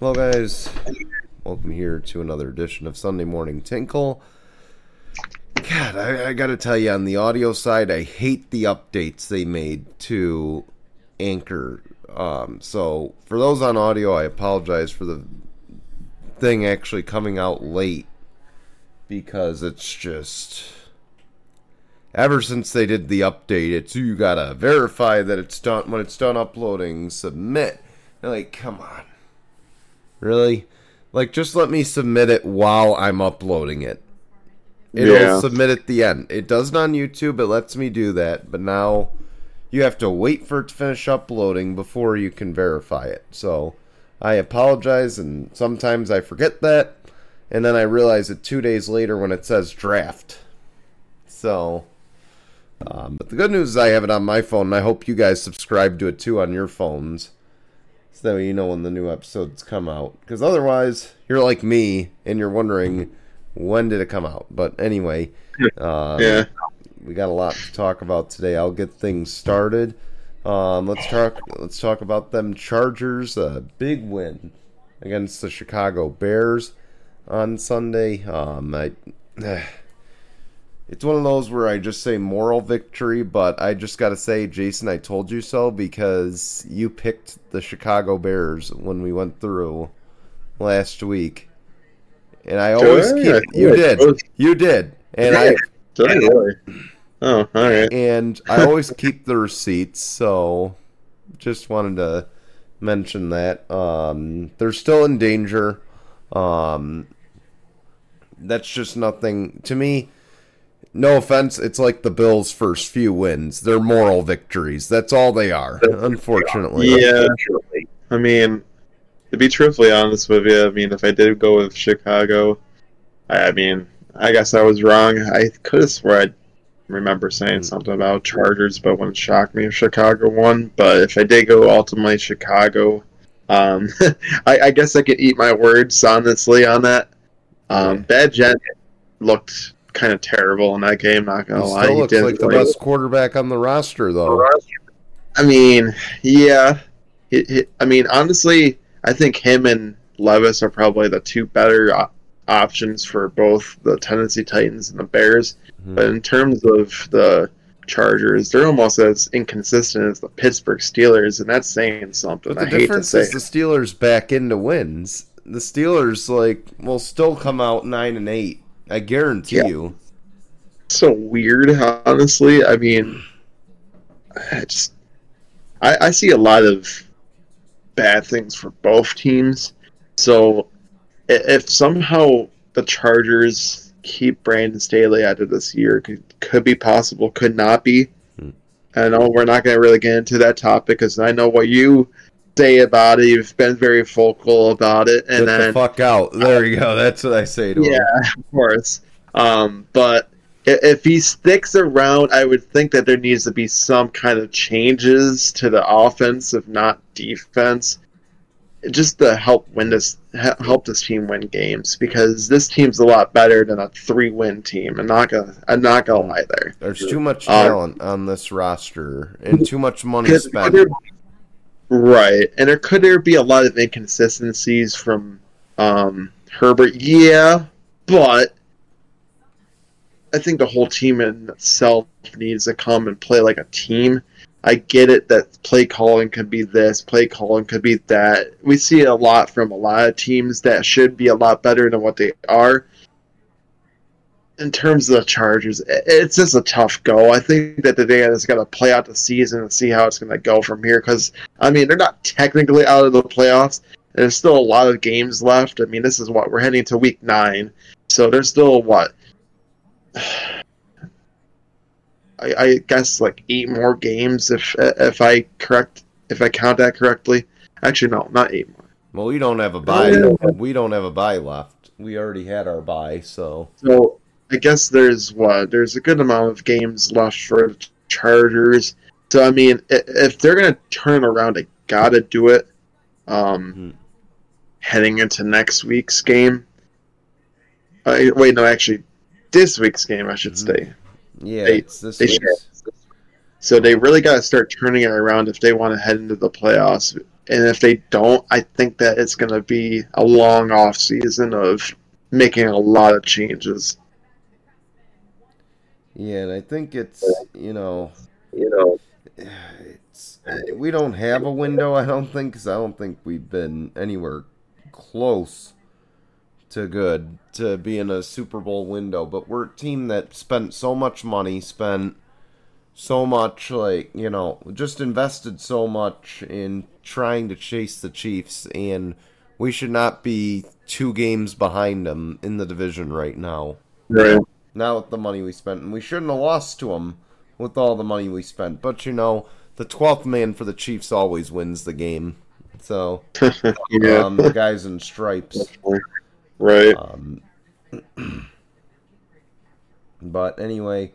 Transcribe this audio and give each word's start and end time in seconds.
Well, 0.00 0.12
guys, 0.12 0.68
welcome 1.44 1.70
here 1.70 2.00
to 2.00 2.20
another 2.20 2.48
edition 2.48 2.88
of 2.88 2.96
Sunday 2.96 3.22
Morning 3.24 3.60
Tinkle. 3.60 4.20
God, 5.54 5.96
I, 5.96 6.30
I 6.30 6.32
gotta 6.32 6.56
tell 6.56 6.76
you, 6.76 6.90
on 6.90 7.04
the 7.04 7.14
audio 7.14 7.52
side, 7.52 7.92
I 7.92 8.02
hate 8.02 8.50
the 8.50 8.64
updates 8.64 9.28
they 9.28 9.44
made 9.44 9.96
to 10.00 10.64
Anchor. 11.20 11.80
Um, 12.12 12.60
so, 12.60 13.14
for 13.26 13.38
those 13.38 13.62
on 13.62 13.76
audio, 13.76 14.14
I 14.14 14.24
apologize 14.24 14.90
for 14.90 15.04
the 15.04 15.22
thing 16.38 16.66
actually 16.66 17.04
coming 17.04 17.38
out 17.38 17.62
late 17.62 18.06
because 19.06 19.62
it's 19.62 19.94
just. 19.94 20.64
Ever 22.16 22.42
since 22.42 22.72
they 22.72 22.84
did 22.84 23.08
the 23.08 23.20
update, 23.20 23.70
it's 23.70 23.94
you 23.94 24.16
gotta 24.16 24.54
verify 24.54 25.22
that 25.22 25.38
it's 25.38 25.60
done 25.60 25.88
when 25.88 26.00
it's 26.00 26.16
done 26.16 26.36
uploading, 26.36 27.10
submit. 27.10 27.80
They're 28.20 28.30
like, 28.30 28.50
come 28.50 28.80
on. 28.80 29.04
Really? 30.24 30.66
Like, 31.12 31.32
just 31.32 31.54
let 31.54 31.68
me 31.70 31.84
submit 31.84 32.30
it 32.30 32.46
while 32.46 32.94
I'm 32.94 33.20
uploading 33.20 33.82
it. 33.82 34.02
It'll 34.94 35.14
Yeah. 35.14 35.38
submit 35.38 35.68
at 35.68 35.86
the 35.86 36.02
end. 36.02 36.28
It 36.30 36.48
doesn't 36.48 36.74
on 36.74 36.94
YouTube. 36.94 37.38
It 37.38 37.46
lets 37.46 37.76
me 37.76 37.90
do 37.90 38.10
that, 38.12 38.50
but 38.50 38.60
now 38.62 39.10
you 39.70 39.82
have 39.82 39.98
to 39.98 40.08
wait 40.08 40.46
for 40.46 40.60
it 40.60 40.68
to 40.68 40.74
finish 40.74 41.06
uploading 41.08 41.74
before 41.74 42.16
you 42.16 42.30
can 42.30 42.54
verify 42.54 43.04
it. 43.04 43.26
So 43.30 43.74
I 44.22 44.34
apologize, 44.34 45.18
and 45.18 45.50
sometimes 45.52 46.10
I 46.10 46.20
forget 46.20 46.62
that, 46.62 46.96
and 47.50 47.64
then 47.64 47.76
I 47.76 47.82
realize 47.82 48.30
it 48.30 48.42
two 48.42 48.62
days 48.62 48.88
later 48.88 49.18
when 49.18 49.30
it 49.30 49.44
says 49.44 49.72
draft. 49.72 50.38
So, 51.26 51.84
um, 52.86 53.16
but 53.18 53.28
the 53.28 53.36
good 53.36 53.50
news 53.50 53.70
is 53.70 53.76
I 53.76 53.88
have 53.88 54.04
it 54.04 54.10
on 54.10 54.24
my 54.24 54.40
phone, 54.40 54.68
and 54.68 54.74
I 54.74 54.80
hope 54.80 55.06
you 55.06 55.14
guys 55.14 55.42
subscribe 55.42 55.98
to 55.98 56.06
it 56.06 56.18
too 56.18 56.40
on 56.40 56.52
your 56.54 56.68
phones. 56.68 57.30
So 58.14 58.28
that 58.28 58.34
way 58.36 58.46
you 58.46 58.54
know 58.54 58.68
when 58.68 58.84
the 58.84 58.90
new 58.90 59.10
episodes 59.10 59.62
come 59.64 59.88
out. 59.88 60.18
Because 60.20 60.40
otherwise, 60.40 61.12
you're 61.28 61.42
like 61.42 61.62
me, 61.62 62.10
and 62.24 62.38
you're 62.38 62.48
wondering 62.48 63.10
when 63.54 63.88
did 63.88 64.00
it 64.00 64.06
come 64.06 64.24
out. 64.24 64.46
But 64.50 64.78
anyway, 64.78 65.30
um, 65.78 66.20
Yeah. 66.20 66.44
we 67.04 67.12
got 67.12 67.28
a 67.28 67.32
lot 67.32 67.54
to 67.54 67.72
talk 67.72 68.02
about 68.02 68.30
today. 68.30 68.56
I'll 68.56 68.70
get 68.70 68.92
things 68.92 69.32
started. 69.32 69.94
Um, 70.44 70.86
let's 70.86 71.06
talk. 71.08 71.38
Let's 71.58 71.80
talk 71.80 72.00
about 72.02 72.30
them 72.30 72.54
Chargers. 72.54 73.36
A 73.36 73.64
big 73.78 74.04
win 74.08 74.52
against 75.02 75.40
the 75.40 75.50
Chicago 75.50 76.08
Bears 76.08 76.72
on 77.26 77.58
Sunday. 77.58 78.22
Um, 78.24 78.74
I, 78.74 78.92
it's 80.88 81.04
one 81.04 81.16
of 81.16 81.24
those 81.24 81.50
where 81.50 81.66
I 81.66 81.78
just 81.78 82.02
say 82.02 82.18
moral 82.18 82.60
victory, 82.60 83.22
but 83.22 83.60
I 83.60 83.74
just 83.74 83.96
got 83.96 84.10
to 84.10 84.16
say, 84.16 84.46
Jason, 84.46 84.88
I 84.88 84.98
told 84.98 85.30
you 85.30 85.40
so 85.40 85.70
because 85.70 86.66
you 86.68 86.90
picked 86.90 87.38
the 87.52 87.60
Chicago 87.60 88.18
Bears 88.18 88.72
when 88.72 89.00
we 89.02 89.12
went 89.12 89.40
through 89.40 89.90
last 90.58 91.02
week, 91.02 91.48
and 92.44 92.60
I 92.60 92.74
always 92.74 93.12
keep. 93.12 93.42
You 93.54 93.74
did. 93.74 94.00
You 94.36 94.54
did, 94.54 94.94
and 95.14 95.36
I? 95.36 95.54
Oh, 97.22 97.48
all 97.54 97.62
right. 97.62 97.90
and 97.90 98.38
I 98.48 98.66
always 98.66 98.90
keep 98.90 99.24
the 99.24 99.38
receipts, 99.38 100.00
so 100.02 100.76
just 101.38 101.70
wanted 101.70 101.96
to 101.96 102.26
mention 102.80 103.30
that. 103.30 103.70
Um, 103.70 104.50
they're 104.58 104.72
still 104.72 105.06
in 105.06 105.16
danger. 105.16 105.80
Um, 106.32 107.06
that's 108.36 108.68
just 108.68 108.96
nothing 108.98 109.60
to 109.64 109.74
me. 109.74 110.10
No 110.96 111.16
offense, 111.16 111.58
it's 111.58 111.80
like 111.80 112.02
the 112.02 112.10
Bills' 112.10 112.52
first 112.52 112.88
few 112.90 113.12
wins. 113.12 113.60
They're 113.60 113.80
moral 113.80 114.22
victories. 114.22 114.88
That's 114.88 115.12
all 115.12 115.32
they 115.32 115.50
are, 115.50 115.80
unfortunately. 115.82 116.88
Yeah. 117.00 117.26
I 118.10 118.18
mean, 118.18 118.62
to 119.32 119.36
be 119.36 119.48
truthfully 119.48 119.90
honest 119.90 120.28
with 120.28 120.46
you, 120.46 120.66
I 120.66 120.70
mean, 120.70 120.92
if 120.92 121.02
I 121.02 121.10
did 121.10 121.38
go 121.40 121.56
with 121.56 121.74
Chicago, 121.74 122.58
I, 123.28 123.48
I 123.48 123.52
mean, 123.52 123.88
I 124.14 124.30
guess 124.30 124.54
I 124.54 124.62
was 124.62 124.84
wrong. 124.84 125.18
I 125.18 125.48
could 125.64 125.80
have 125.80 125.90
swore 125.90 126.20
I 126.20 126.26
remember 126.86 127.28
saying 127.30 127.60
Mm. 127.60 127.64
something 127.64 127.94
about 127.94 128.22
Chargers, 128.22 128.78
but 128.78 128.90
it 128.90 128.98
wouldn't 129.00 129.16
shock 129.16 129.52
me 129.54 129.64
if 129.64 129.74
Chicago 129.74 130.28
won. 130.28 130.70
But 130.76 130.98
if 131.02 131.18
I 131.18 131.24
did 131.24 131.48
go 131.48 131.68
ultimately 131.70 132.18
Chicago, 132.18 133.02
um, 133.48 133.88
I, 134.46 134.60
I 134.60 134.70
guess 134.70 134.94
I 134.94 135.02
could 135.02 135.18
eat 135.18 135.36
my 135.36 135.52
words 135.52 136.04
honestly 136.04 136.64
on 136.64 136.82
that. 136.82 137.08
Um. 137.68 138.04
Bagent 138.04 138.54
looked 139.20 139.72
kind 139.94 140.12
of 140.12 140.20
terrible 140.20 140.74
in 140.74 140.82
that 140.82 140.98
game. 140.98 141.24
Not 141.24 141.46
gonna 141.46 141.64
lie, 141.64 141.84
still 141.84 141.94
He 141.94 142.00
looks 142.02 142.10
didn't 142.10 142.26
like 142.26 142.38
the 142.38 142.48
play- 142.48 142.58
best 142.58 142.78
quarterback 142.78 143.36
on 143.36 143.48
the 143.48 143.56
roster, 143.58 144.12
though. 144.12 144.46
I 145.36 145.42
mean, 145.42 145.94
yeah. 146.22 146.78
He- 147.30 147.44
he- 147.48 147.66
I 147.80 147.84
mean, 147.86 148.06
honestly, 148.08 148.78
I 149.04 149.12
think 149.12 149.36
him 149.36 149.66
and 149.66 149.96
Levis 150.18 150.62
are 150.62 150.70
probably 150.70 151.08
the 151.08 151.20
two 151.20 151.46
better 151.46 151.94
op- 151.94 152.14
options 152.46 153.04
for 153.04 153.28
both 153.30 153.76
the 153.82 153.96
Tennessee 153.98 154.44
Titans 154.44 154.90
and 154.90 154.98
the 155.00 155.04
Bears. 155.04 155.56
Mhm. 155.88 155.94
But 155.96 156.04
in 156.06 156.20
terms 156.20 156.62
of 156.64 156.92
the 157.10 157.48
Chargers, 157.86 158.50
they're 158.50 158.66
almost 158.66 158.98
as 158.98 159.28
inconsistent 159.32 160.10
as 160.10 160.20
the 160.20 160.28
Pittsburgh 160.28 160.78
Steelers, 160.80 161.40
and 161.40 161.48
that's 161.48 161.68
saying 161.68 162.12
something. 162.12 162.54
But 162.54 162.60
the 162.60 162.66
I 162.66 162.70
hate 162.70 162.72
to 162.72 162.78
difference 162.86 163.08
say. 163.10 163.20
is 163.20 163.30
the 163.30 163.38
Steelers 163.38 163.98
back 163.98 164.32
into 164.32 164.56
wins. 164.56 165.26
The 165.44 165.58
Steelers 165.58 166.28
like 166.30 166.66
will 166.80 166.98
still 166.98 167.36
come 167.36 167.60
out 167.60 167.86
nine 167.86 168.16
and 168.16 168.28
eight. 168.28 168.62
I 168.90 169.00
guarantee 169.00 169.56
Yeah. 169.56 169.66
you. 169.66 169.98
so 170.88 171.12
weird, 171.12 171.70
honestly. 172.06 172.64
I 172.64 172.76
mean, 172.76 173.22
I 174.52 174.64
just 174.64 174.92
I, 175.80 175.96
I 176.02 176.10
see 176.10 176.30
a 176.30 176.36
lot 176.36 176.62
of 176.64 176.88
bad 177.94 178.26
things 178.26 178.54
for 178.54 178.70
both 178.70 179.14
teams. 179.14 179.72
So 180.16 180.68
if 181.28 181.68
somehow 181.68 182.48
the 182.74 182.82
Chargers 182.82 183.92
keep 184.02 184.42
Brandon 184.44 184.78
Staley 184.80 185.24
out 185.24 185.40
of 185.40 185.50
this 185.50 185.74
year, 185.74 186.00
could, 186.00 186.22
could 186.40 186.64
be 186.64 186.74
possible, 186.74 187.30
could 187.30 187.56
not 187.56 187.82
be. 187.84 188.08
Hmm. 188.38 188.50
I 188.96 189.08
know 189.08 189.28
we're 189.32 189.44
not 189.44 189.64
going 189.64 189.76
to 189.76 189.80
really 189.80 189.98
get 189.98 190.16
into 190.16 190.38
that 190.38 190.56
topic 190.56 190.98
because 190.98 191.18
I 191.18 191.32
know 191.32 191.48
what 191.48 191.68
you 191.68 192.08
say 192.56 192.78
about 192.78 193.20
it. 193.20 193.26
You've 193.28 193.56
been 193.56 193.76
very 193.76 194.02
vocal 194.02 194.70
about 194.70 195.08
it, 195.08 195.24
and 195.28 195.40
Get 195.40 195.46
then 195.46 195.60
the 195.68 195.72
fuck 195.72 196.00
out. 196.00 196.32
There 196.32 196.64
you 196.64 196.76
go. 196.78 196.94
That's 196.94 197.24
what 197.24 197.32
I 197.32 197.44
say 197.44 197.74
to 197.74 197.82
him. 197.82 197.92
yeah, 197.92 197.98
of 198.36 198.50
course. 198.50 199.00
Um, 199.34 199.86
but 199.92 200.28
if 200.64 201.04
he 201.04 201.20
sticks 201.20 201.74
around, 201.74 202.32
I 202.32 202.44
would 202.44 202.64
think 202.64 202.90
that 202.92 203.06
there 203.06 203.16
needs 203.16 203.44
to 203.44 203.50
be 203.50 203.66
some 203.66 204.08
kind 204.08 204.38
of 204.38 204.50
changes 204.52 205.52
to 205.54 205.68
the 205.68 205.86
offense, 205.86 206.54
if 206.54 206.66
not 206.68 207.00
defense, 207.14 207.98
just 208.90 209.18
to 209.18 209.34
help 209.36 209.68
win 209.70 209.90
this, 209.90 210.18
help 210.60 210.84
this 210.84 211.02
team 211.02 211.26
win 211.26 211.42
games. 211.48 211.96
Because 211.96 212.48
this 212.48 212.68
team's 212.68 212.98
a 213.00 213.04
lot 213.04 213.32
better 213.32 213.64
than 213.64 213.78
a 213.80 213.88
three-win 213.90 214.62
team. 214.62 215.00
I'm 215.00 215.06
not 215.06 215.28
gonna, 215.30 215.54
I'm 215.68 215.82
not 215.82 216.06
gonna 216.06 216.28
lie 216.28 216.44
there. 216.48 216.74
There's 216.78 217.00
too 217.00 217.20
much 217.20 217.48
Uh, 217.48 217.64
talent 217.68 218.00
on 218.00 218.26
this 218.26 218.52
roster 218.52 219.36
and 219.42 219.66
too 219.66 219.78
much 219.78 220.04
money 220.04 220.38
spent. 220.38 220.76
Right, 221.88 222.48
and 222.58 222.68
there 222.68 222.78
could 222.78 223.02
there 223.02 223.18
be 223.18 223.34
a 223.34 223.42
lot 223.42 223.66
of 223.66 223.78
inconsistencies 223.78 224.94
from 224.94 225.40
um, 225.78 226.32
Herbert? 226.50 226.94
Yeah, 226.94 227.66
but 228.06 228.54
I 230.34 230.38
think 230.38 230.58
the 230.58 230.66
whole 230.66 230.86
team 230.86 231.20
in 231.20 231.48
itself 231.48 232.06
needs 232.36 232.64
to 232.64 232.74
come 232.74 233.08
and 233.08 233.20
play 233.20 233.40
like 233.40 233.58
a 233.58 233.64
team. 233.64 234.20
I 234.64 234.76
get 234.76 235.10
it 235.10 235.28
that 235.28 235.62
play 235.62 235.84
calling 235.84 236.30
could 236.30 236.48
be 236.48 236.62
this, 236.62 237.02
play 237.02 237.26
calling 237.26 237.66
could 237.66 237.82
be 237.82 237.96
that. 238.06 238.54
We 238.62 238.78
see 238.78 239.02
a 239.02 239.14
lot 239.14 239.50
from 239.50 239.70
a 239.70 239.76
lot 239.76 240.08
of 240.08 240.16
teams 240.16 240.62
that 240.62 240.86
should 240.86 241.16
be 241.16 241.28
a 241.28 241.34
lot 241.34 241.62
better 241.62 241.90
than 241.90 242.00
what 242.00 242.16
they 242.16 242.32
are. 242.48 242.86
In 244.58 244.70
terms 244.70 245.10
of 245.10 245.16
the 245.16 245.24
Chargers, 245.24 245.82
it's 245.88 246.36
just 246.36 246.54
a 246.54 246.62
tough 246.62 247.02
go. 247.02 247.32
I 247.32 247.40
think 247.40 247.82
that 247.82 247.96
the 247.96 248.04
they 248.04 248.20
just 248.20 248.46
going 248.46 248.60
to 248.60 248.66
play 248.66 248.92
out 248.92 249.04
the 249.04 249.14
season 249.14 249.60
and 249.62 249.72
see 249.72 249.90
how 249.90 250.06
it's 250.06 250.18
going 250.18 250.30
to 250.30 250.38
go 250.38 250.62
from 250.62 250.84
here. 250.84 251.00
Because 251.00 251.32
I 251.58 251.70
mean, 251.70 251.88
they're 251.88 251.96
not 251.96 252.22
technically 252.22 252.86
out 252.86 253.04
of 253.04 253.12
the 253.12 253.22
playoffs. 253.22 253.80
There's 254.12 254.36
still 254.36 254.56
a 254.56 254.60
lot 254.60 254.86
of 254.86 255.00
games 255.00 255.42
left. 255.42 255.80
I 255.80 255.86
mean, 255.86 256.02
this 256.02 256.20
is 256.20 256.30
what 256.30 256.52
we're 256.52 256.60
heading 256.60 256.84
to 256.84 256.96
week 256.96 257.20
nine, 257.20 257.72
so 258.08 258.30
there's 258.30 258.48
still 258.48 258.82
what 258.82 259.12
I, 262.38 262.54
I 262.58 262.78
guess 262.86 263.20
like 263.20 263.42
eight 263.48 263.68
more 263.68 263.94
games 263.94 264.50
if 264.50 264.74
if 264.78 265.20
I 265.20 265.46
correct 265.58 266.04
if 266.30 266.40
I 266.42 266.48
count 266.48 266.78
that 266.78 266.94
correctly. 266.96 267.44
Actually, 267.82 268.12
no, 268.12 268.28
not 268.32 268.54
eight 268.54 268.68
more. 268.68 268.84
Well, 269.12 269.26
we 269.26 269.38
don't 269.38 269.58
have 269.58 269.74
a 269.74 269.78
oh, 269.78 269.80
bye. 269.80 270.10
yeah. 270.10 270.50
We 270.52 270.72
don't 270.72 270.92
have 270.92 271.04
a 271.04 271.10
bye 271.10 271.36
left. 271.36 271.90
We 271.98 272.18
already 272.18 272.44
had 272.44 272.66
our 272.66 272.80
bye, 272.80 273.20
so 273.20 273.68
So 273.76 274.20
I 274.50 274.56
guess 274.56 274.88
there's 274.88 275.32
what 275.32 275.70
there's 275.70 275.96
a 275.96 276.00
good 276.00 276.20
amount 276.20 276.50
of 276.50 276.64
games 276.64 277.12
left 277.12 277.40
for 277.44 277.68
the 277.68 277.86
Chargers. 278.08 278.94
So 279.32 279.44
I 279.44 279.50
mean, 279.50 279.80
if 279.90 280.38
they're 280.38 280.54
gonna 280.54 280.76
turn 280.90 281.24
around, 281.24 281.56
they 281.56 281.66
gotta 281.86 282.20
do 282.20 282.48
it. 282.48 282.68
Um, 283.26 283.72
Hmm. 283.72 283.90
heading 284.80 285.18
into 285.18 285.44
next 285.44 285.82
week's 285.84 286.20
game. 286.20 286.66
Uh, 288.04 288.18
wait, 288.36 288.54
no, 288.54 288.64
actually, 288.66 289.02
this 289.50 289.78
week's 289.78 290.04
game, 290.04 290.28
I 290.28 290.34
should 290.34 290.52
Mhm. 290.52 290.66
say. 290.66 290.92
yeah, 291.42 291.64
They- 291.64 291.80
they 291.80 292.26
week's. 292.26 292.66
So 293.60 293.80
they 293.80 293.94
really 293.94 294.20
got 294.20 294.34
to 294.36 294.42
start 294.42 294.70
turning 294.78 295.02
it 295.04 295.10
around 295.10 295.48
if 295.48 295.58
they 295.58 295.72
want 295.72 295.94
to 295.94 295.98
head 295.98 296.16
into 296.18 296.36
the 296.36 296.50
playoffs. 296.50 297.18
and 297.48 297.66
if 297.66 297.78
they 297.78 298.02
don't, 298.08 298.42
I 298.50 298.60
think 298.60 298.96
that 298.98 299.18
it's 299.18 299.34
going 299.34 299.52
to 299.52 299.60
be 299.60 300.02
a 300.14 300.24
long 300.24 300.70
off 300.70 300.96
season 300.96 301.52
of 301.52 301.94
making 302.30 302.68
a 302.68 302.76
lot 302.78 303.14
of 303.14 303.22
changes. 303.26 303.98
Yeah, 306.16 306.42
and 306.44 306.52
I 306.52 306.60
think 306.60 306.94
it's 306.94 307.24
you 307.54 307.72
know, 307.72 308.12
you 308.52 308.70
know, 308.70 308.98
it's 309.36 310.40
uh, 310.46 310.74
we 310.74 310.90
don't 310.90 311.14
have 311.14 311.44
a 311.44 311.52
window. 311.52 311.94
I 311.94 312.04
don't 312.04 312.26
think 312.26 312.52
because 312.52 312.68
I 312.68 312.74
don't 312.74 312.96
think 312.96 313.18
we've 313.24 313.48
been 313.48 313.90
anywhere 313.96 314.44
close 314.92 315.72
to 316.70 316.86
good 316.86 317.38
to 317.54 317.76
be 317.76 317.98
in 317.98 318.10
a 318.10 318.22
Super 318.22 318.60
Bowl 318.60 318.86
window. 318.86 319.26
But 319.26 319.48
we're 319.48 319.64
a 319.64 319.76
team 319.76 320.08
that 320.08 320.34
spent 320.34 320.72
so 320.72 320.94
much 320.94 321.24
money, 321.24 321.60
spent 321.60 322.16
so 322.94 323.26
much 323.26 323.72
like 323.72 324.10
you 324.14 324.30
know, 324.30 324.60
just 324.72 325.00
invested 325.00 325.60
so 325.60 325.88
much 325.88 326.44
in 326.44 326.86
trying 327.02 327.48
to 327.48 327.56
chase 327.56 328.00
the 328.00 328.10
Chiefs, 328.10 328.66
and 328.66 329.16
we 329.58 329.72
should 329.72 329.90
not 329.90 330.22
be 330.22 330.64
two 330.86 331.12
games 331.12 331.54
behind 331.54 332.06
them 332.06 332.38
in 332.40 332.58
the 332.58 332.66
division 332.66 333.12
right 333.12 333.36
now. 333.36 333.76
Right. 334.08 334.38
Not 334.74 334.96
with 334.96 335.10
the 335.10 335.18
money 335.18 335.42
we 335.42 335.52
spent, 335.52 335.82
and 335.82 335.92
we 335.92 336.00
shouldn't 336.00 336.30
have 336.30 336.40
lost 336.40 336.80
to 336.80 336.88
them 336.88 337.18
with 337.58 337.76
all 337.78 337.94
the 337.94 338.04
money 338.04 338.28
we 338.28 338.42
spent. 338.42 338.82
But 338.82 339.06
you 339.06 339.12
know, 339.12 339.46
the 339.76 339.84
twelfth 339.84 340.26
man 340.26 340.54
for 340.54 340.64
the 340.64 340.72
Chiefs 340.72 341.12
always 341.12 341.52
wins 341.52 341.84
the 341.84 341.92
game. 341.92 342.36
So, 342.80 343.22
yeah. 343.90 344.18
um, 344.18 344.36
the 344.36 344.52
guys 344.52 344.84
in 344.84 345.00
stripes. 345.00 345.68
Right. 346.58 346.94
Um, 346.96 347.40
but 350.22 350.58
anyway, 350.58 351.12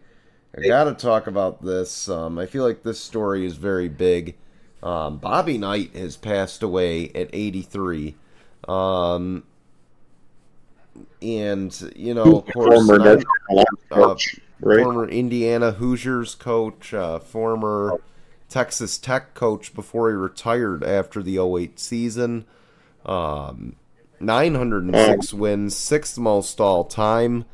I 0.57 0.67
got 0.67 0.85
to 0.85 0.93
talk 0.93 1.27
about 1.27 1.63
this. 1.63 2.09
Um, 2.09 2.39
I 2.39 2.45
feel 2.45 2.63
like 2.63 2.83
this 2.83 2.99
story 2.99 3.45
is 3.45 3.55
very 3.55 3.89
big. 3.89 4.35
Um, 4.81 5.17
Bobby 5.17 5.57
Knight 5.57 5.95
has 5.95 6.17
passed 6.17 6.63
away 6.63 7.09
at 7.09 7.29
83. 7.33 8.15
Um, 8.67 9.43
and, 11.21 11.93
you 11.95 12.13
know, 12.13 12.37
of 12.37 12.45
course, 12.53 12.87
former 12.87 12.97
Carolina 12.97 13.65
coach, 13.91 14.39
right? 14.59 14.83
former 14.83 15.07
Indiana 15.09 15.71
Hoosiers 15.71 16.35
coach, 16.35 16.93
uh, 16.93 17.19
former 17.19 18.01
Texas 18.49 18.97
Tech 18.97 19.33
coach 19.33 19.73
before 19.73 20.09
he 20.09 20.15
retired 20.15 20.83
after 20.83 21.21
the 21.21 21.37
08 21.37 21.79
season. 21.79 22.45
Um, 23.05 23.75
906 24.19 25.33
wins, 25.33 25.75
sixth 25.75 26.17
most 26.17 26.59
all 26.59 26.83
time. 26.83 27.45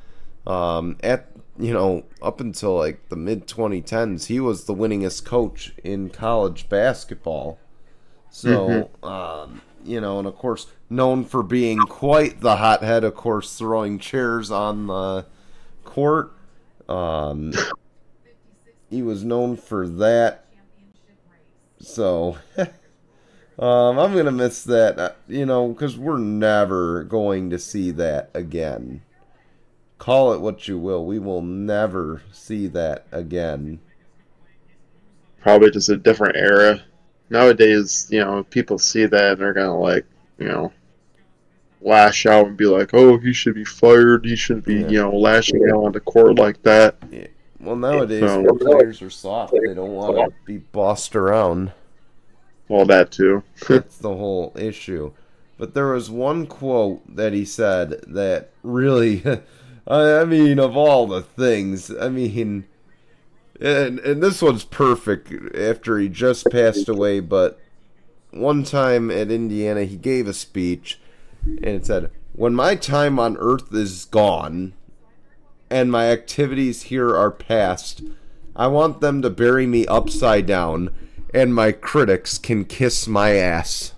Um, 0.48 0.98
at 1.03 1.31
you 1.57 1.74
know 1.74 2.03
up 2.21 2.39
until 2.39 2.75
like 2.77 3.09
the 3.09 3.15
mid 3.15 3.48
2010s, 3.48 4.27
he 4.27 4.39
was 4.39 4.65
the 4.65 4.75
winningest 4.75 5.25
coach 5.25 5.74
in 5.83 6.09
college 6.09 6.69
basketball. 6.69 7.59
So 8.30 8.89
um, 9.03 9.62
you 9.83 10.01
know, 10.01 10.19
and 10.19 10.27
of 10.27 10.36
course, 10.36 10.68
known 10.89 11.23
for 11.25 11.43
being 11.43 11.79
quite 11.79 12.41
the 12.41 12.57
hothead. 12.57 13.03
Of 13.03 13.15
course, 13.15 13.57
throwing 13.57 13.99
chairs 13.99 14.51
on 14.51 14.87
the 14.87 15.25
court. 15.83 16.33
Um, 16.87 17.53
he 18.89 19.01
was 19.01 19.23
known 19.23 19.57
for 19.57 19.87
that. 19.87 20.45
So, 21.79 22.37
um, 22.57 23.99
I'm 23.99 24.15
gonna 24.15 24.31
miss 24.31 24.63
that, 24.63 24.99
uh, 24.99 25.11
you 25.27 25.45
know, 25.45 25.69
because 25.69 25.97
we're 25.97 26.17
never 26.17 27.03
going 27.03 27.49
to 27.49 27.59
see 27.59 27.91
that 27.91 28.29
again. 28.33 29.01
Call 29.97 30.33
it 30.33 30.41
what 30.41 30.67
you 30.67 30.77
will, 30.77 31.05
we 31.05 31.19
will 31.19 31.41
never 31.41 32.21
see 32.31 32.67
that 32.67 33.07
again. 33.11 33.79
Probably 35.41 35.71
just 35.71 35.89
a 35.89 35.97
different 35.97 36.35
era. 36.35 36.81
Nowadays, 37.29 38.07
you 38.09 38.19
know, 38.19 38.43
people 38.43 38.77
see 38.77 39.05
that 39.05 39.31
and 39.33 39.41
they're 39.41 39.53
gonna 39.53 39.79
like, 39.79 40.05
you 40.37 40.47
know, 40.47 40.71
lash 41.81 42.25
out 42.25 42.47
and 42.47 42.57
be 42.57 42.65
like, 42.65 42.93
"Oh, 42.93 43.17
he 43.17 43.33
should 43.33 43.55
be 43.55 43.65
fired. 43.65 44.25
He 44.25 44.35
shouldn't 44.35 44.65
be, 44.65 44.75
Yeah. 44.75 44.87
you 44.87 45.01
know, 45.01 45.15
lashing 45.17 45.63
out 45.69 45.83
on 45.85 45.91
the 45.91 45.99
court 45.99 46.37
like 46.37 46.61
that." 46.63 46.95
Well, 47.59 47.75
nowadays 47.75 48.21
So- 48.29 48.43
players 48.57 49.01
are 49.01 49.09
soft; 49.09 49.53
they 49.53 49.73
don't 49.73 49.93
want 49.93 50.17
to 50.17 50.33
be 50.45 50.57
bossed 50.57 51.15
around. 51.15 51.71
All 52.69 52.85
that 52.85 53.11
too. 53.11 53.43
That's 53.67 53.97
the 53.97 54.15
whole 54.15 54.51
issue. 54.55 55.11
But 55.57 55.73
there 55.73 55.93
was 55.93 56.09
one 56.09 56.47
quote 56.47 57.15
that 57.15 57.31
he 57.31 57.45
said 57.45 58.01
that 58.07 58.49
really, 58.63 59.23
I 59.88 60.19
I 60.21 60.25
mean, 60.25 60.59
of 60.59 60.75
all 60.75 61.07
the 61.07 61.21
things, 61.21 61.95
I 61.95 62.09
mean, 62.09 62.65
and 63.61 63.99
and 63.99 64.21
this 64.21 64.41
one's 64.41 64.65
perfect 64.65 65.31
after 65.55 65.97
he 65.97 66.09
just 66.09 66.47
passed 66.51 66.89
away. 66.89 67.19
But 67.19 67.59
one 68.35 68.63
time 68.63 69.09
at 69.09 69.31
Indiana, 69.31 69.83
he 69.83 69.97
gave 69.97 70.27
a 70.27 70.33
speech, 70.33 70.99
and 71.45 71.65
it 71.65 71.85
said, 71.85 72.11
"When 72.33 72.53
my 72.53 72.75
time 72.75 73.19
on 73.19 73.37
Earth 73.37 73.73
is 73.73 74.05
gone, 74.05 74.73
and 75.69 75.91
my 75.91 76.11
activities 76.11 76.83
here 76.83 77.15
are 77.15 77.31
past, 77.31 78.01
I 78.55 78.67
want 78.67 79.01
them 79.01 79.21
to 79.21 79.29
bury 79.29 79.65
me 79.65 79.85
upside 79.87 80.45
down." 80.45 80.91
and 81.35 81.53
my 81.53 81.73
critics 81.73 82.37
can 82.37 82.63
kiss 82.63 83.07
my 83.07 83.35
ass. 83.35 83.93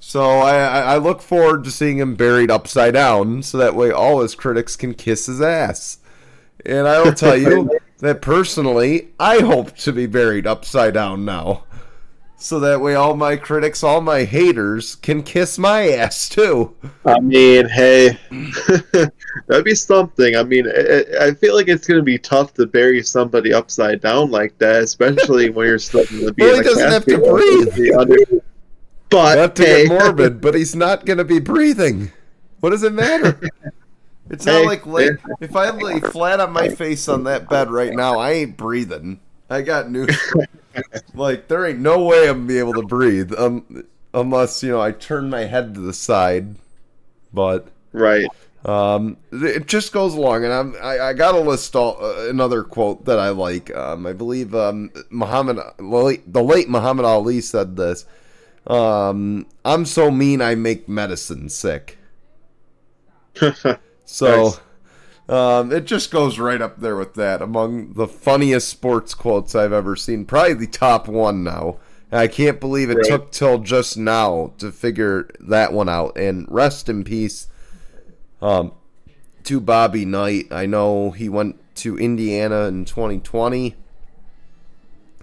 So 0.00 0.22
I, 0.22 0.94
I 0.94 0.96
look 0.96 1.22
forward 1.22 1.62
to 1.64 1.70
seeing 1.70 1.98
him 1.98 2.16
buried 2.16 2.50
upside 2.50 2.94
down, 2.94 3.44
so 3.44 3.58
that 3.58 3.76
way 3.76 3.92
all 3.92 4.20
his 4.20 4.34
critics 4.34 4.74
can 4.74 4.94
kiss 4.94 5.26
his 5.26 5.40
ass. 5.40 5.98
And 6.66 6.88
I 6.88 7.00
will 7.00 7.12
tell 7.12 7.36
you 7.36 7.78
that 7.98 8.20
personally, 8.22 9.10
I 9.20 9.38
hope 9.38 9.76
to 9.76 9.92
be 9.92 10.06
buried 10.06 10.48
upside 10.48 10.94
down 10.94 11.24
now, 11.24 11.64
so 12.40 12.60
that 12.60 12.80
way 12.80 12.94
all 12.94 13.16
my 13.16 13.36
critics, 13.36 13.82
all 13.82 14.00
my 14.00 14.22
haters, 14.22 14.94
can 14.94 15.24
kiss 15.24 15.58
my 15.58 15.88
ass 15.88 16.28
too. 16.28 16.74
I 17.04 17.18
mean, 17.18 17.68
hey, 17.68 18.16
that'd 19.48 19.64
be 19.64 19.74
something. 19.74 20.36
I 20.36 20.44
mean, 20.44 20.66
I, 20.68 21.26
I 21.26 21.34
feel 21.34 21.56
like 21.56 21.66
it's 21.66 21.86
going 21.86 21.98
to 21.98 22.04
be 22.04 22.16
tough 22.16 22.54
to 22.54 22.66
bury 22.66 23.02
somebody 23.02 23.52
upside 23.52 24.00
down 24.00 24.30
like 24.30 24.56
that, 24.58 24.82
especially 24.84 25.50
when 25.50 25.66
you're 25.66 25.80
still 25.80 26.06
going 26.06 26.26
to 26.26 26.32
be. 26.32 26.44
Well, 26.44 26.56
in 26.56 26.62
he 26.62 26.68
doesn't 26.68 26.90
have 26.92 27.04
to 27.06 27.18
breathe. 27.18 27.96
Under- 27.98 28.42
But 29.10 29.34
Not 29.34 29.56
to 29.56 29.64
hey, 29.64 29.88
get 29.88 29.98
morbid, 29.98 30.40
but 30.40 30.54
he's 30.54 30.76
not 30.76 31.06
going 31.06 31.18
to 31.18 31.24
be 31.24 31.40
breathing. 31.40 32.12
What 32.60 32.70
does 32.70 32.84
it 32.84 32.92
matter? 32.92 33.40
It's 34.30 34.44
not 34.44 34.60
Hey, 34.60 34.66
like 34.66 34.86
lay, 34.86 35.08
if 35.40 35.56
I 35.56 35.70
lay 35.70 36.00
flat 36.00 36.38
on 36.38 36.52
my 36.52 36.68
face 36.68 37.08
on 37.08 37.24
that 37.24 37.48
bed 37.48 37.70
right 37.70 37.94
now, 37.94 38.18
I 38.18 38.32
ain't 38.32 38.58
breathing. 38.58 39.20
I 39.48 39.62
got 39.62 39.90
news. 39.90 40.14
like 41.14 41.48
there 41.48 41.66
ain't 41.66 41.80
no 41.80 42.04
way 42.04 42.28
I'm 42.28 42.38
gonna 42.38 42.48
be 42.48 42.58
able 42.58 42.74
to 42.74 42.82
breathe, 42.82 43.32
um, 43.36 43.84
unless 44.14 44.62
you 44.62 44.70
know 44.70 44.80
I 44.80 44.92
turn 44.92 45.30
my 45.30 45.44
head 45.44 45.74
to 45.74 45.80
the 45.80 45.92
side. 45.92 46.54
But 47.32 47.68
right. 47.92 48.26
um, 48.64 49.16
it 49.30 49.66
just 49.66 49.92
goes 49.92 50.14
along, 50.14 50.44
and 50.44 50.52
I'm 50.52 50.76
I, 50.82 51.00
I 51.00 51.12
got 51.12 51.32
to 51.32 51.40
list 51.40 51.76
all, 51.76 52.02
uh, 52.02 52.28
another 52.28 52.62
quote 52.62 53.04
that 53.04 53.18
I 53.18 53.30
like. 53.30 53.74
Um, 53.74 54.06
I 54.06 54.12
believe 54.12 54.54
um, 54.54 54.90
Muhammad 55.10 55.58
the 55.78 56.42
late 56.42 56.68
Muhammad 56.68 57.04
Ali 57.04 57.40
said 57.40 57.76
this. 57.76 58.04
Um, 58.66 59.46
I'm 59.64 59.86
so 59.86 60.10
mean 60.10 60.42
I 60.42 60.54
make 60.54 60.88
medicine 60.88 61.48
sick. 61.48 61.98
So, 64.10 64.44
Nice. 64.44 64.60
Um, 65.28 65.72
it 65.72 65.84
just 65.84 66.10
goes 66.10 66.38
right 66.38 66.60
up 66.60 66.80
there 66.80 66.96
with 66.96 67.14
that 67.14 67.42
among 67.42 67.94
the 67.94 68.08
funniest 68.08 68.68
sports 68.68 69.14
quotes 69.14 69.54
I've 69.54 69.72
ever 69.72 69.94
seen. 69.96 70.24
Probably 70.24 70.54
the 70.54 70.66
top 70.66 71.08
one 71.08 71.44
now. 71.44 71.76
I 72.10 72.26
can't 72.26 72.58
believe 72.58 72.88
it 72.88 72.96
Right. 72.96 73.04
took 73.06 73.30
till 73.32 73.58
just 73.58 73.98
now 73.98 74.54
to 74.58 74.72
figure 74.72 75.28
that 75.40 75.72
one 75.74 75.88
out. 75.90 76.16
And 76.16 76.46
rest 76.48 76.88
in 76.88 77.04
peace, 77.04 77.48
um, 78.40 78.72
to 79.44 79.60
Bobby 79.60 80.04
Knight. 80.04 80.46
I 80.50 80.64
know 80.66 81.10
he 81.10 81.28
went 81.28 81.56
to 81.76 81.98
Indiana 81.98 82.62
in 82.64 82.84
2020. 82.86 83.74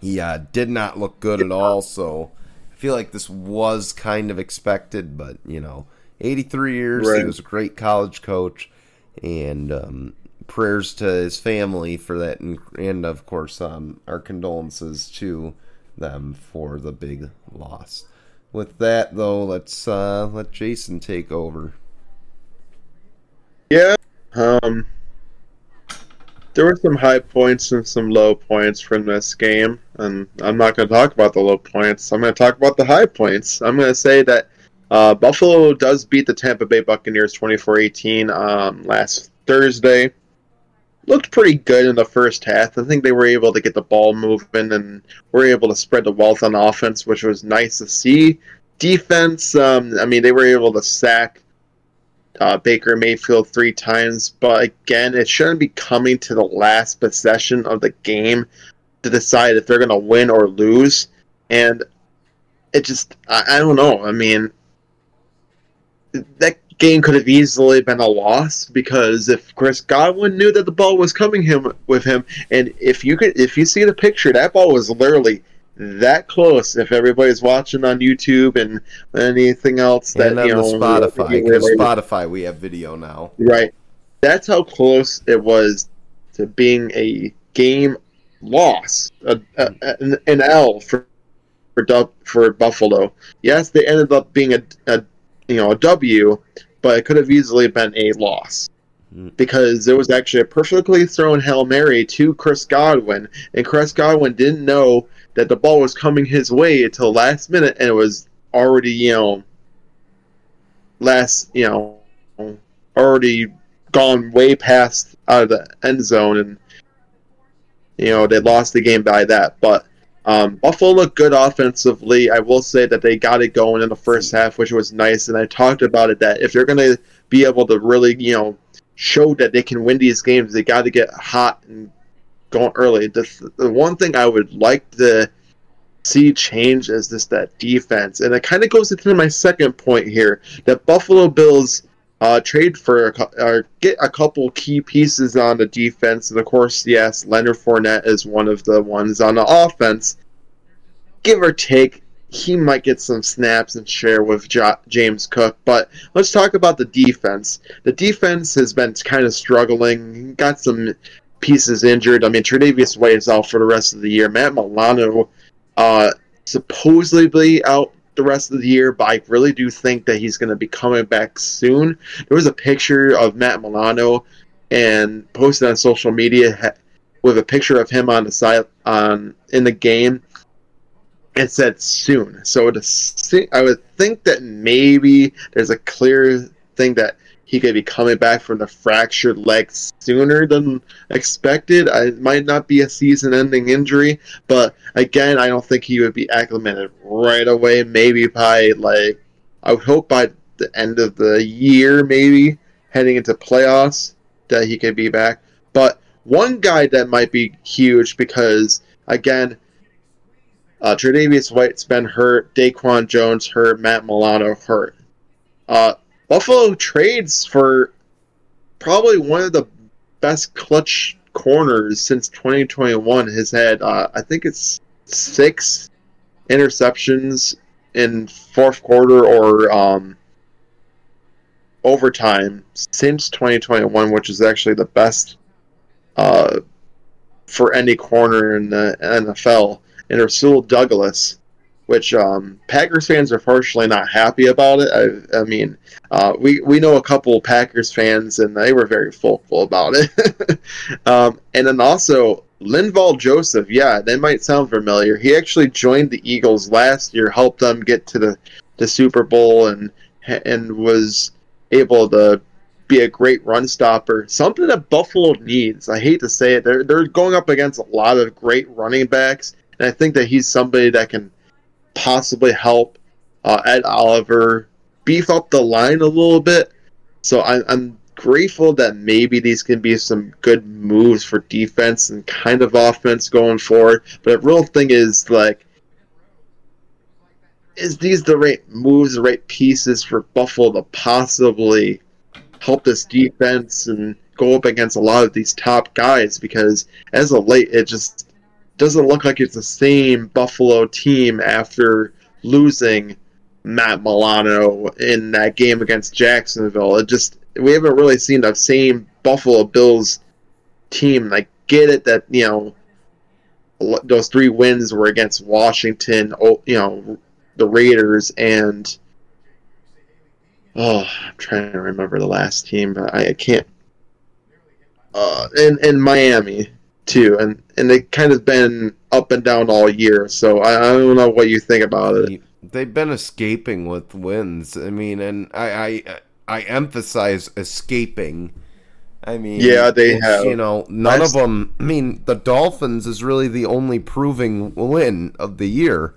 He 0.01 0.19
uh, 0.19 0.39
did 0.51 0.69
not 0.69 0.99
look 0.99 1.19
good 1.19 1.41
at 1.41 1.51
all. 1.51 1.81
So 1.81 2.31
I 2.71 2.75
feel 2.75 2.93
like 2.93 3.11
this 3.11 3.29
was 3.29 3.91
kind 3.93 4.29
of 4.29 4.37
expected, 4.37 5.17
but 5.17 5.37
you 5.45 5.59
know, 5.59 5.87
83 6.21 6.75
years. 6.75 7.17
He 7.17 7.23
was 7.23 7.39
a 7.39 7.43
great 7.43 7.75
college 7.75 8.21
coach, 8.21 8.69
and 9.23 9.71
um, 9.71 10.13
prayers 10.47 10.93
to 10.95 11.05
his 11.05 11.39
family 11.39 11.97
for 11.97 12.17
that, 12.19 12.39
and, 12.39 12.59
and 12.77 13.05
of 13.05 13.25
course, 13.25 13.61
um, 13.61 13.99
our 14.07 14.19
condolences 14.19 15.09
to 15.11 15.53
them 15.97 16.33
for 16.33 16.79
the 16.79 16.91
big 16.91 17.29
loss. 17.51 18.05
With 18.51 18.77
that, 18.77 19.15
though, 19.15 19.43
let's 19.43 19.87
uh, 19.87 20.27
let 20.27 20.51
Jason 20.51 20.99
take 20.99 21.31
over. 21.31 21.73
Yeah. 23.69 23.95
Um, 24.33 24.85
there 26.53 26.65
were 26.65 26.77
some 26.77 26.95
high 26.95 27.19
points 27.19 27.71
and 27.73 27.85
some 27.85 28.09
low 28.09 28.35
points 28.35 28.79
from 28.79 29.05
this 29.05 29.35
game, 29.35 29.79
and 29.95 30.27
I'm 30.41 30.57
not 30.57 30.75
going 30.75 30.87
to 30.87 30.93
talk 30.93 31.13
about 31.13 31.33
the 31.33 31.41
low 31.41 31.57
points. 31.57 32.11
I'm 32.11 32.21
going 32.21 32.33
to 32.33 32.37
talk 32.37 32.55
about 32.55 32.77
the 32.77 32.85
high 32.85 33.05
points. 33.05 33.61
I'm 33.61 33.75
going 33.75 33.89
to 33.89 33.95
say 33.95 34.23
that 34.23 34.49
uh, 34.91 35.15
Buffalo 35.15 35.73
does 35.73 36.05
beat 36.05 36.25
the 36.25 36.33
Tampa 36.33 36.65
Bay 36.65 36.81
Buccaneers 36.81 37.33
24-18 37.37 38.29
um, 38.33 38.83
last 38.83 39.31
Thursday. 39.47 40.11
looked 41.07 41.31
pretty 41.31 41.55
good 41.55 41.85
in 41.85 41.95
the 41.95 42.05
first 42.05 42.43
half. 42.43 42.77
I 42.77 42.83
think 42.83 43.03
they 43.03 43.11
were 43.11 43.25
able 43.25 43.51
to 43.53 43.61
get 43.61 43.73
the 43.73 43.81
ball 43.81 44.13
moving 44.13 44.71
and 44.71 45.01
were 45.31 45.45
able 45.45 45.69
to 45.69 45.75
spread 45.75 46.03
the 46.03 46.11
wealth 46.11 46.43
on 46.43 46.55
offense, 46.55 47.07
which 47.07 47.23
was 47.23 47.43
nice 47.43 47.79
to 47.79 47.87
see. 47.87 48.39
Defense, 48.77 49.55
um, 49.55 49.97
I 49.99 50.05
mean, 50.05 50.21
they 50.21 50.31
were 50.31 50.45
able 50.45 50.73
to 50.73 50.83
sack 50.83 51.41
uh, 52.39 52.57
Baker 52.57 52.95
Mayfield 52.95 53.47
three 53.47 53.71
times, 53.71 54.31
but 54.39 54.63
again, 54.63 55.15
it 55.15 55.27
shouldn't 55.27 55.59
be 55.59 55.69
coming 55.69 56.19
to 56.19 56.35
the 56.35 56.43
last 56.43 56.99
possession 56.99 57.65
of 57.65 57.81
the 57.81 57.91
game 58.03 58.45
to 59.03 59.09
decide 59.09 59.55
if 59.55 59.65
they're 59.65 59.79
going 59.79 59.89
to 59.89 59.97
win 59.97 60.29
or 60.29 60.47
lose. 60.47 61.07
And 61.49 61.83
it 62.73 62.83
just, 62.83 63.15
I, 63.29 63.43
I 63.47 63.59
don't 63.59 63.75
know. 63.75 64.03
I 64.05 64.11
mean, 64.11 64.51
that 66.37 66.57
game 66.77 67.01
could 67.01 67.15
have 67.15 67.27
easily 67.27 67.81
been 67.81 67.99
a 67.99 68.07
loss 68.07 68.65
because 68.65 69.29
if 69.29 69.53
Chris 69.55 69.81
Godwin 69.81 70.37
knew 70.37 70.51
that 70.51 70.65
the 70.65 70.71
ball 70.71 70.97
was 70.97 71.13
coming 71.13 71.41
him 71.41 71.71
with 71.87 72.03
him, 72.03 72.25
and 72.51 72.73
if 72.79 73.03
you 73.03 73.17
could, 73.17 73.39
if 73.39 73.57
you 73.57 73.65
see 73.65 73.83
the 73.83 73.93
picture, 73.93 74.33
that 74.33 74.53
ball 74.53 74.73
was 74.73 74.89
literally 74.89 75.43
that 75.77 76.27
close. 76.27 76.75
If 76.75 76.91
everybody's 76.91 77.41
watching 77.41 77.83
on 77.85 77.99
YouTube 77.99 78.59
and 78.59 78.81
anything 79.15 79.79
else 79.79 80.13
that 80.13 80.31
and 80.31 80.39
on 80.39 80.47
you 80.47 80.55
know, 80.55 80.71
the 80.71 80.77
Spotify, 80.77 81.29
because 81.29 81.69
Spotify 81.77 82.29
we 82.29 82.41
have 82.43 82.57
video 82.57 82.95
now. 82.95 83.31
right? 83.37 83.73
That's 84.21 84.47
how 84.47 84.63
close 84.63 85.21
it 85.27 85.41
was 85.41 85.89
to 86.33 86.47
being 86.47 86.91
a 86.91 87.33
game 87.53 87.97
loss, 88.41 89.11
a, 89.25 89.39
a, 89.57 89.73
an, 89.99 90.17
an 90.27 90.41
L 90.41 90.79
for 90.79 91.07
for, 91.73 92.09
for 92.23 92.53
Buffalo. 92.53 93.11
Yes, 93.41 93.69
they 93.69 93.85
ended 93.85 94.11
up 94.13 94.31
being 94.33 94.53
a, 94.53 94.63
a 94.87 95.03
you 95.47 95.57
know 95.57 95.71
a 95.71 95.75
W, 95.75 96.37
but 96.81 96.97
it 96.97 97.05
could 97.05 97.17
have 97.17 97.31
easily 97.31 97.67
been 97.67 97.93
a 97.97 98.11
loss 98.13 98.69
Mm. 99.15 99.35
because 99.37 99.85
there 99.85 99.95
was 99.95 100.09
actually 100.09 100.41
a 100.41 100.45
perfectly 100.45 101.05
thrown 101.05 101.39
hail 101.39 101.63
mary 101.63 102.03
to 102.05 102.33
Chris 102.33 102.65
Godwin, 102.65 103.29
and 103.53 103.65
Chris 103.65 103.93
Godwin 103.93 104.33
didn't 104.33 104.65
know 104.65 105.07
that 105.35 105.47
the 105.47 105.55
ball 105.55 105.79
was 105.79 105.93
coming 105.93 106.25
his 106.25 106.51
way 106.51 106.83
until 106.83 107.13
last 107.13 107.49
minute, 107.49 107.77
and 107.79 107.87
it 107.87 107.93
was 107.93 108.27
already 108.53 108.91
you 108.91 109.13
know 109.13 109.43
last 110.99 111.49
you 111.53 111.67
know 111.67 112.57
already 112.97 113.47
gone 113.91 114.31
way 114.31 114.55
past 114.55 115.15
out 115.27 115.43
of 115.43 115.49
the 115.49 115.67
end 115.83 116.03
zone, 116.03 116.37
and 116.37 116.57
you 117.97 118.09
know 118.09 118.27
they 118.27 118.39
lost 118.39 118.73
the 118.73 118.81
game 118.81 119.03
by 119.03 119.23
that, 119.25 119.59
but. 119.61 119.85
Um, 120.25 120.55
Buffalo 120.55 120.91
looked 120.91 121.15
good 121.15 121.33
offensively. 121.33 122.31
I 122.31 122.39
will 122.39 122.61
say 122.61 122.85
that 122.87 123.01
they 123.01 123.15
got 123.15 123.41
it 123.41 123.53
going 123.53 123.83
in 123.83 123.89
the 123.89 123.95
first 123.95 124.31
half, 124.31 124.57
which 124.57 124.71
was 124.71 124.91
nice. 124.91 125.27
And 125.27 125.37
I 125.37 125.45
talked 125.45 125.83
about 125.83 126.09
it 126.09 126.19
that 126.19 126.41
if 126.41 126.51
they're 126.51 126.65
going 126.65 126.79
to 126.79 126.97
be 127.29 127.45
able 127.45 127.67
to 127.67 127.79
really, 127.79 128.15
you 128.17 128.33
know, 128.33 128.57
show 128.95 129.35
that 129.35 129.51
they 129.51 129.61
can 129.61 129.83
win 129.83 129.97
these 129.97 130.21
games, 130.21 130.53
they 130.53 130.63
got 130.63 130.83
to 130.83 130.89
get 130.89 131.09
hot 131.13 131.63
and 131.67 131.91
going 132.49 132.71
early. 132.75 133.07
The, 133.07 133.51
the 133.57 133.69
one 133.69 133.95
thing 133.97 134.15
I 134.15 134.25
would 134.25 134.53
like 134.53 134.89
to 134.91 135.29
see 136.03 136.31
change 136.33 136.89
is 136.89 137.09
this 137.09 137.25
that 137.25 137.57
defense, 137.59 138.19
and 138.19 138.33
it 138.33 138.43
kind 138.43 138.63
of 138.63 138.69
goes 138.69 138.91
into 138.91 139.13
my 139.13 139.27
second 139.27 139.73
point 139.73 140.07
here 140.07 140.41
that 140.65 140.85
Buffalo 140.85 141.27
Bills 141.27 141.83
uh, 142.25 142.39
trade 142.39 142.75
for 142.75 143.13
get 143.81 143.97
a 144.01 144.09
couple 144.09 144.49
key 144.51 144.81
pieces 144.81 145.35
on 145.35 145.57
the 145.57 145.67
defense, 145.67 146.31
and 146.31 146.39
of 146.39 146.45
course, 146.45 146.85
yes, 146.87 147.23
Leonard 147.25 147.55
Fournette 147.55 148.07
is 148.07 148.25
one 148.25 148.47
of 148.47 148.63
the 148.63 148.81
ones 148.81 149.21
on 149.21 149.35
the 149.35 149.45
offense. 149.47 150.17
Give 151.21 151.39
or 151.39 151.51
take, 151.51 152.01
he 152.29 152.55
might 152.55 152.83
get 152.83 152.99
some 152.99 153.21
snaps 153.21 153.75
and 153.75 153.87
share 153.87 154.23
with 154.23 154.49
jo- 154.49 154.77
James 154.87 155.27
Cook. 155.27 155.55
But 155.65 155.91
let's 156.15 156.31
talk 156.31 156.55
about 156.55 156.79
the 156.79 156.85
defense. 156.85 157.59
The 157.83 157.93
defense 157.93 158.55
has 158.55 158.73
been 158.73 158.93
kind 158.93 159.23
of 159.23 159.33
struggling. 159.33 160.33
Got 160.33 160.59
some 160.59 160.95
pieces 161.41 161.83
injured. 161.83 162.23
I 162.23 162.29
mean, 162.29 162.41
Tre'Davious 162.41 162.97
White 162.97 163.17
is 163.17 163.29
out 163.29 163.47
for 163.47 163.59
the 163.59 163.65
rest 163.65 163.93
of 163.93 164.01
the 164.01 164.09
year. 164.09 164.29
Matt 164.29 164.55
Milano, 164.55 165.29
uh, 165.77 166.09
supposedly 166.45 167.63
out 167.65 167.93
the 168.15 168.23
rest 168.23 168.51
of 168.51 168.61
the 168.61 168.67
year, 168.67 168.91
but 168.91 169.09
I 169.09 169.21
really 169.27 169.51
do 169.51 169.69
think 169.69 170.05
that 170.05 170.17
he's 170.17 170.37
going 170.37 170.49
to 170.49 170.55
be 170.55 170.67
coming 170.67 171.05
back 171.05 171.37
soon. 171.39 171.97
There 172.27 172.35
was 172.35 172.47
a 172.47 172.53
picture 172.53 173.17
of 173.17 173.35
Matt 173.35 173.61
Milano 173.61 174.25
and 174.71 175.31
posted 175.33 175.69
on 175.69 175.75
social 175.75 176.11
media 176.11 176.75
with 177.21 177.37
a 177.37 177.43
picture 177.43 177.79
of 177.79 177.89
him 177.89 178.09
on 178.09 178.23
the 178.23 178.31
side 178.31 178.65
on 178.85 179.35
in 179.49 179.63
the 179.63 179.71
game. 179.71 180.21
It 181.35 181.51
said 181.51 181.81
soon, 181.81 182.45
so 182.45 182.69
I 182.69 183.61
would 183.61 183.97
think 183.97 184.23
that 184.23 184.41
maybe 184.41 185.33
there's 185.51 185.69
a 185.69 185.77
clear 185.79 186.39
thing 186.77 186.93
that 186.93 187.17
he 187.45 187.59
could 187.59 187.75
be 187.75 187.83
coming 187.83 188.17
back 188.17 188.41
from 188.41 188.57
the 188.57 188.67
fractured 188.67 189.37
leg 189.37 189.71
sooner 189.71 190.47
than 190.47 190.81
expected. 191.11 191.87
I, 191.87 192.07
it 192.07 192.19
might 192.19 192.43
not 192.43 192.67
be 192.67 192.81
a 192.81 192.89
season-ending 192.89 193.69
injury, 193.69 194.19
but 194.47 194.75
again, 194.95 195.37
I 195.37 195.47
don't 195.47 195.63
think 195.63 195.83
he 195.83 195.99
would 195.99 196.13
be 196.13 196.29
acclimated 196.31 196.91
right 197.03 197.47
away. 197.47 197.83
Maybe 197.83 198.25
by 198.27 198.71
like, 198.77 199.23
I 199.61 199.73
would 199.73 199.83
hope 199.83 200.09
by 200.09 200.31
the 200.57 200.71
end 200.75 200.99
of 200.99 201.15
the 201.15 201.45
year, 201.45 202.03
maybe 202.03 202.57
heading 202.89 203.15
into 203.15 203.35
playoffs, 203.35 204.15
that 204.47 204.67
he 204.67 204.77
could 204.77 204.95
be 204.95 205.09
back. 205.09 205.43
But 205.73 206.01
one 206.23 206.59
guy 206.59 206.87
that 206.87 207.09
might 207.09 207.31
be 207.31 207.55
huge 207.63 208.17
because 208.17 208.81
again, 209.07 209.57
uh, 210.81 210.95
Tre'Davious 210.95 211.51
White's 211.51 211.83
been 211.83 212.05
hurt, 212.05 212.53
Daquan 212.55 213.07
Jones 213.07 213.47
hurt, 213.47 213.79
Matt 213.79 214.05
Milano 214.05 214.55
hurt. 214.55 214.95
Uh, 215.67 215.95
Buffalo 216.27 216.73
trades 216.75 217.45
for 217.45 217.91
probably 218.79 219.17
one 219.17 219.41
of 219.41 219.53
the 219.53 219.67
best 220.21 220.53
clutch 220.53 221.17
corners 221.33 222.01
since 222.01 222.27
2021 222.29 223.27
has 223.27 223.51
had 223.51 223.81
uh, 223.81 224.07
I 224.13 224.21
think 224.21 224.45
it's 224.45 224.79
six 225.05 225.89
interceptions 226.49 227.55
in 227.93 228.27
fourth 228.27 228.81
quarter 228.83 229.25
or 229.25 229.71
um, 229.71 230.17
overtime 231.83 232.63
since 232.73 233.29
2021, 233.29 234.11
which 234.11 234.29
is 234.29 234.41
actually 234.41 234.75
the 234.75 234.85
best 234.85 235.37
uh, 236.17 236.59
for 237.47 237.73
any 237.73 237.95
corner 237.95 238.57
in 238.57 238.69
the 238.69 238.97
NFL. 239.01 239.79
And 240.09 240.19
Rasul 240.19 240.61
Douglas, 240.61 241.39
which 241.87 242.13
um, 242.13 242.59
Packers 242.67 243.07
fans 243.07 243.31
are 243.31 243.39
partially 243.39 243.87
not 243.87 244.09
happy 244.09 244.47
about 244.47 244.79
it. 244.79 244.89
I, 245.33 245.39
I 245.39 245.43
mean, 245.43 245.77
uh, 246.11 246.33
we 246.39 246.61
we 246.61 246.79
know 246.79 246.97
a 246.97 247.01
couple 247.01 247.39
Packers 247.41 247.93
fans, 247.93 248.39
and 248.39 248.55
they 248.55 248.73
were 248.73 248.87
very 248.87 249.11
vocal 249.11 249.63
about 249.63 249.93
it. 249.95 250.59
um, 251.05 251.39
and 251.53 251.67
then 251.67 251.79
also 251.79 252.43
Linval 252.61 253.17
Joseph, 253.19 253.69
yeah, 253.69 254.01
that 254.01 254.19
might 254.19 254.43
sound 254.43 254.69
familiar. 254.69 255.17
He 255.17 255.35
actually 255.35 255.69
joined 255.69 256.09
the 256.09 256.21
Eagles 256.29 256.71
last 256.71 257.13
year, 257.13 257.29
helped 257.29 257.59
them 257.59 257.81
get 257.81 258.07
to 258.07 258.19
the, 258.19 258.37
the 258.77 258.87
Super 258.87 259.23
Bowl, 259.23 259.67
and 259.67 259.91
and 260.27 260.71
was 260.71 261.31
able 261.71 262.09
to 262.09 262.41
be 262.87 263.01
a 263.01 263.07
great 263.07 263.45
run 263.45 263.67
stopper. 263.67 264.25
Something 264.27 264.67
that 264.67 264.89
Buffalo 264.89 265.33
needs. 265.33 265.89
I 265.89 265.99
hate 265.99 266.19
to 266.21 266.29
say 266.29 266.55
it, 266.55 266.63
they're 266.63 266.83
they're 266.83 267.07
going 267.07 267.35
up 267.35 267.49
against 267.49 267.79
a 267.79 267.95
lot 267.95 268.17
of 268.17 268.35
great 268.35 268.69
running 268.69 269.05
backs, 269.05 269.55
and 269.79 269.87
I 269.87 269.91
think 269.91 270.15
that 270.15 270.27
he's 270.27 270.47
somebody 270.47 270.89
that 270.91 271.09
can 271.09 271.31
possibly 271.95 272.51
help 272.53 272.99
uh, 273.43 273.61
Ed 273.65 273.83
Oliver 273.83 274.67
beef 275.05 275.29
up 275.29 275.49
the 275.49 275.61
line 275.61 276.01
a 276.01 276.05
little 276.05 276.39
bit. 276.39 276.71
So 277.21 277.41
I, 277.41 277.61
I'm 277.71 277.97
grateful 278.15 278.73
that 278.73 278.95
maybe 278.95 279.39
these 279.39 279.63
can 279.63 279.79
be 279.79 279.97
some 279.97 280.33
good 280.41 280.65
moves 280.65 281.23
for 281.23 281.39
defense 281.49 282.09
and 282.09 282.25
kind 282.27 282.61
of 282.61 282.75
offense 282.75 283.29
going 283.29 283.57
forward. 283.57 284.03
But 284.23 284.41
the 284.41 284.47
real 284.47 284.63
thing 284.63 284.89
is 284.89 285.29
like, 285.29 285.65
is 287.75 287.97
these 287.97 288.23
the 288.23 288.37
right 288.37 288.67
moves, 288.69 289.15
the 289.15 289.21
right 289.21 289.45
pieces 289.47 290.03
for 290.03 290.21
Buffalo 290.33 290.71
to 290.73 290.83
possibly 290.83 292.01
help 292.59 292.83
this 292.83 293.05
defense 293.05 293.87
and 293.87 294.15
go 294.37 294.55
up 294.55 294.65
against 294.65 294.95
a 294.95 295.01
lot 295.01 295.23
of 295.23 295.33
these 295.33 295.53
top 295.53 295.93
guys? 295.93 296.39
Because 296.39 296.87
as 297.13 297.31
of 297.31 297.47
late, 297.47 297.69
it 297.71 297.85
just 297.85 298.24
doesn't 298.77 299.07
look 299.07 299.23
like 299.23 299.39
it's 299.39 299.55
the 299.55 299.63
same 299.63 300.27
Buffalo 300.27 300.85
team 300.85 301.39
after 301.39 302.13
losing 302.43 303.15
Matt 303.63 304.03
Milano 304.03 304.87
in 304.99 305.31
that 305.31 305.55
game 305.55 305.81
against 305.81 306.13
Jacksonville. 306.13 306.97
It 306.97 307.07
just 307.07 307.39
we 307.55 307.71
haven't 307.71 307.95
really 307.95 308.17
seen 308.17 308.41
the 308.41 308.53
same 308.53 309.07
Buffalo 309.23 309.63
Bills 309.63 310.19
team. 310.89 311.33
I 311.33 311.47
get 311.67 311.89
it 311.89 312.03
that 312.05 312.25
you 312.29 312.47
know 312.47 312.75
those 314.03 314.27
three 314.27 314.49
wins 314.49 314.93
were 314.93 315.07
against 315.07 315.45
Washington, 315.45 316.33
you 316.65 316.75
know, 316.75 317.17
the 317.57 317.67
Raiders, 317.67 318.31
and 318.37 318.97
oh, 320.75 321.05
I'm 321.23 321.35
trying 321.37 321.71
to 321.71 321.81
remember 321.81 322.19
the 322.19 322.27
last 322.27 322.67
team, 322.67 322.93
but 322.93 323.13
I, 323.13 323.29
I 323.29 323.33
can't. 323.33 323.67
Uh, 325.13 325.47
and 325.57 325.79
and 325.79 326.01
Miami 326.01 326.69
too, 327.05 327.37
and 327.39 327.61
and 327.77 327.89
they 327.89 328.01
kind 328.01 328.31
of 328.31 328.45
been 328.45 328.95
up 329.11 329.31
and 329.31 329.43
down 329.43 329.69
all 329.69 329.89
year. 329.89 330.27
So 330.27 330.59
I, 330.61 330.77
I 330.89 330.93
don't 330.93 331.15
know 331.15 331.29
what 331.29 331.49
you 331.49 331.59
think 331.59 331.83
about 331.83 332.15
it. 332.15 332.41
They've 332.63 332.91
been 332.93 333.11
escaping 333.11 333.85
with 333.85 334.13
wins. 334.15 334.75
I 334.77 334.89
mean, 334.89 335.19
and 335.19 335.49
I 335.53 336.03
I, 336.07 336.19
I 336.47 336.61
emphasize 336.61 337.49
escaping. 337.57 338.53
I 339.27 339.37
mean, 339.39 339.59
Yeah, 339.59 339.89
they 339.89 340.19
have. 340.19 340.45
You 340.45 340.55
know, 340.55 340.85
none 340.87 341.19
Last- 341.19 341.35
of 341.35 341.41
them. 341.41 341.73
I 341.79 341.83
mean, 341.83 342.21
the 342.25 342.35
Dolphins 342.35 343.07
is 343.07 343.23
really 343.23 343.47
the 343.47 343.65
only 343.65 343.97
proving 343.99 344.73
win 344.75 345.35
of 345.39 345.57
the 345.57 345.67
year, 345.67 346.13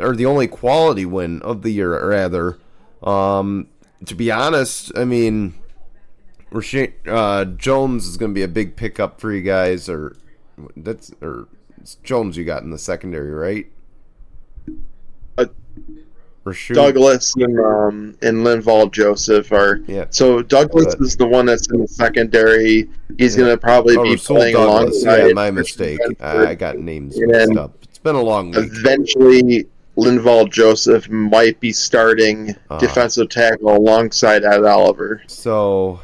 or 0.00 0.16
the 0.16 0.26
only 0.26 0.48
quality 0.48 1.06
win 1.06 1.40
of 1.42 1.62
the 1.62 1.70
year, 1.70 2.08
rather. 2.08 2.58
Um, 3.04 3.68
to 4.06 4.14
be 4.16 4.30
honest, 4.32 4.90
I 4.96 5.04
mean, 5.04 5.54
Rashawn, 6.54 6.92
uh, 7.06 7.44
Jones 7.44 8.06
is 8.06 8.16
going 8.16 8.30
to 8.30 8.34
be 8.34 8.42
a 8.42 8.48
big 8.48 8.76
pickup 8.76 9.20
for 9.20 9.32
you 9.32 9.42
guys, 9.42 9.88
or 9.88 10.16
that's 10.76 11.10
or 11.20 11.48
it's 11.80 11.96
Jones 11.96 12.36
you 12.36 12.44
got 12.44 12.62
in 12.62 12.70
the 12.70 12.78
secondary, 12.78 13.32
right? 13.32 13.66
Uh, 15.36 15.46
Douglas 16.72 17.34
and 17.36 17.58
um 17.58 18.16
and 18.22 18.44
Linval 18.46 18.92
Joseph 18.92 19.50
are 19.50 19.80
Yeah. 19.88 20.04
so 20.10 20.42
Douglas 20.42 20.94
Good. 20.94 21.06
is 21.06 21.16
the 21.16 21.26
one 21.26 21.46
that's 21.46 21.70
in 21.72 21.80
the 21.80 21.88
secondary. 21.88 22.88
He's 23.18 23.34
Yeah. 23.36 23.44
gonna 23.44 23.56
probably 23.56 23.96
Oh, 23.96 24.02
be 24.02 24.10
Rasul 24.10 24.36
playing 24.36 24.54
Douglas. 24.54 25.02
alongside 25.02 25.26
Yeah, 25.28 25.32
my 25.32 25.50
mistake. 25.50 25.98
I, 26.20 26.48
I 26.48 26.54
got 26.54 26.78
names 26.78 27.16
And 27.16 27.32
mixed 27.32 27.56
up. 27.56 27.76
It's 27.82 27.98
been 27.98 28.14
a 28.14 28.22
long 28.22 28.50
week. 28.50 28.58
Eventually, 28.74 29.66
Linval 29.96 30.50
Joseph 30.50 31.08
might 31.08 31.58
be 31.60 31.72
starting 31.72 32.54
Uh. 32.70 32.78
defensive 32.78 33.30
tackle 33.30 33.74
alongside 33.76 34.44
Ed 34.44 34.64
Oliver. 34.64 35.22
So 35.26 35.98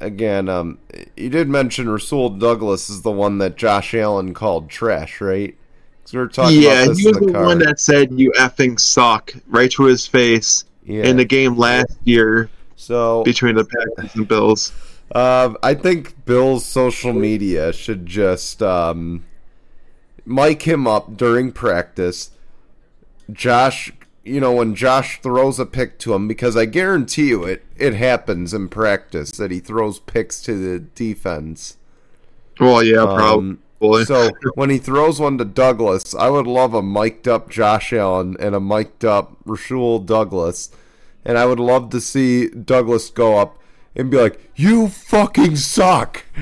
again, 0.00 0.48
um, 0.48 0.78
you 1.16 1.30
did 1.30 1.48
mention 1.48 1.88
Rasul 1.88 2.30
Douglas 2.30 2.90
is 2.90 3.02
the 3.02 3.10
one 3.10 3.38
that 3.38 3.56
Josh 3.56 3.94
Allen 3.94 4.34
called 4.34 4.68
trash, 4.68 5.20
right? 5.20 5.56
we 6.12 6.18
were 6.18 6.28
talking 6.28 6.60
yeah, 6.60 6.82
about 6.82 6.88
this 6.88 6.98
he 6.98 7.06
was 7.06 7.18
the 7.18 7.26
the 7.26 7.40
one 7.40 7.58
that 7.58 7.80
said 7.80 8.08
"you 8.12 8.30
effing 8.32 8.78
suck" 8.78 9.32
right 9.46 9.70
to 9.70 9.84
his 9.84 10.06
face 10.06 10.64
yeah. 10.84 11.04
in 11.04 11.16
the 11.16 11.24
game 11.24 11.56
last 11.56 11.96
year 12.04 12.50
so 12.76 13.22
between 13.24 13.54
the 13.54 13.64
Packers 13.64 14.14
and 14.14 14.28
Bills. 14.28 14.72
um, 15.14 15.56
I 15.62 15.74
think 15.74 16.24
Bill's 16.24 16.64
social 16.64 17.12
media 17.12 17.72
should 17.72 18.06
just 18.06 18.62
um, 18.62 19.24
mic 20.26 20.62
him 20.62 20.86
up 20.86 21.16
during 21.16 21.52
practice. 21.52 22.30
Josh, 23.30 23.92
you 24.24 24.40
know, 24.40 24.52
when 24.52 24.74
Josh 24.74 25.20
throws 25.20 25.58
a 25.58 25.66
pick 25.66 25.98
to 26.00 26.14
him, 26.14 26.28
because 26.28 26.56
I 26.56 26.64
guarantee 26.64 27.28
you 27.28 27.44
it, 27.44 27.64
it 27.76 27.94
happens 27.94 28.54
in 28.54 28.68
practice 28.68 29.32
that 29.32 29.50
he 29.50 29.58
throws 29.60 29.98
picks 29.98 30.40
to 30.42 30.54
the 30.54 30.78
defense. 30.80 31.76
Well, 32.60 32.82
yeah, 32.82 32.98
Um, 33.02 33.58
probably. 33.80 34.04
So 34.04 34.30
when 34.54 34.70
he 34.70 34.78
throws 34.78 35.18
one 35.18 35.38
to 35.38 35.44
Douglas, 35.44 36.14
I 36.14 36.28
would 36.30 36.46
love 36.46 36.72
a 36.74 36.82
mic'd 36.82 37.26
up 37.26 37.50
Josh 37.50 37.92
Allen 37.92 38.36
and 38.38 38.54
a 38.54 38.60
mic'd 38.60 39.04
up 39.04 39.36
Rasul 39.44 39.98
Douglas, 39.98 40.70
and 41.24 41.36
I 41.36 41.46
would 41.46 41.58
love 41.58 41.90
to 41.90 42.00
see 42.00 42.48
Douglas 42.48 43.10
go 43.10 43.38
up 43.38 43.58
and 43.96 44.08
be 44.10 44.18
like, 44.18 44.38
"You 44.54 44.86
fucking 44.88 45.56
suck," 45.56 46.24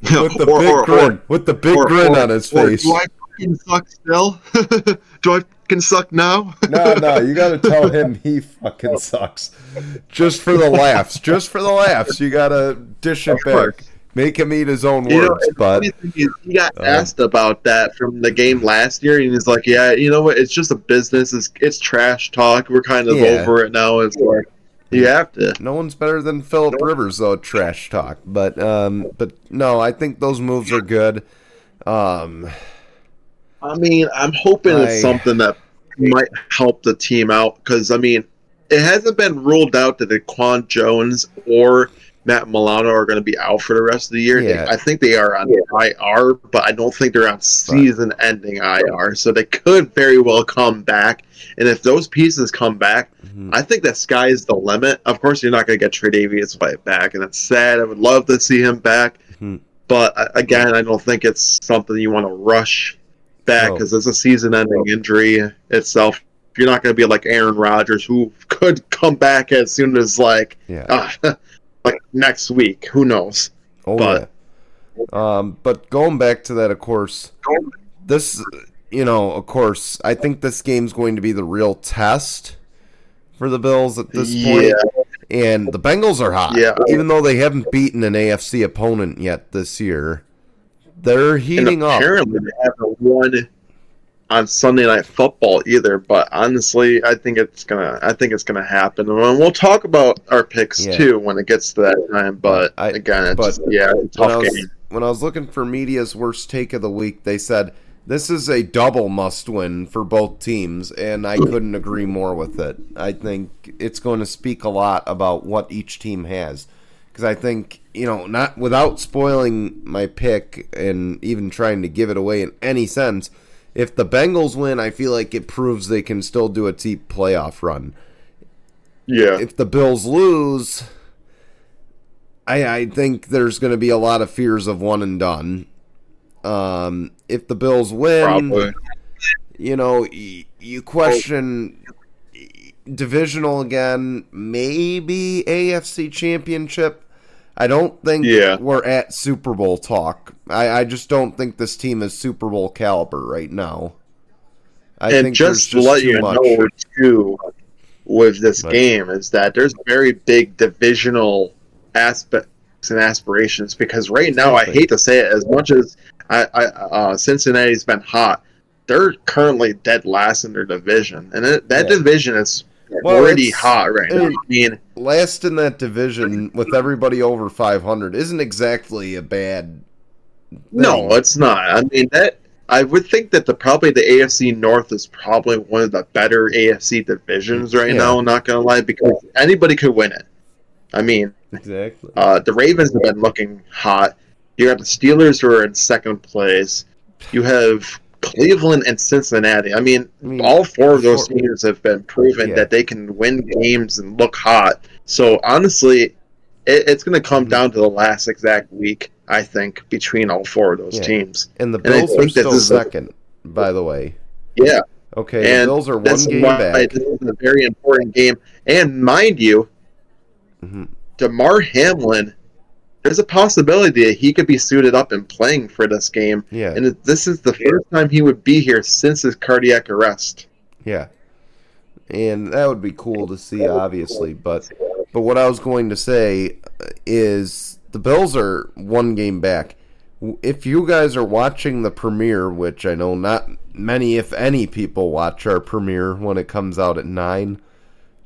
with 0.00 0.34
the 0.38 0.46
Or- 0.48 0.60
big 0.60 0.70
or- 0.70 0.80
or- 0.82 0.84
grin, 0.84 1.20
with 1.26 1.46
the 1.46 1.54
big 1.54 1.76
or- 1.76 1.86
grin 1.86 2.12
or- 2.14 2.20
on 2.20 2.28
his 2.28 2.52
or 2.52 2.68
face. 2.68 2.86
Fucking 3.38 3.54
suck 3.56 3.88
still? 3.88 4.40
do 5.22 5.32
I 5.34 5.40
fucking 5.40 5.80
suck 5.80 6.12
now? 6.12 6.54
no, 6.68 6.94
no, 6.94 7.18
you 7.20 7.34
got 7.34 7.50
to 7.62 7.68
tell 7.70 7.88
him 7.90 8.14
he 8.22 8.40
fucking 8.40 8.98
sucks, 8.98 9.50
just 10.08 10.40
for 10.42 10.56
the 10.56 10.70
laughs, 10.70 11.18
just 11.18 11.48
for 11.50 11.62
the 11.62 11.70
laughs. 11.70 12.20
You 12.20 12.30
got 12.30 12.48
to 12.48 12.74
dish 13.00 13.26
it 13.28 13.38
back, 13.44 13.84
make 14.14 14.38
him 14.38 14.52
eat 14.52 14.68
his 14.68 14.84
own 14.84 15.08
You 15.08 15.22
know, 15.22 15.28
words. 15.30 15.44
it's 15.48 15.56
but 15.56 15.74
funny 15.80 15.90
thing 15.90 16.12
is 16.16 16.28
he 16.42 16.54
got 16.54 16.76
Uh, 16.78 16.82
asked 16.84 17.20
about 17.20 17.64
that 17.64 17.94
from 17.96 18.20
the 18.20 18.30
game 18.30 18.62
last 18.62 19.02
year, 19.02 19.20
and 19.20 19.32
he's 19.32 19.46
like, 19.46 19.66
"Yeah, 19.66 19.92
you 19.92 20.10
know 20.10 20.22
what? 20.22 20.38
It's 20.38 20.52
just 20.52 20.70
a 20.70 20.76
business. 20.76 21.32
It's, 21.32 21.50
it's 21.60 21.78
trash 21.78 22.30
talk. 22.30 22.68
We're 22.68 22.82
kind 22.82 23.08
of 23.08 23.16
Yeah. 23.16 23.42
over 23.42 23.64
it 23.64 23.72
now. 23.72 24.00
It's 24.00 24.16
like 24.16 24.44
you 24.90 25.06
have 25.06 25.32
to." 25.32 25.54
No 25.60 25.72
one's 25.74 25.94
better 25.94 26.20
than 26.22 26.42
Philip 26.42 26.74
Rivers 26.80 27.16
though. 27.18 27.36
Trash 27.36 27.90
talk, 27.90 28.18
but 28.26 28.56
um, 28.62 29.10
but 29.18 29.32
no, 29.50 29.80
I 29.80 29.92
think 29.92 30.20
those 30.20 30.40
moves 30.40 30.70
are 30.72 30.82
good. 30.82 31.24
Um, 31.86 32.48
I 33.64 33.76
mean, 33.76 34.08
I'm 34.14 34.32
hoping 34.32 34.76
I- 34.76 34.84
it's 34.84 35.00
something 35.00 35.36
that 35.38 35.56
might 35.98 36.28
help 36.50 36.82
the 36.82 36.94
team 36.94 37.30
out 37.30 37.56
because 37.62 37.90
I 37.90 37.96
mean, 37.96 38.24
it 38.70 38.80
hasn't 38.80 39.16
been 39.16 39.42
ruled 39.44 39.76
out 39.76 39.98
that 39.98 40.08
Daquan 40.10 40.66
Jones 40.68 41.26
or 41.46 41.90
Matt 42.26 42.48
Milano 42.48 42.88
are 42.88 43.04
going 43.04 43.18
to 43.18 43.22
be 43.22 43.36
out 43.38 43.60
for 43.60 43.74
the 43.74 43.82
rest 43.82 44.08
of 44.10 44.14
the 44.14 44.22
year. 44.22 44.40
Yeah. 44.40 44.64
I 44.68 44.76
think 44.76 45.00
they 45.02 45.14
are 45.14 45.36
on 45.36 45.48
IR, 45.50 46.34
but 46.50 46.66
I 46.66 46.72
don't 46.72 46.92
think 46.94 47.12
they're 47.12 47.28
on 47.28 47.42
season-ending 47.42 48.56
IR, 48.56 49.14
so 49.14 49.30
they 49.30 49.44
could 49.44 49.94
very 49.94 50.18
well 50.18 50.42
come 50.42 50.82
back. 50.82 51.24
And 51.58 51.68
if 51.68 51.82
those 51.82 52.08
pieces 52.08 52.50
come 52.50 52.78
back, 52.78 53.10
mhm. 53.26 53.50
I 53.52 53.60
think 53.60 53.82
that 53.82 53.98
sky 53.98 54.28
is 54.28 54.46
the 54.46 54.54
limit. 54.56 55.00
Of 55.04 55.20
course, 55.20 55.42
you're 55.42 55.52
not 55.52 55.66
going 55.66 55.78
to 55.78 55.84
get 55.84 55.92
Tre'Davious 55.92 56.58
White 56.60 56.82
back, 56.84 57.12
and 57.12 57.22
that's 57.22 57.38
sad. 57.38 57.78
I 57.78 57.84
would 57.84 57.98
love 57.98 58.24
to 58.26 58.40
see 58.40 58.62
him 58.62 58.78
back, 58.78 59.18
Mhm. 59.42 59.60
but 59.86 60.14
uh, 60.16 60.28
again, 60.34 60.74
I 60.74 60.80
don't 60.80 61.02
think 61.02 61.24
it's 61.26 61.58
something 61.62 61.94
you 61.96 62.10
want 62.10 62.26
to 62.26 62.32
rush 62.32 62.98
back 63.44 63.72
because 63.72 63.92
it's 63.92 64.06
a 64.06 64.14
season-ending 64.14 64.84
injury 64.88 65.40
itself. 65.70 66.22
You're 66.56 66.68
not 66.68 66.82
going 66.82 66.94
to 66.94 66.96
be 66.96 67.04
like 67.04 67.26
Aaron 67.26 67.56
Rodgers, 67.56 68.04
who 68.04 68.32
could 68.48 68.88
come 68.90 69.16
back 69.16 69.50
as 69.52 69.72
soon 69.72 69.96
as 69.96 70.18
like 70.18 70.56
yeah. 70.68 71.10
uh, 71.22 71.34
like 71.84 71.98
next 72.12 72.50
week. 72.50 72.86
Who 72.92 73.04
knows? 73.04 73.50
Oh 73.86 73.96
but- 73.98 74.20
yeah. 74.20 74.26
Um, 75.12 75.58
but 75.64 75.90
going 75.90 76.18
back 76.18 76.44
to 76.44 76.54
that, 76.54 76.70
of 76.70 76.78
course, 76.78 77.32
this, 78.06 78.40
you 78.92 79.04
know, 79.04 79.32
of 79.32 79.46
course, 79.46 80.00
I 80.04 80.14
think 80.14 80.40
this 80.40 80.62
game's 80.62 80.92
going 80.92 81.16
to 81.16 81.22
be 81.22 81.32
the 81.32 81.42
real 81.42 81.74
test 81.74 82.56
for 83.36 83.48
the 83.48 83.58
Bills 83.58 83.98
at 83.98 84.12
this 84.12 84.32
point. 84.44 84.72
And 85.30 85.72
the 85.72 85.80
Bengals 85.80 86.20
are 86.20 86.30
hot, 86.30 86.56
Yeah. 86.56 86.74
even 86.86 87.08
though 87.08 87.20
they 87.20 87.36
haven't 87.36 87.72
beaten 87.72 88.04
an 88.04 88.12
AFC 88.12 88.64
opponent 88.64 89.20
yet 89.20 89.50
this 89.50 89.80
year. 89.80 90.22
They're 91.04 91.38
heating 91.38 91.82
up. 91.82 92.00
apparently 92.00 92.38
they 92.40 92.50
haven't 92.62 93.00
won 93.00 93.48
on 94.30 94.46
Sunday 94.46 94.86
Night 94.86 95.06
Football 95.06 95.62
either. 95.66 95.98
But 95.98 96.28
honestly, 96.32 97.02
I 97.04 97.14
think 97.14 97.38
it's 97.38 97.64
gonna. 97.64 97.98
I 98.02 98.12
think 98.12 98.32
it's 98.32 98.42
gonna 98.42 98.64
happen. 98.64 99.08
And 99.08 99.38
we'll 99.38 99.50
talk 99.52 99.84
about 99.84 100.20
our 100.30 100.42
picks 100.44 100.84
Yeah. 100.86 100.96
too 100.96 101.18
when 101.18 101.38
it 101.38 101.46
gets 101.46 101.72
to 101.74 101.82
that 101.82 102.08
time. 102.12 102.36
But 102.36 102.72
I- 102.78 102.90
again, 102.90 103.24
it's 103.24 103.36
but 103.36 103.46
just, 103.46 103.60
yeah, 103.68 103.90
a 103.92 103.96
when 104.20 104.30
I 104.30 104.36
was 104.36 104.66
when 104.88 105.02
I 105.02 105.08
was 105.08 105.22
looking 105.22 105.46
for 105.46 105.64
media's 105.64 106.14
worst 106.16 106.50
take 106.50 106.72
of 106.72 106.80
the 106.82 106.90
week, 106.90 107.24
they 107.24 107.38
said 107.38 107.72
this 108.06 108.28
is 108.28 108.48
a 108.50 108.62
double 108.62 109.08
must 109.08 109.48
win 109.48 109.86
for 109.86 110.04
both 110.04 110.38
teams, 110.38 110.90
and 110.92 111.26
I 111.26 111.36
couldn't 111.38 111.74
agree 111.74 112.04
more 112.06 112.34
with 112.34 112.60
it. 112.60 112.76
I 112.96 113.12
think 113.12 113.74
it's 113.78 113.98
going 113.98 114.20
to 114.20 114.26
speak 114.26 114.62
a 114.62 114.68
lot 114.68 115.02
about 115.06 115.46
what 115.46 115.72
each 115.72 115.98
team 115.98 116.24
has. 116.24 116.66
Because 117.14 117.24
I 117.24 117.36
think, 117.36 117.80
you 117.94 118.06
know, 118.06 118.26
not 118.26 118.58
without 118.58 118.98
spoiling 118.98 119.80
my 119.84 120.08
pick 120.08 120.66
and 120.76 121.22
even 121.22 121.48
trying 121.48 121.80
to 121.82 121.88
give 121.88 122.10
it 122.10 122.16
away 122.16 122.42
in 122.42 122.50
any 122.60 122.86
sense, 122.86 123.30
if 123.72 123.94
the 123.94 124.04
Bengals 124.04 124.56
win, 124.56 124.80
I 124.80 124.90
feel 124.90 125.12
like 125.12 125.32
it 125.32 125.46
proves 125.46 125.86
they 125.86 126.02
can 126.02 126.20
still 126.20 126.48
do 126.48 126.66
a 126.66 126.72
deep 126.72 127.08
playoff 127.08 127.62
run 127.62 127.94
Yeah, 129.06 129.38
if 129.38 129.54
the 129.54 129.64
Bills 129.64 130.06
lose, 130.06 130.82
I 132.48 132.66
I 132.66 132.86
think 132.86 133.28
there's 133.28 133.60
going 133.60 133.70
to 133.70 133.76
be 133.76 133.90
a 133.90 133.96
lot 133.96 134.20
of 134.20 134.28
fears 134.28 134.66
of 134.66 134.80
one 134.80 135.00
and 135.00 135.20
done. 135.20 135.66
Um, 136.42 137.12
if 137.28 137.46
the 137.46 137.54
Bills 137.54 137.92
win, 137.92 138.24
probably. 138.24 138.72
you 139.56 139.76
know, 139.76 140.04
you 140.10 140.82
question 140.82 141.84
divisional 142.92 143.60
again, 143.60 144.26
maybe 144.32 145.44
AFC 145.46 146.10
Championship. 146.10 147.03
I 147.56 147.66
don't 147.66 148.02
think 148.04 148.24
Yeah. 148.24 148.56
we're 148.56 148.84
at 148.84 149.14
Super 149.14 149.54
Bowl 149.54 149.78
talk. 149.78 150.34
I, 150.50 150.68
I 150.70 150.84
just 150.84 151.08
don't 151.08 151.36
think 151.36 151.56
this 151.56 151.76
team 151.76 152.02
is 152.02 152.16
Super 152.16 152.48
Bowl 152.48 152.68
caliber 152.68 153.24
right 153.24 153.50
now. 153.50 153.94
I 154.98 155.12
and 155.12 155.24
think 155.26 155.36
just 155.36 155.70
to 155.72 155.80
let 155.80 156.02
you 156.02 156.20
much. 156.20 156.38
know 156.42 156.66
too, 156.96 157.38
with 158.04 158.40
this 158.40 158.64
Right. 158.64 158.72
game 158.72 159.10
is 159.10 159.30
that 159.30 159.54
there's 159.54 159.74
very 159.86 160.12
big 160.12 160.56
divisional 160.56 161.52
aspects 161.94 162.48
and 162.90 162.98
aspirations 163.00 163.74
because 163.74 164.10
right 164.10 164.34
now 164.34 164.54
I 164.54 164.64
hate 164.64 164.88
to 164.90 164.98
say 164.98 165.18
it 165.20 165.32
as 165.32 165.46
much 165.46 165.70
as 165.70 165.96
I, 166.30 166.46
I 166.54 166.64
uh, 166.66 167.16
Cincinnati's 167.16 167.84
been 167.84 168.00
hot, 168.00 168.42
they're 168.86 169.14
currently 169.26 169.74
dead 169.74 170.04
last 170.04 170.44
in 170.44 170.52
their 170.52 170.64
division, 170.64 171.30
and 171.34 171.44
it, 171.44 171.68
that 171.68 171.88
Yeah. 171.88 171.96
division 171.96 172.36
is 172.36 172.64
Well, 173.02 173.22
pretty 173.22 173.50
hot 173.50 173.92
right 173.92 174.10
now. 174.10 174.26
I 174.26 174.34
mean, 174.48 174.78
last 174.94 175.44
in 175.44 175.56
that 175.56 175.78
division 175.78 176.50
with 176.54 176.74
everybody 176.74 177.22
over 177.22 177.48
500 177.50 178.14
isn't 178.14 178.40
exactly 178.40 179.16
a 179.16 179.22
bad 179.22 179.82
no, 180.70 181.08
it's 181.14 181.36
not. 181.36 181.68
I 181.68 181.82
mean 181.90 182.08
that. 182.12 182.38
I 182.68 182.82
would 182.82 183.06
think 183.06 183.30
that 183.32 183.44
the 183.44 183.52
probably 183.54 183.90
the 183.90 184.00
AFC 184.00 184.56
North 184.56 184.90
is 184.92 185.06
probably 185.08 185.58
one 185.58 185.82
of 185.82 185.90
the 185.92 186.06
better 186.12 186.48
AFC 186.54 187.04
divisions 187.04 187.74
right 187.74 187.90
Yeah. 187.90 187.98
now. 187.98 188.20
Not 188.20 188.44
gonna 188.44 188.60
lie, 188.60 188.80
because 188.80 189.24
anybody 189.34 189.76
could 189.76 189.94
win 189.94 190.12
it. 190.12 190.24
I 190.94 191.02
mean, 191.02 191.34
exactly 191.52 192.10
Uh, 192.16 192.38
the 192.38 192.52
Ravens 192.52 192.92
have 192.92 193.02
been 193.02 193.20
looking 193.20 193.60
hot. 193.70 194.16
You 194.56 194.66
got 194.66 194.78
the 194.78 194.84
Steelers 194.84 195.40
who 195.40 195.48
are 195.52 195.64
in 195.64 195.74
second 195.74 196.22
place. 196.22 196.84
You 197.32 197.42
have 197.42 198.00
Cleveland 198.24 198.84
and 198.86 198.98
Cincinnati. 199.00 199.74
I 199.74 199.80
mean, 199.80 200.08
I 200.22 200.26
mean, 200.26 200.40
all 200.40 200.64
four 200.64 200.92
of 200.94 201.02
those 201.02 201.28
before- 201.28 201.40
teams 201.42 201.62
have 201.62 201.82
been 201.82 202.02
proven 202.04 202.50
Yeah. 202.50 202.54
that 202.56 202.70
they 202.70 202.82
can 202.82 203.16
win 203.16 203.40
games 203.60 203.98
and 203.98 204.18
look 204.18 204.34
hot. 204.36 204.84
So 205.06 205.38
honestly, 205.44 206.14
it, 206.66 206.88
it's 206.88 207.04
going 207.04 207.20
to 207.20 207.26
come 207.28 207.46
Mhm. 207.46 207.50
down 207.50 207.70
to 207.72 207.78
the 207.80 207.88
last 207.90 208.28
exact 208.28 208.72
week. 208.72 209.10
I 209.28 209.42
think 209.42 209.82
between 209.90 210.30
all 210.30 210.44
four 210.44 210.72
of 210.74 210.78
those 210.80 210.96
Yeah. 210.96 211.02
teams. 211.04 211.48
And 211.58 211.72
the 211.72 211.78
And 211.78 211.84
Bills 211.84 212.12
are 212.12 212.20
think 212.20 212.32
this 212.34 212.42
still 212.42 212.52
is 212.54 212.70
a- 212.70 212.76
second, 212.78 213.10
by 213.44 213.72
the 213.72 213.82
way. 213.82 214.14
Yeah, 214.56 214.80
Okay, 215.16 215.42
the 215.42 215.48
and 215.48 215.66
Bills 215.68 215.88
are 215.88 215.98
one 215.98 216.16
game 216.24 216.42
back. 216.42 216.90
this 216.90 217.02
is 217.02 217.18
a 217.28 217.32
very 217.40 217.64
important 217.64 218.14
game. 218.14 218.36
And 218.66 219.02
mind 219.02 219.40
you, 219.40 219.68
Mhm. 220.64 220.88
Damar 221.18 221.60
Hamlin, 221.60 222.34
there's 223.04 223.18
a 223.18 223.24
possibility 223.24 224.02
that 224.02 224.14
he 224.14 224.32
could 224.32 224.46
be 224.46 224.56
suited 224.56 224.94
up 224.94 225.12
and 225.12 225.28
playing 225.28 225.68
for 225.68 225.86
this 225.86 226.08
game. 226.08 226.42
Yeah, 226.50 226.72
And 226.74 226.86
this 227.04 227.28
is 227.28 227.40
the 227.42 227.52
first 227.52 227.84
time 227.92 228.08
he 228.08 228.22
would 228.22 228.42
be 228.42 228.60
here 228.60 228.82
since 228.82 229.22
his 229.22 229.36
cardiac 229.36 229.90
arrest. 229.90 230.46
yeah, 230.84 231.08
and 232.08 232.52
that 232.52 232.66
would 232.66 232.80
be 232.80 232.92
cool 232.92 233.26
to 233.28 233.38
see, 233.38 233.68
obviously. 233.68 234.32
But 234.32 234.70
but 235.12 235.20
what 235.20 235.38
I 235.38 235.46
was 235.46 235.60
going 235.60 235.90
to 235.90 235.96
say 235.96 236.56
is 237.06 237.78
the 237.92 237.98
Bills 237.98 238.34
are 238.36 238.70
one 238.74 239.14
game 239.14 239.40
back. 239.40 239.76
If 240.42 240.64
you 240.64 240.86
guys 240.86 241.14
are 241.14 241.24
watching 241.24 241.82
the 241.82 241.90
premiere, 241.90 242.50
which 242.50 242.86
I 242.86 242.94
know 242.94 243.14
not 243.14 243.48
many, 243.74 244.16
if 244.16 244.32
any, 244.32 244.66
people 244.66 245.10
watch 245.10 245.46
our 245.46 245.60
premiere 245.60 246.14
when 246.14 246.38
it 246.38 246.48
comes 246.48 246.78
out 246.78 246.96
at 246.96 247.04
nine, 247.04 247.60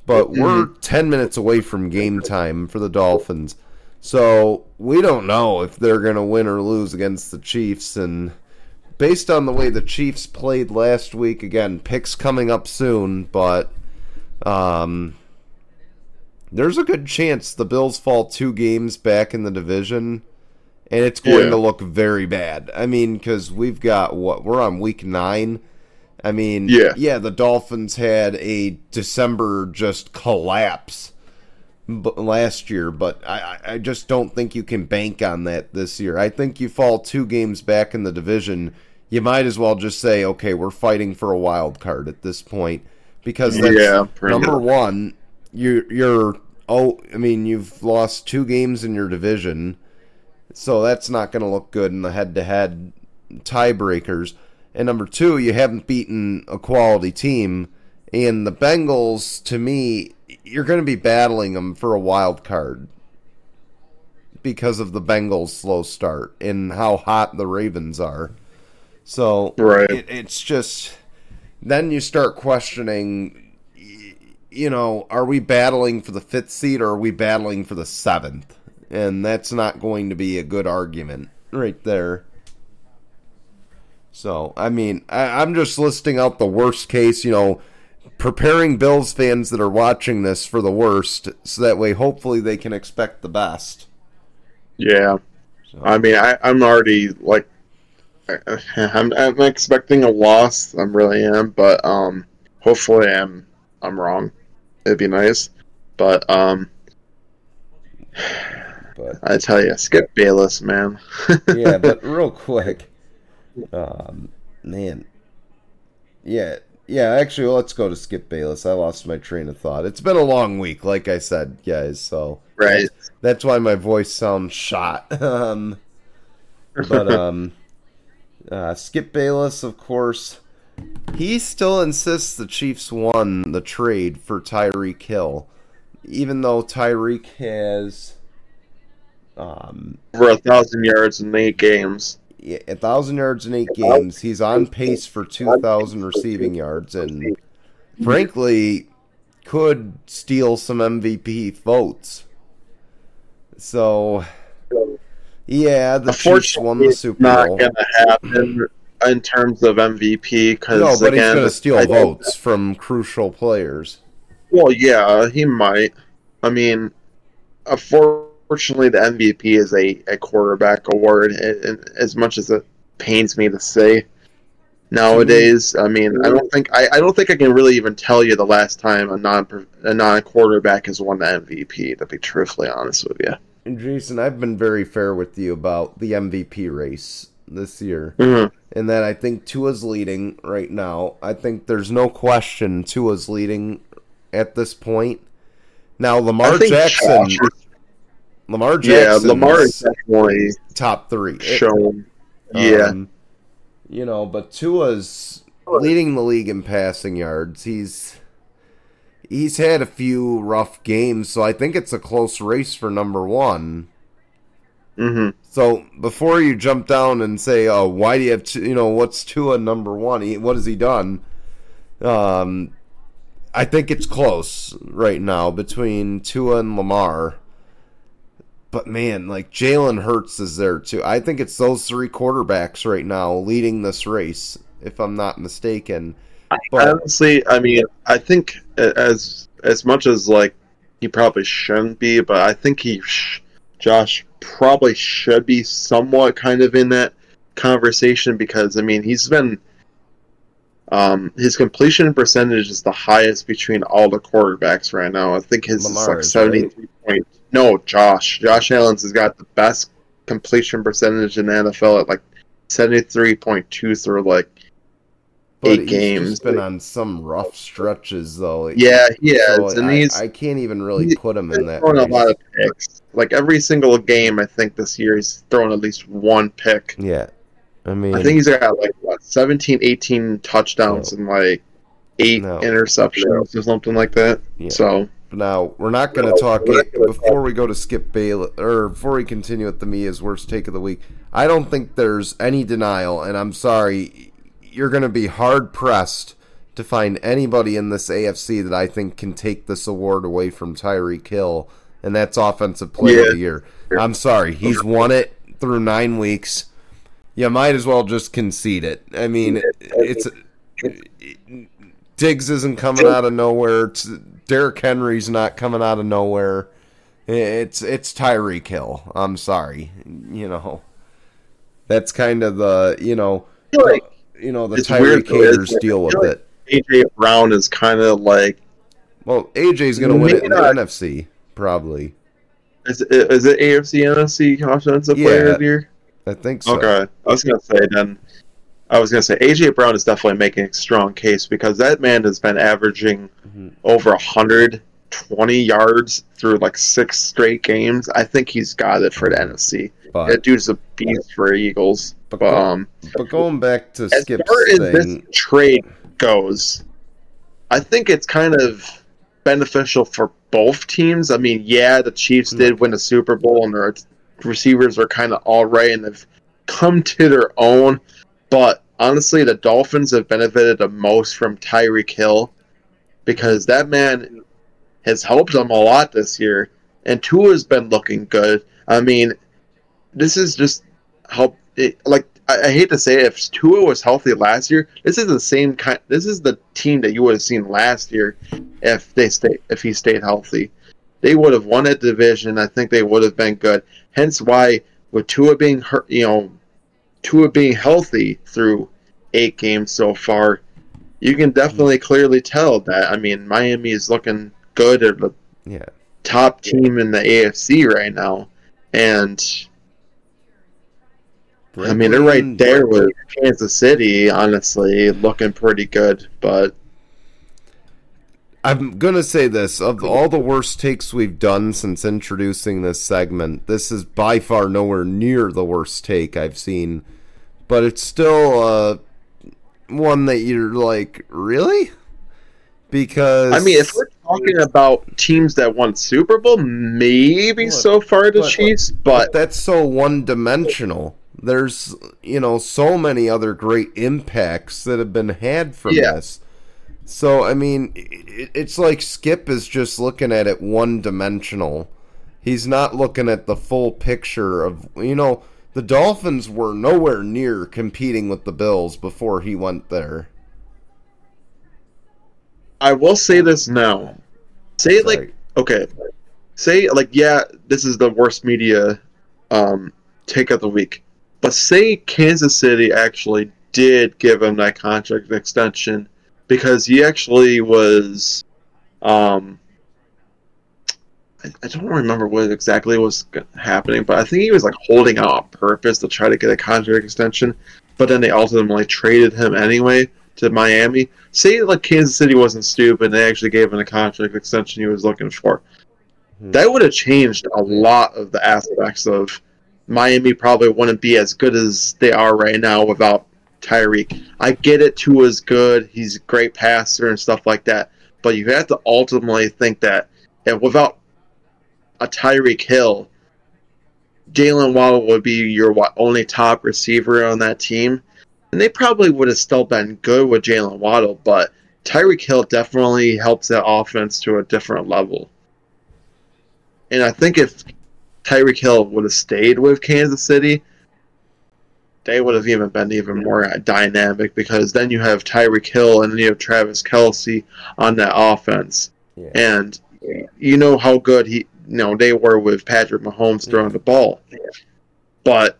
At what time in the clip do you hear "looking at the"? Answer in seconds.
452.95-453.55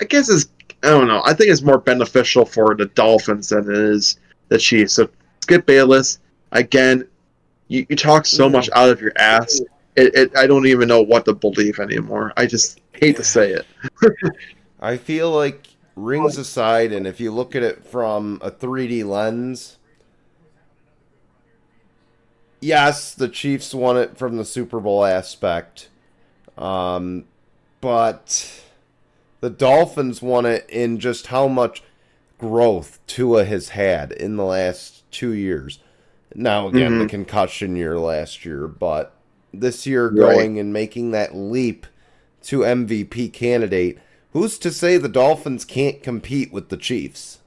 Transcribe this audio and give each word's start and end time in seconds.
I 0.00 0.04
guess 0.04 0.28
it's 0.28 0.46
I 0.82 0.90
don't 0.90 1.08
know. 1.08 1.22
I 1.24 1.34
think 1.34 1.50
it's 1.50 1.62
more 1.62 1.78
beneficial 1.78 2.44
for 2.44 2.74
the 2.74 2.86
Dolphins 2.86 3.48
than 3.48 3.70
it 3.70 3.76
is 3.76 4.18
the 4.48 4.58
Chiefs. 4.58 4.94
So 4.94 5.08
Skip 5.40 5.66
Bayless, 5.66 6.18
again, 6.52 7.08
you, 7.68 7.86
you 7.88 7.96
talk 7.96 8.26
so 8.26 8.48
much 8.48 8.68
out 8.74 8.90
of 8.90 9.00
your 9.00 9.12
ass, 9.16 9.60
it, 9.96 10.14
it, 10.14 10.36
I 10.36 10.46
don't 10.46 10.66
even 10.66 10.88
know 10.88 11.02
what 11.02 11.24
to 11.24 11.34
believe 11.34 11.78
anymore. 11.78 12.32
I 12.36 12.46
just 12.46 12.80
hate 12.92 13.16
to 13.16 13.24
say 13.24 13.52
it. 13.52 13.66
I 14.84 14.98
feel 14.98 15.30
like 15.30 15.68
rings 15.96 16.36
aside, 16.36 16.92
and 16.92 17.06
if 17.06 17.18
you 17.18 17.30
look 17.30 17.56
at 17.56 17.62
it 17.62 17.86
from 17.86 18.38
a 18.42 18.50
3D 18.50 19.04
lens, 19.04 19.78
yes, 22.60 23.14
the 23.14 23.28
Chiefs 23.28 23.72
won 23.72 23.96
it 23.96 24.18
from 24.18 24.36
the 24.36 24.44
Super 24.44 24.80
Bowl 24.80 25.04
aspect, 25.04 25.88
um, 26.58 27.24
but 27.80 28.62
the 29.40 29.48
Dolphins 29.48 30.20
won 30.20 30.44
it 30.44 30.68
in 30.68 30.98
just 30.98 31.28
how 31.28 31.48
much 31.48 31.82
growth 32.36 32.98
Tua 33.06 33.46
has 33.46 33.70
had 33.70 34.12
in 34.12 34.36
the 34.36 34.44
last 34.44 35.10
two 35.10 35.32
years. 35.32 35.78
Now, 36.34 36.68
again, 36.68 36.92
mm-hmm. 36.92 36.98
the 37.00 37.08
concussion 37.08 37.74
year 37.74 37.98
last 37.98 38.44
year, 38.44 38.68
but 38.68 39.14
this 39.50 39.86
year 39.86 40.10
going 40.10 40.54
right. 40.54 40.60
and 40.60 40.72
making 40.74 41.12
that 41.12 41.34
leap 41.34 41.86
to 42.42 42.60
MVP 42.60 43.32
candidate. 43.32 43.98
Who's 44.34 44.58
to 44.58 44.72
say 44.72 44.98
the 44.98 45.08
Dolphins 45.08 45.64
can't 45.64 46.02
compete 46.02 46.52
with 46.52 46.68
the 46.68 46.76
Chiefs 46.76 47.38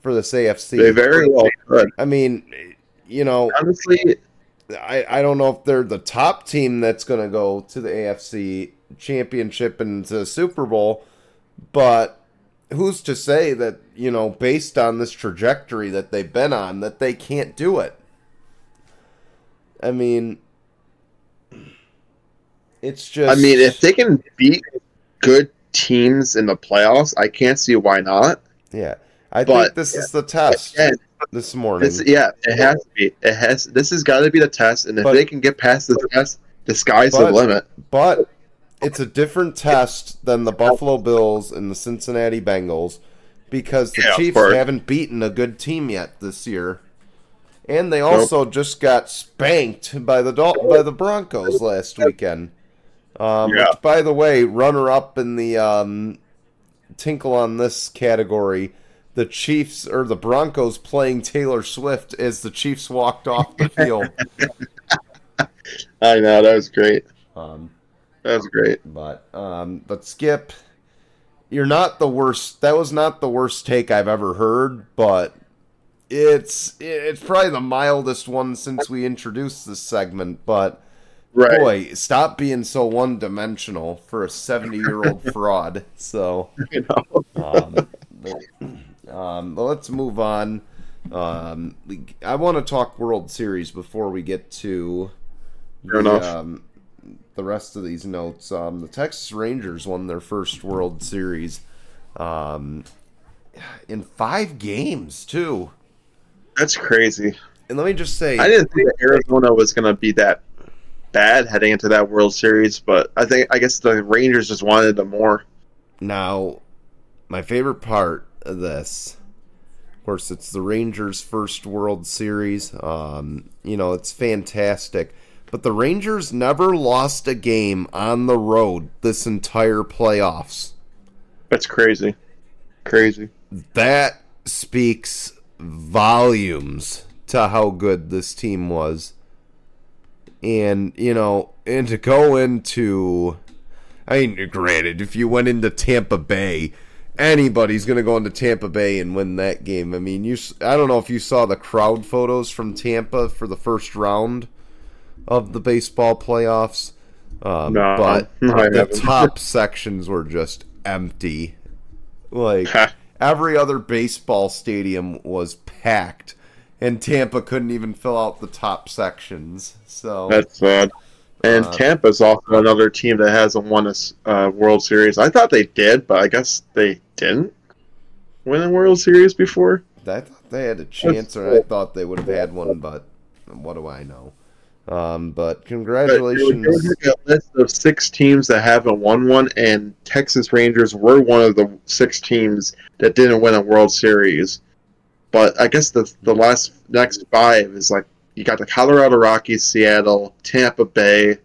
for 0.00 0.14
this 0.14 0.32
AFC? 0.32 0.78
They 0.78 0.90
very 0.90 1.28
well 1.28 1.48
could. 1.66 1.90
I 1.98 2.06
mean, 2.06 2.74
you 3.06 3.22
know, 3.22 3.52
honestly, 3.60 4.16
I, 4.70 5.04
I 5.06 5.20
don't 5.20 5.36
know 5.36 5.50
if 5.50 5.64
they're 5.64 5.82
the 5.82 5.98
top 5.98 6.46
team 6.46 6.80
that's 6.80 7.04
going 7.04 7.20
to 7.20 7.28
go 7.28 7.60
to 7.60 7.82
the 7.82 7.90
AFC 7.90 8.70
championship 8.96 9.78
and 9.78 10.06
to 10.06 10.20
the 10.20 10.26
Super 10.26 10.64
Bowl, 10.64 11.04
but 11.70 12.24
who's 12.72 13.02
to 13.02 13.14
say 13.14 13.52
that, 13.52 13.80
you 13.94 14.10
know, 14.10 14.30
based 14.30 14.78
on 14.78 14.98
this 14.98 15.12
trajectory 15.12 15.90
that 15.90 16.12
they've 16.12 16.32
been 16.32 16.54
on, 16.54 16.80
that 16.80 16.98
they 16.98 17.12
can't 17.12 17.54
do 17.54 17.78
it? 17.78 17.94
I 19.82 19.90
mean, 19.90 20.38
it's 22.80 23.10
just. 23.10 23.36
I 23.36 23.38
mean, 23.38 23.58
if 23.58 23.80
they 23.80 23.92
can 23.92 24.22
beat 24.38 24.62
good 25.20 25.50
teams 25.72 26.36
in 26.36 26.46
the 26.46 26.56
playoffs, 26.56 27.14
I 27.18 27.28
can't 27.28 27.58
see 27.58 27.76
why 27.76 28.00
not. 28.00 28.40
Yeah, 28.72 28.94
I 29.32 29.44
but, 29.44 29.62
think 29.62 29.74
this 29.74 29.94
yeah. 29.94 30.00
is 30.00 30.10
the 30.10 30.22
test 30.22 30.74
again, 30.74 30.94
this 31.30 31.54
morning. 31.54 31.88
This, 31.88 32.02
yeah, 32.06 32.30
it 32.44 32.56
has 32.56 32.82
to 32.82 32.90
be. 32.94 33.12
It 33.22 33.34
has. 33.34 33.64
This 33.64 33.90
has 33.90 34.02
got 34.02 34.20
to 34.20 34.30
be 34.30 34.40
the 34.40 34.48
test, 34.48 34.86
and 34.86 34.98
if 34.98 35.04
but, 35.04 35.14
they 35.14 35.24
can 35.24 35.40
get 35.40 35.58
past 35.58 35.88
the 35.88 36.08
test, 36.12 36.40
the 36.64 36.74
sky's 36.74 37.12
but, 37.12 37.26
the 37.26 37.32
limit. 37.32 37.66
But 37.90 38.28
it's 38.80 39.00
a 39.00 39.06
different 39.06 39.56
test 39.56 40.24
than 40.24 40.44
the 40.44 40.52
Buffalo 40.52 40.98
Bills 40.98 41.52
and 41.52 41.70
the 41.70 41.74
Cincinnati 41.74 42.40
Bengals 42.40 42.98
because 43.52 43.92
the 43.92 44.02
yeah, 44.02 44.16
Chiefs 44.16 44.36
haven't 44.36 44.86
beaten 44.86 45.22
a 45.22 45.30
good 45.30 45.58
team 45.58 45.90
yet 45.90 46.18
this 46.20 46.46
year. 46.46 46.80
And 47.68 47.92
they 47.92 48.00
also 48.00 48.44
nope. 48.44 48.52
just 48.52 48.80
got 48.80 49.08
spanked 49.08 50.04
by 50.04 50.20
the 50.22 50.32
by 50.32 50.82
the 50.82 50.90
Broncos 50.90 51.60
last 51.60 51.96
weekend. 51.98 52.50
Um, 53.22 53.52
yeah. 53.54 53.70
Which, 53.70 53.80
by 53.82 54.02
the 54.02 54.12
way, 54.12 54.42
runner 54.42 54.90
up 54.90 55.16
in 55.16 55.36
the 55.36 55.56
um, 55.56 56.18
tinkle 56.96 57.34
on 57.34 57.56
this 57.56 57.88
category, 57.88 58.74
the 59.14 59.26
Chiefs 59.26 59.86
or 59.86 60.04
the 60.04 60.16
Broncos 60.16 60.76
playing 60.76 61.22
Taylor 61.22 61.62
Swift 61.62 62.14
as 62.14 62.42
the 62.42 62.50
Chiefs 62.50 62.90
walked 62.90 63.28
off 63.28 63.56
the 63.56 63.68
field. 63.76 64.08
I 66.02 66.18
know 66.18 66.42
that 66.42 66.54
was 66.54 66.68
great. 66.68 67.04
Um, 67.36 67.70
that 68.22 68.36
was 68.38 68.48
great. 68.48 68.80
But 68.92 69.32
um, 69.32 69.84
but 69.86 70.04
Skip, 70.04 70.52
you're 71.48 71.64
not 71.64 72.00
the 72.00 72.08
worst. 72.08 72.60
That 72.60 72.76
was 72.76 72.92
not 72.92 73.20
the 73.20 73.28
worst 73.28 73.66
take 73.66 73.92
I've 73.92 74.08
ever 74.08 74.34
heard, 74.34 74.86
but 74.96 75.36
it's 76.10 76.74
it's 76.80 77.22
probably 77.22 77.50
the 77.50 77.60
mildest 77.60 78.26
one 78.26 78.56
since 78.56 78.90
we 78.90 79.06
introduced 79.06 79.64
this 79.64 79.78
segment. 79.78 80.44
But 80.44 80.82
right. 81.32 81.60
boy, 81.60 81.94
stop 81.94 82.38
being 82.38 82.64
so 82.64 82.84
one 82.84 83.18
dimensional 83.18 83.96
for 84.06 84.24
a 84.24 84.30
70 84.30 84.76
year 84.76 85.02
old 85.04 85.22
fraud. 85.32 85.84
So, 85.96 86.50
you 86.70 86.86
know. 86.88 87.24
um, 87.42 87.88
um, 89.08 89.54
let's 89.56 89.90
move 89.90 90.18
on. 90.18 90.62
Um, 91.10 91.76
I 92.24 92.36
want 92.36 92.58
to 92.58 92.62
talk 92.62 92.98
World 92.98 93.30
Series 93.30 93.70
before 93.70 94.10
we 94.10 94.22
get 94.22 94.50
to 94.52 95.10
Fair 95.90 96.02
the, 96.02 96.38
um, 96.38 96.62
the 97.34 97.44
rest 97.44 97.76
of 97.76 97.84
these 97.84 98.04
notes. 98.04 98.52
Um, 98.52 98.80
the 98.80 98.88
Texas 98.88 99.32
Rangers 99.32 99.86
won 99.86 100.06
their 100.06 100.20
first 100.20 100.62
World 100.62 101.02
Series 101.02 101.60
um, 102.16 102.84
in 103.88 104.02
five 104.02 104.58
games, 104.58 105.24
too. 105.24 105.70
That's 106.56 106.76
crazy. 106.76 107.36
And 107.68 107.78
let 107.78 107.86
me 107.86 107.94
just 107.94 108.18
say, 108.18 108.38
I 108.38 108.48
didn't 108.48 108.70
think 108.72 108.88
Arizona 109.00 109.52
was 109.52 109.72
going 109.72 109.84
to 109.84 109.98
be 109.98 110.12
that 110.12 110.42
bad 111.12 111.46
heading 111.46 111.72
into 111.72 111.88
that 111.88 112.08
World 112.08 112.34
Series, 112.34 112.78
but 112.78 113.12
I 113.16 113.24
think 113.24 113.46
I 113.50 113.58
guess 113.58 113.78
the 113.78 114.02
Rangers 114.02 114.48
just 114.48 114.62
wanted 114.62 114.96
them 114.96 115.10
more. 115.10 115.44
Now, 116.00 116.62
my 117.28 117.42
favorite 117.42 117.76
part 117.76 118.26
of 118.42 118.58
this, 118.58 119.16
of 119.94 120.04
course, 120.04 120.30
it's 120.30 120.50
the 120.50 120.60
Rangers' 120.60 121.20
first 121.20 121.66
World 121.66 122.06
Series. 122.06 122.74
Um, 122.82 123.50
you 123.62 123.76
know, 123.76 123.92
it's 123.92 124.12
fantastic 124.12 125.14
but 125.52 125.62
the 125.62 125.70
Rangers 125.70 126.32
never 126.32 126.74
lost 126.74 127.28
a 127.28 127.34
game 127.34 127.86
on 127.92 128.24
the 128.24 128.38
road 128.38 128.88
this 129.02 129.26
entire 129.26 129.82
playoffs. 129.82 130.72
That's 131.50 131.66
crazy. 131.66 132.16
Crazy. 132.84 133.28
That 133.74 134.22
speaks 134.46 135.34
volumes 135.60 137.04
to 137.26 137.48
how 137.48 137.68
good 137.68 138.08
this 138.08 138.32
team 138.32 138.70
was. 138.70 139.12
And, 140.42 140.92
you 140.96 141.14
know, 141.14 141.54
and 141.66 141.86
to 141.88 141.98
go 141.98 142.36
into 142.36 143.38
I 144.06 144.26
mean, 144.26 144.48
granted, 144.50 145.00
if 145.00 145.14
you 145.14 145.28
went 145.28 145.48
into 145.48 145.70
Tampa 145.70 146.18
Bay, 146.18 146.72
anybody's 147.18 147.84
going 147.84 147.96
to 147.96 148.02
go 148.02 148.16
into 148.16 148.30
Tampa 148.30 148.68
Bay 148.68 148.98
and 148.98 149.14
win 149.14 149.36
that 149.36 149.64
game. 149.64 149.94
I 149.94 149.98
mean, 149.98 150.24
you 150.24 150.36
I 150.60 150.76
don't 150.76 150.88
know 150.88 150.98
if 150.98 151.10
you 151.10 151.18
saw 151.18 151.46
the 151.46 151.56
crowd 151.56 152.04
photos 152.04 152.50
from 152.50 152.74
Tampa 152.74 153.28
for 153.28 153.46
the 153.46 153.56
first 153.56 153.94
round 153.94 154.48
of 155.28 155.52
the 155.52 155.60
baseball 155.60 156.16
playoffs. 156.16 156.92
Um, 157.42 157.72
no, 157.72 157.96
but 157.96 158.30
the 158.40 159.00
top 159.02 159.38
sections 159.38 160.08
were 160.08 160.24
just 160.24 160.64
empty. 160.84 161.56
Like 162.30 162.68
every 163.20 163.56
other 163.56 163.78
baseball 163.78 164.48
stadium 164.48 165.22
was 165.22 165.54
packed, 165.54 166.34
and 166.82 167.00
Tampa 167.00 167.40
couldn't 167.40 167.70
even 167.70 167.94
fill 167.94 168.18
out 168.18 168.40
the 168.40 168.46
top 168.48 168.88
sections. 168.88 169.76
So 169.86 170.28
that's 170.28 170.58
sad. 170.58 170.90
And 171.44 171.64
uh, 171.64 171.72
Tampa's 171.72 172.20
also 172.20 172.58
another 172.58 172.90
team 172.90 173.16
that 173.18 173.30
hasn't 173.30 173.64
won 173.64 173.86
a 173.86 174.30
uh, 174.30 174.50
World 174.50 174.82
Series. 174.82 175.18
I 175.18 175.28
thought 175.28 175.50
they 175.50 175.64
did, 175.66 176.06
but 176.06 176.20
I 176.20 176.28
guess 176.28 176.62
they 176.72 177.00
didn't 177.16 177.52
win 178.44 178.62
a 178.62 178.70
World 178.70 179.00
Series 179.00 179.34
before. 179.34 179.84
I 180.06 180.20
thought 180.20 180.50
they 180.50 180.64
had 180.64 180.80
a 180.80 180.84
chance, 180.84 181.36
or 181.36 181.58
I 181.58 181.62
thought 181.62 181.94
they 181.94 182.04
would 182.04 182.18
have 182.18 182.28
had 182.28 182.52
one, 182.52 182.78
but 182.78 183.04
what 183.46 183.74
do 183.74 183.86
I 183.86 184.02
know? 184.02 184.32
Um, 184.88 185.30
but 185.30 185.64
congratulations. 185.64 186.96
But 187.04 187.06
a 187.06 187.16
list 187.24 187.50
of 187.54 187.70
six 187.70 188.10
teams 188.10 188.48
that 188.48 188.62
haven't 188.62 188.98
won 188.98 189.28
one, 189.28 189.48
and 189.56 189.94
Texas 190.04 190.52
Rangers 190.52 190.94
were 190.94 191.20
one 191.20 191.42
of 191.42 191.54
the 191.54 191.78
six 191.86 192.20
teams 192.20 192.74
that 192.98 193.14
didn't 193.14 193.40
win 193.40 193.54
a 193.54 193.60
World 193.60 193.92
Series. 193.92 194.60
But 195.32 195.60
I 195.60 195.66
guess 195.66 195.90
the 195.90 196.10
the 196.22 196.34
last 196.34 196.72
next 196.88 197.24
five 197.30 197.72
is 197.72 197.90
like 197.90 198.04
you 198.34 198.44
got 198.44 198.58
the 198.58 198.66
Colorado 198.66 199.16
Rockies, 199.16 199.64
Seattle, 199.64 200.34
Tampa 200.42 200.84
Bay, 200.84 201.38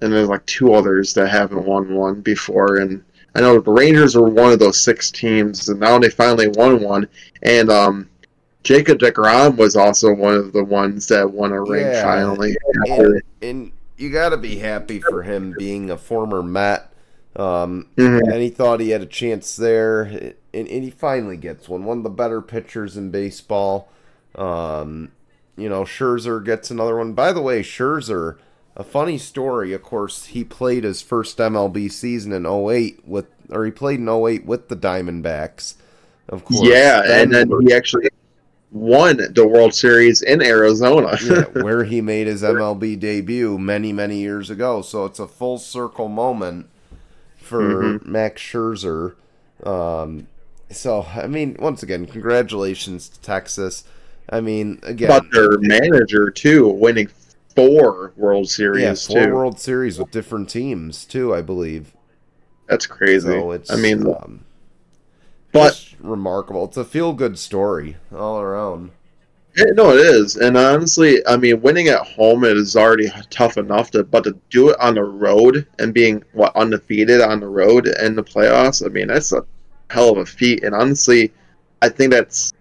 and 0.00 0.12
there's 0.12 0.28
like 0.28 0.44
two 0.46 0.74
others 0.74 1.14
that 1.14 1.28
haven't 1.28 1.64
won 1.64 1.94
one 1.94 2.20
before. 2.20 2.76
And 2.76 3.04
I 3.34 3.40
know 3.40 3.58
the 3.58 3.70
Rangers 3.70 4.16
were 4.16 4.28
one 4.28 4.52
of 4.52 4.58
those 4.58 4.82
six 4.82 5.10
teams, 5.10 5.68
and 5.68 5.80
now 5.80 5.98
they 5.98 6.10
finally 6.10 6.48
won 6.48 6.82
one. 6.82 7.08
And 7.42 7.70
um, 7.70 8.10
Jacob 8.62 8.98
DeGrom 8.98 9.56
was 9.56 9.76
also 9.76 10.12
one 10.12 10.34
of 10.34 10.52
the 10.52 10.64
ones 10.64 11.08
that 11.08 11.30
won 11.30 11.52
a 11.52 11.60
ring 11.60 11.86
yeah, 11.86 12.02
finally. 12.02 12.56
And, 12.86 13.22
and 13.42 13.72
you 13.96 14.10
got 14.10 14.30
to 14.30 14.36
be 14.36 14.56
happy 14.56 15.00
for 15.00 15.22
him 15.22 15.54
being 15.58 15.90
a 15.90 15.96
former 15.96 16.42
Met. 16.42 16.90
Um, 17.36 17.88
mm-hmm. 17.96 18.30
And 18.30 18.42
he 18.42 18.50
thought 18.50 18.80
he 18.80 18.90
had 18.90 19.02
a 19.02 19.06
chance 19.06 19.56
there, 19.56 20.34
and, 20.54 20.68
and, 20.68 20.84
he 20.84 20.90
finally 20.90 21.36
gets 21.36 21.68
one. 21.68 21.84
One 21.84 21.98
of 21.98 22.04
the 22.04 22.10
better 22.10 22.40
pitchers 22.40 22.96
in 22.96 23.10
baseball. 23.10 23.88
Um, 24.34 25.12
you 25.56 25.68
know, 25.68 25.82
Scherzer 25.82 26.44
gets 26.44 26.70
another 26.70 26.96
one. 26.96 27.12
By 27.12 27.32
the 27.32 27.40
way, 27.40 27.62
Scherzer, 27.62 28.38
a 28.76 28.84
funny 28.84 29.18
story. 29.18 29.72
Of 29.72 29.82
course, 29.82 30.26
he 30.26 30.44
played 30.44 30.84
his 30.84 31.02
first 31.02 31.38
MLB 31.38 31.90
season 31.90 32.32
in 32.32 32.46
08 32.46 33.06
with, 33.06 33.26
or 33.50 33.64
he 33.64 33.70
played 33.70 34.00
in 34.00 34.08
08 34.08 34.46
with 34.46 34.68
the 34.68 34.76
Diamondbacks. 34.76 35.74
Of 36.28 36.44
course, 36.44 36.66
yeah, 36.66 37.02
and 37.04 37.32
then 37.32 37.50
he 37.60 37.72
actually 37.72 38.08
won 38.72 39.18
the 39.34 39.46
World 39.46 39.74
Series 39.74 40.22
in 40.22 40.42
Arizona. 40.42 41.18
yeah, 41.24 41.42
where 41.62 41.84
he 41.84 42.00
made 42.00 42.26
his 42.26 42.42
MLB 42.42 42.98
debut 42.98 43.58
many, 43.58 43.92
many 43.92 44.18
years 44.18 44.50
ago. 44.50 44.82
So 44.82 45.04
it's 45.04 45.18
a 45.18 45.28
full 45.28 45.58
circle 45.58 46.08
moment 46.08 46.68
for 47.36 47.60
mm-hmm. 48.00 48.10
Max 48.10 48.40
Scherzer. 48.42 49.14
Um, 49.62 50.26
so, 50.70 51.06
I 51.14 51.26
mean, 51.26 51.56
once 51.58 51.82
again, 51.82 52.06
congratulations 52.06 53.08
to 53.08 53.20
Texas. 53.20 53.84
I 54.28 54.40
mean, 54.40 54.80
again. 54.82 55.08
But 55.08 55.30
their 55.32 55.58
manager, 55.58 56.30
too, 56.30 56.68
winning 56.68 57.08
four 57.54 58.12
World 58.16 58.48
Series 58.48 58.82
yeah, 58.82 59.14
four 59.14 59.26
too. 59.26 59.34
World 59.34 59.60
Series 59.60 59.98
with 59.98 60.10
different 60.10 60.48
teams 60.48 61.04
too, 61.04 61.34
I 61.34 61.42
believe. 61.42 61.94
That's 62.68 62.86
crazy. 62.86 63.28
So 63.28 63.52
it's, 63.52 63.70
I 63.70 63.76
mean, 63.76 64.06
um, 64.06 64.44
but 65.52 65.94
remarkable. 66.00 66.64
It's 66.64 66.76
a 66.76 66.84
feel 66.84 67.12
good 67.12 67.38
story 67.38 67.96
all 68.14 68.40
around. 68.40 68.90
Yeah, 69.56 69.66
no, 69.74 69.90
it 69.90 70.00
is, 70.00 70.34
and 70.34 70.56
honestly, 70.56 71.24
I 71.28 71.36
mean, 71.36 71.62
winning 71.62 71.86
at 71.86 72.04
home 72.04 72.42
is 72.42 72.74
already 72.74 73.08
tough 73.30 73.56
enough 73.56 73.92
to, 73.92 74.02
but 74.02 74.24
to 74.24 74.36
do 74.50 74.70
it 74.70 74.76
on 74.80 74.94
the 74.94 75.04
road 75.04 75.64
and 75.78 75.94
being 75.94 76.24
what 76.32 76.56
undefeated 76.56 77.20
on 77.20 77.38
the 77.38 77.46
road 77.46 77.86
in 77.86 78.16
the 78.16 78.24
playoffs, 78.24 78.84
I 78.84 78.88
mean, 78.88 79.06
that's 79.06 79.30
a 79.30 79.44
hell 79.90 80.10
of 80.10 80.18
a 80.18 80.26
feat. 80.26 80.64
And 80.64 80.74
honestly, 80.74 81.32
I 81.82 81.88
think 81.88 82.12
that's 82.12 82.52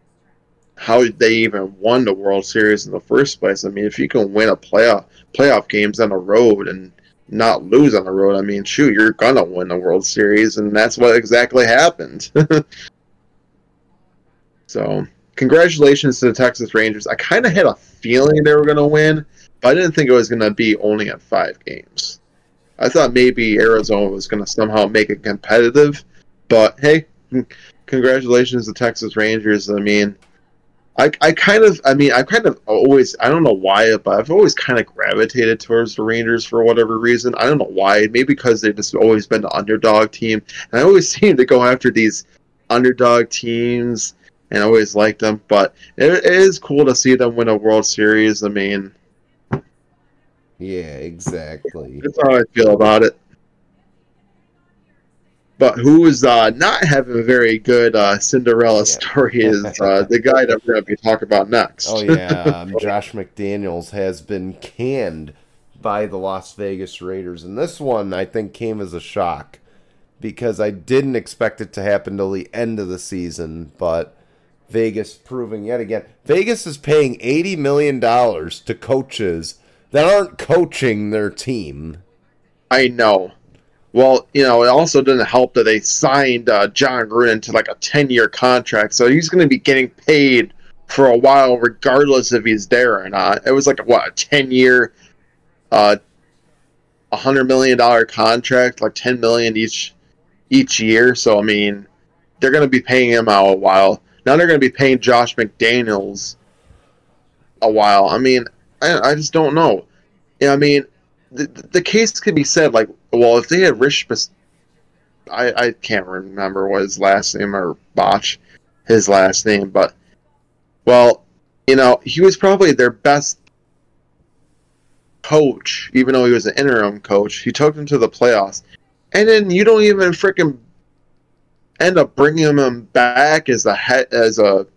how 0.76 1.04
they 1.18 1.34
even 1.34 1.74
won 1.80 2.04
the 2.06 2.14
World 2.14 2.46
Series 2.46 2.88
in 2.88 2.92
the 2.92 3.00
first 3.00 3.40
place. 3.40 3.64
I 3.64 3.70
mean, 3.70 3.86
if 3.86 3.98
you 3.98 4.08
can 4.08 4.34
win 4.34 4.50
a 4.50 4.56
playoff 4.56 5.06
playoff 5.34 5.68
games 5.70 6.00
on 6.00 6.10
the 6.10 6.16
road 6.16 6.68
and 6.68 6.92
not 7.30 7.64
lose 7.64 7.96
on 7.96 8.06
the 8.06 8.12
road, 8.12 8.36
I 8.36 8.42
mean, 8.42 8.64
shoot, 8.64 8.94
you're 8.94 9.14
gonna 9.14 9.44
win 9.44 9.70
the 9.70 9.78
World 9.78 10.06
Series, 10.06 10.58
and 10.58 10.76
that's 10.76 10.98
what 10.98 11.16
exactly 11.16 11.66
happened. 11.66 12.32
so 14.68 15.08
congratulations 15.36 16.20
to 16.20 16.28
the 16.28 16.34
Texas 16.34 16.74
Rangers. 16.74 17.08
I 17.08 17.16
kind 17.16 17.46
of 17.46 17.54
had 17.54 17.66
a 17.66 17.76
feeling 17.76 18.44
they 18.44 18.54
were 18.54 18.66
to 18.66 18.86
win, 18.86 19.26
but 19.62 19.70
I 19.70 19.74
didn't 19.74 19.94
think 19.94 20.10
it 20.10 20.14
was 20.14 20.30
to 20.42 20.52
be 20.52 20.76
only 20.78 21.10
at 21.10 21.22
five 21.22 21.64
games. 21.64 22.20
I 22.80 22.90
thought 22.90 23.14
maybe 23.14 23.58
Arizona 23.58 24.10
was 24.10 24.28
to 24.28 24.52
somehow 24.52 24.88
make 24.88 25.10
it 25.10 25.24
competitive, 25.24 26.04
but 26.50 26.78
hey, 26.80 27.06
congratulations 27.86 28.68
to 28.68 28.74
Texas 28.74 29.16
Rangers. 29.16 29.70
I 29.70 29.80
mean, 29.80 30.16
I, 30.98 31.12
I 31.22 31.32
kind 31.32 31.64
of, 31.64 31.82
I 31.86 31.94
mean, 31.94 32.12
I 32.12 32.24
kind 32.24 32.46
of 32.46 32.60
always, 32.68 33.16
I 33.20 33.30
don't 33.30 33.44
know 33.44 33.54
why, 33.54 33.98
but 33.98 34.20
I've 34.20 34.32
always 34.32 34.54
kind 34.54 34.80
of 34.80 34.86
gravitated 34.86 35.60
towards 35.60 35.96
the 35.96 36.04
Rangers 36.04 36.46
for 36.46 36.64
whatever 36.64 37.00
reason. 37.00 37.34
I 37.36 37.46
don't 37.46 37.58
know 37.58 37.66
why. 37.66 38.02
Maybe 38.02 38.24
because 38.24 38.62
they've 38.62 38.76
just 38.76 38.96
always 38.96 39.26
been 39.26 39.42
the 39.42 39.56
underdog 39.56 40.12
team, 40.12 40.42
and 40.72 40.82
I 40.82 40.84
always 40.84 41.10
seem 41.16 41.38
to 41.38 41.46
go 41.46 41.64
after 41.64 41.90
these 41.90 42.26
underdog 42.70 43.30
teams 43.30 44.16
and 44.54 44.62
I 44.62 44.66
always 44.66 44.96
liked 44.96 45.20
them. 45.20 45.42
But 45.48 45.76
it, 45.98 46.12
it 46.12 46.26
is 46.26 46.60
cool 46.60 46.86
to 46.86 46.96
see 46.96 47.16
them 47.16 47.36
win 47.36 47.50
a 47.50 47.56
World 47.56 47.86
Series. 47.86 48.44
I 48.44 48.50
mean, 48.50 48.94
yeah, 50.60 50.98
exactly. 50.98 52.00
That's 52.02 52.18
how 52.24 52.38
I 52.38 52.44
feel 52.54 52.74
about 52.74 53.04
it. 53.04 53.18
But 55.64 55.80
who 55.80 56.08
is 56.08 56.26
uh, 56.26 56.50
not 56.50 56.84
having 56.84 57.18
a 57.18 57.24
very 57.24 57.58
good 57.58 57.96
uh, 57.96 58.20
Cinderella 58.20 58.80
yeah. 58.80 58.84
story 58.84 59.32
is 59.46 59.64
uh, 59.80 60.04
the 60.04 60.20
guy 60.20 60.44
that 60.44 60.62
we're 60.68 60.74
going 60.74 60.84
to 60.84 60.92
be 60.92 60.98
talking 60.98 61.26
about 61.26 61.50
next. 61.50 61.88
Oh 61.90 62.04
yeah, 62.04 62.42
um, 62.42 62.76
Josh 62.82 63.14
McDaniels 63.14 63.92
has 63.92 64.22
been 64.22 64.56
canned 64.56 65.34
by 65.82 66.06
the 66.06 66.18
Las 66.18 66.54
Vegas 66.56 67.02
Raiders, 67.02 67.46
and 67.46 67.58
this 67.58 67.80
one 67.80 68.14
I 68.14 68.26
think 68.26 68.54
came 68.54 68.82
as 68.82 68.94
a 68.94 69.00
shock 69.00 69.60
because 70.20 70.60
I 70.60 70.70
didn't 70.70 71.16
expect 71.16 71.62
it 71.62 71.72
to 71.74 71.82
happen 71.82 72.18
till 72.18 72.32
the 72.32 72.50
end 72.54 72.78
of 72.78 72.90
the 72.90 73.00
season, 73.00 73.72
but 73.78 74.18
Vegas 74.68 75.14
proving 75.14 75.64
yet 75.64 75.80
again. 75.80 76.04
Vegas 76.26 76.68
is 76.68 76.78
paying 76.78 77.18
$80 77.20 77.58
million 77.58 78.02
to 78.02 78.76
coaches 78.76 79.60
that 79.92 80.14
aren't 80.14 80.38
coaching 80.38 81.12
their 81.12 81.30
team. 81.30 82.04
I 82.70 82.90
know. 82.90 83.32
Well, 83.94 84.28
you 84.34 84.42
know, 84.42 84.64
it 84.64 84.70
also 84.70 85.02
didn't 85.02 85.26
help 85.26 85.54
that 85.54 85.64
they 85.64 85.80
signed 85.80 86.50
uh, 86.50 86.68
Jon 86.68 87.08
Gruden 87.08 87.42
to 87.44 87.52
like 87.52 87.68
a 87.68 87.76
10 87.76 88.10
year 88.10 88.28
contract. 88.28 88.96
So 88.96 89.08
he's 89.08 89.30
going 89.30 89.44
to 89.44 89.48
be 89.48 89.60
getting 89.60 89.90
paid 89.90 90.54
for 90.88 91.08
a 91.08 91.18
while, 91.18 91.58
regardless 91.58 92.34
if 92.34 92.44
he's 92.44 92.68
there 92.68 93.00
or 93.00 93.08
not. 93.08 93.46
It 93.46 93.52
was 93.52 93.68
like, 93.68 93.80
a, 93.80 93.84
what, 93.84 94.08
a 94.08 94.12
10 94.12 94.52
year, 94.52 94.94
uh, 95.72 95.98
$100 97.12 97.48
million 97.48 98.08
contract, 98.08 98.82
like 98.82 98.96
10 98.96 99.20
million 99.20 99.56
each, 99.56 99.94
each 100.50 100.80
year. 100.80 101.14
So, 101.14 101.40
I 101.40 101.44
mean, 101.44 101.88
they're 102.40 102.52
going 102.52 102.64
to 102.64 102.68
be 102.70 102.82
paying 102.82 103.12
him 103.12 103.30
out 103.30 103.50
a 103.52 103.56
while. 103.56 104.02
Now 104.26 104.36
they're 104.36 104.48
going 104.48 104.60
to 104.60 104.68
be 104.68 104.76
paying 104.76 105.00
Josh 105.00 105.36
McDaniels 105.36 106.36
a 107.62 107.72
while. 107.72 108.08
I 108.08 108.18
mean, 108.18 108.46
I, 108.82 109.12
I 109.12 109.16
just 109.16 109.34
don't 109.34 109.54
know. 109.54 109.86
I 110.42 110.56
mean, 110.56 110.86
the, 111.34 111.48
the 111.72 111.82
case 111.82 112.20
could 112.20 112.36
be 112.36 112.44
said 112.44 112.74
like, 112.74 112.90
well, 113.12 113.38
if 113.38 113.48
they 113.50 113.62
had 113.62 113.80
Rich, 113.80 114.08
I 115.32 115.54
I 115.54 115.72
can't 115.72 116.06
remember 116.06 116.68
what 116.68 116.82
his 116.82 117.00
last 117.00 117.36
name 117.36 117.56
or 117.56 117.76
botch 117.96 118.40
his 118.88 119.08
last 119.08 119.46
name, 119.46 119.70
but 119.70 119.94
well, 120.86 121.24
you 121.68 121.76
know, 121.76 122.02
he 122.04 122.22
was 122.22 122.36
probably 122.38 122.74
their 122.74 122.92
best 122.92 123.40
coach, 125.22 125.90
even 125.94 126.14
though 126.14 126.26
he 126.26 126.34
was 126.34 126.46
an 126.46 126.56
interim 126.58 127.00
coach. 127.00 127.38
He 127.38 127.52
took 127.52 127.76
them 127.76 127.86
to 127.86 127.98
the 127.98 128.10
playoffs, 128.10 128.64
and 129.14 129.28
then 129.28 129.50
you 129.50 129.64
don't 129.64 129.84
even 129.84 130.12
freaking 130.12 130.58
end 131.80 131.98
up 131.98 132.16
bringing 132.16 132.58
him 132.58 132.84
back 132.94 133.50
as 133.50 133.66
a 133.66 133.76
head, 133.76 134.08
as 134.12 134.40
a 134.40 134.68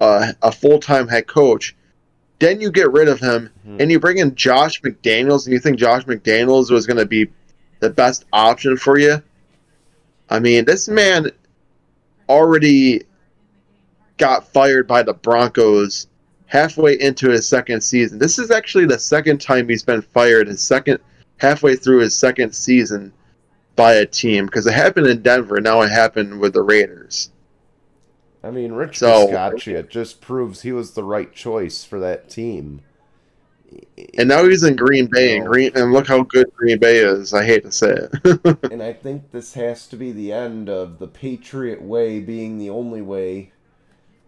a, 0.00 0.34
a 0.42 0.52
full 0.52 0.78
time 0.78 1.08
head 1.08 1.26
coach. 1.26 1.74
Then 2.38 2.60
you 2.60 2.70
get 2.70 2.92
rid 2.92 3.08
of 3.08 3.20
him 3.20 3.50
mm-hmm. 3.66 3.80
and 3.80 3.90
you 3.90 3.98
bring 3.98 4.18
in 4.18 4.34
Josh 4.34 4.80
McDaniels, 4.82 5.46
and 5.46 5.52
you 5.52 5.58
think 5.58 5.78
Josh 5.78 6.04
McDaniels 6.04 6.70
was 6.70 6.86
going 6.86 6.98
to 6.98 7.06
be 7.06 7.28
the 7.80 7.90
best 7.90 8.24
option 8.32 8.76
for 8.76 8.98
you. 8.98 9.22
I 10.30 10.38
mean, 10.38 10.64
this 10.64 10.88
man 10.88 11.30
already 12.28 13.02
got 14.18 14.46
fired 14.48 14.86
by 14.86 15.02
the 15.02 15.14
Broncos 15.14 16.06
halfway 16.46 17.00
into 17.00 17.30
his 17.30 17.48
second 17.48 17.80
season. 17.80 18.18
This 18.18 18.38
is 18.38 18.50
actually 18.50 18.86
the 18.86 18.98
second 18.98 19.40
time 19.40 19.68
he's 19.68 19.82
been 19.82 20.02
fired. 20.02 20.48
His 20.48 20.60
second 20.60 21.00
halfway 21.38 21.76
through 21.76 22.00
his 22.00 22.14
second 22.14 22.54
season 22.54 23.12
by 23.74 23.94
a 23.94 24.06
team 24.06 24.46
because 24.46 24.66
it 24.66 24.74
happened 24.74 25.06
in 25.06 25.22
Denver. 25.22 25.60
Now 25.60 25.80
it 25.82 25.90
happened 25.90 26.38
with 26.40 26.52
the 26.52 26.62
Raiders. 26.62 27.30
I 28.44 28.50
mean, 28.50 28.72
Rich 28.72 28.98
so, 28.98 29.28
Bisaccia 29.28 29.88
just 29.88 30.20
proves 30.20 30.62
he 30.62 30.72
was 30.72 30.92
the 30.92 31.04
right 31.04 31.32
choice 31.32 31.84
for 31.84 32.00
that 32.00 32.28
team. 32.28 32.82
And 34.18 34.28
now 34.28 34.44
he's 34.44 34.64
in 34.64 34.76
Green 34.76 35.06
Bay, 35.06 35.36
and 35.36 35.46
Green, 35.46 35.72
and 35.74 35.92
look 35.92 36.06
how 36.06 36.22
good 36.22 36.52
Green 36.54 36.78
Bay 36.78 36.98
is. 36.98 37.32
I 37.32 37.44
hate 37.44 37.64
to 37.64 37.72
say 37.72 37.92
it. 37.92 38.62
and 38.72 38.82
I 38.82 38.92
think 38.92 39.30
this 39.30 39.54
has 39.54 39.86
to 39.88 39.96
be 39.96 40.12
the 40.12 40.32
end 40.32 40.68
of 40.68 40.98
the 40.98 41.06
Patriot 41.06 41.82
way 41.82 42.20
being 42.20 42.58
the 42.58 42.70
only 42.70 43.02
way 43.02 43.52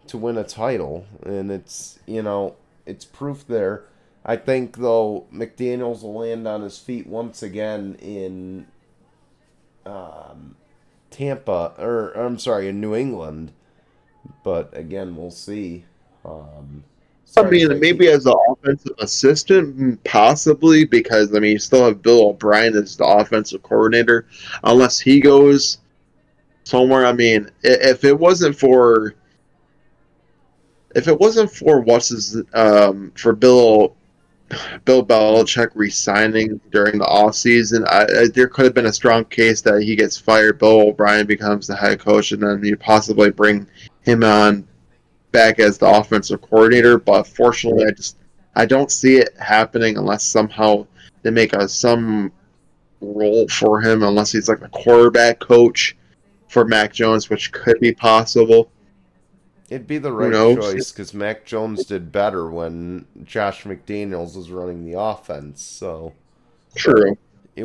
to 0.07 0.17
win 0.17 0.37
a 0.37 0.43
title, 0.43 1.05
and 1.23 1.51
it's 1.51 1.99
you 2.05 2.21
know 2.21 2.55
it's 2.85 3.05
proof 3.05 3.45
there. 3.47 3.85
I 4.25 4.37
think 4.37 4.77
though 4.77 5.27
McDaniel's 5.31 6.03
will 6.03 6.19
land 6.19 6.47
on 6.47 6.61
his 6.61 6.79
feet 6.79 7.05
once 7.05 7.43
again 7.43 7.95
in 8.01 8.67
um, 9.85 10.55
Tampa, 11.11 11.73
or 11.77 12.11
I'm 12.13 12.39
sorry, 12.39 12.67
in 12.67 12.81
New 12.81 12.95
England. 12.95 13.51
But 14.43 14.75
again, 14.75 15.15
we'll 15.15 15.31
see. 15.31 15.85
Um, 16.23 16.83
I 17.37 17.43
mean, 17.43 17.79
maybe 17.79 18.07
as 18.07 18.25
an 18.25 18.33
offensive 18.49 18.93
assistant, 18.99 19.77
mm, 19.77 19.97
possibly 20.03 20.85
because 20.85 21.35
I 21.35 21.39
mean, 21.39 21.53
you 21.53 21.59
still 21.59 21.85
have 21.85 22.01
Bill 22.01 22.29
O'Brien 22.29 22.75
as 22.75 22.95
the 22.95 23.05
offensive 23.05 23.61
coordinator, 23.63 24.27
unless 24.63 24.99
he 24.99 25.19
goes 25.19 25.79
somewhere. 26.63 27.05
I 27.05 27.13
mean, 27.13 27.49
if 27.63 28.03
it 28.03 28.17
wasn't 28.17 28.57
for 28.57 29.15
if 30.95 31.07
it 31.07 31.19
wasn't 31.19 31.51
for 31.51 31.81
what's 31.81 32.09
his 32.09 32.41
um, 32.53 33.11
for 33.15 33.33
Bill 33.33 33.95
Bill 34.85 35.05
Belichick 35.05 35.71
resigning 35.73 36.59
during 36.71 36.99
the 36.99 37.05
off 37.05 37.35
season, 37.35 37.85
I, 37.87 38.03
I, 38.03 38.27
there 38.33 38.47
could 38.47 38.65
have 38.65 38.73
been 38.73 38.85
a 38.85 38.93
strong 38.93 39.25
case 39.25 39.61
that 39.61 39.81
he 39.81 39.95
gets 39.95 40.17
fired. 40.17 40.59
Bill 40.59 40.89
O'Brien 40.89 41.25
becomes 41.25 41.67
the 41.67 41.75
head 41.75 41.99
coach, 41.99 42.31
and 42.31 42.41
then 42.41 42.63
you 42.63 42.77
possibly 42.77 43.31
bring 43.31 43.67
him 44.03 44.23
on 44.23 44.67
back 45.35 45.59
as 45.59 45.77
the 45.77 45.87
offensive 45.87 46.41
coordinator. 46.41 46.97
But 46.97 47.27
fortunately, 47.27 47.85
I 47.85 47.91
just 47.91 48.17
I 48.55 48.65
don't 48.65 48.91
see 48.91 49.17
it 49.17 49.35
happening 49.39 49.97
unless 49.97 50.25
somehow 50.25 50.87
they 51.21 51.31
make 51.31 51.53
a 51.53 51.67
some 51.67 52.31
role 53.01 53.47
for 53.47 53.81
him, 53.81 54.03
unless 54.03 54.31
he's 54.31 54.49
like 54.49 54.61
a 54.61 54.69
quarterback 54.69 55.39
coach 55.39 55.95
for 56.47 56.65
Mac 56.65 56.93
Jones, 56.93 57.29
which 57.29 57.51
could 57.51 57.79
be 57.79 57.93
possible. 57.93 58.71
It'd 59.69 59.87
be 59.87 59.97
the 59.97 60.11
right 60.11 60.55
choice 60.55 60.91
because 60.91 61.13
Mac 61.13 61.45
Jones 61.45 61.85
did 61.85 62.11
better 62.11 62.49
when 62.49 63.05
Josh 63.23 63.63
McDaniels 63.63 64.35
was 64.35 64.51
running 64.51 64.85
the 64.85 64.99
offense. 64.99 65.61
So 65.61 66.13
true. 66.75 67.17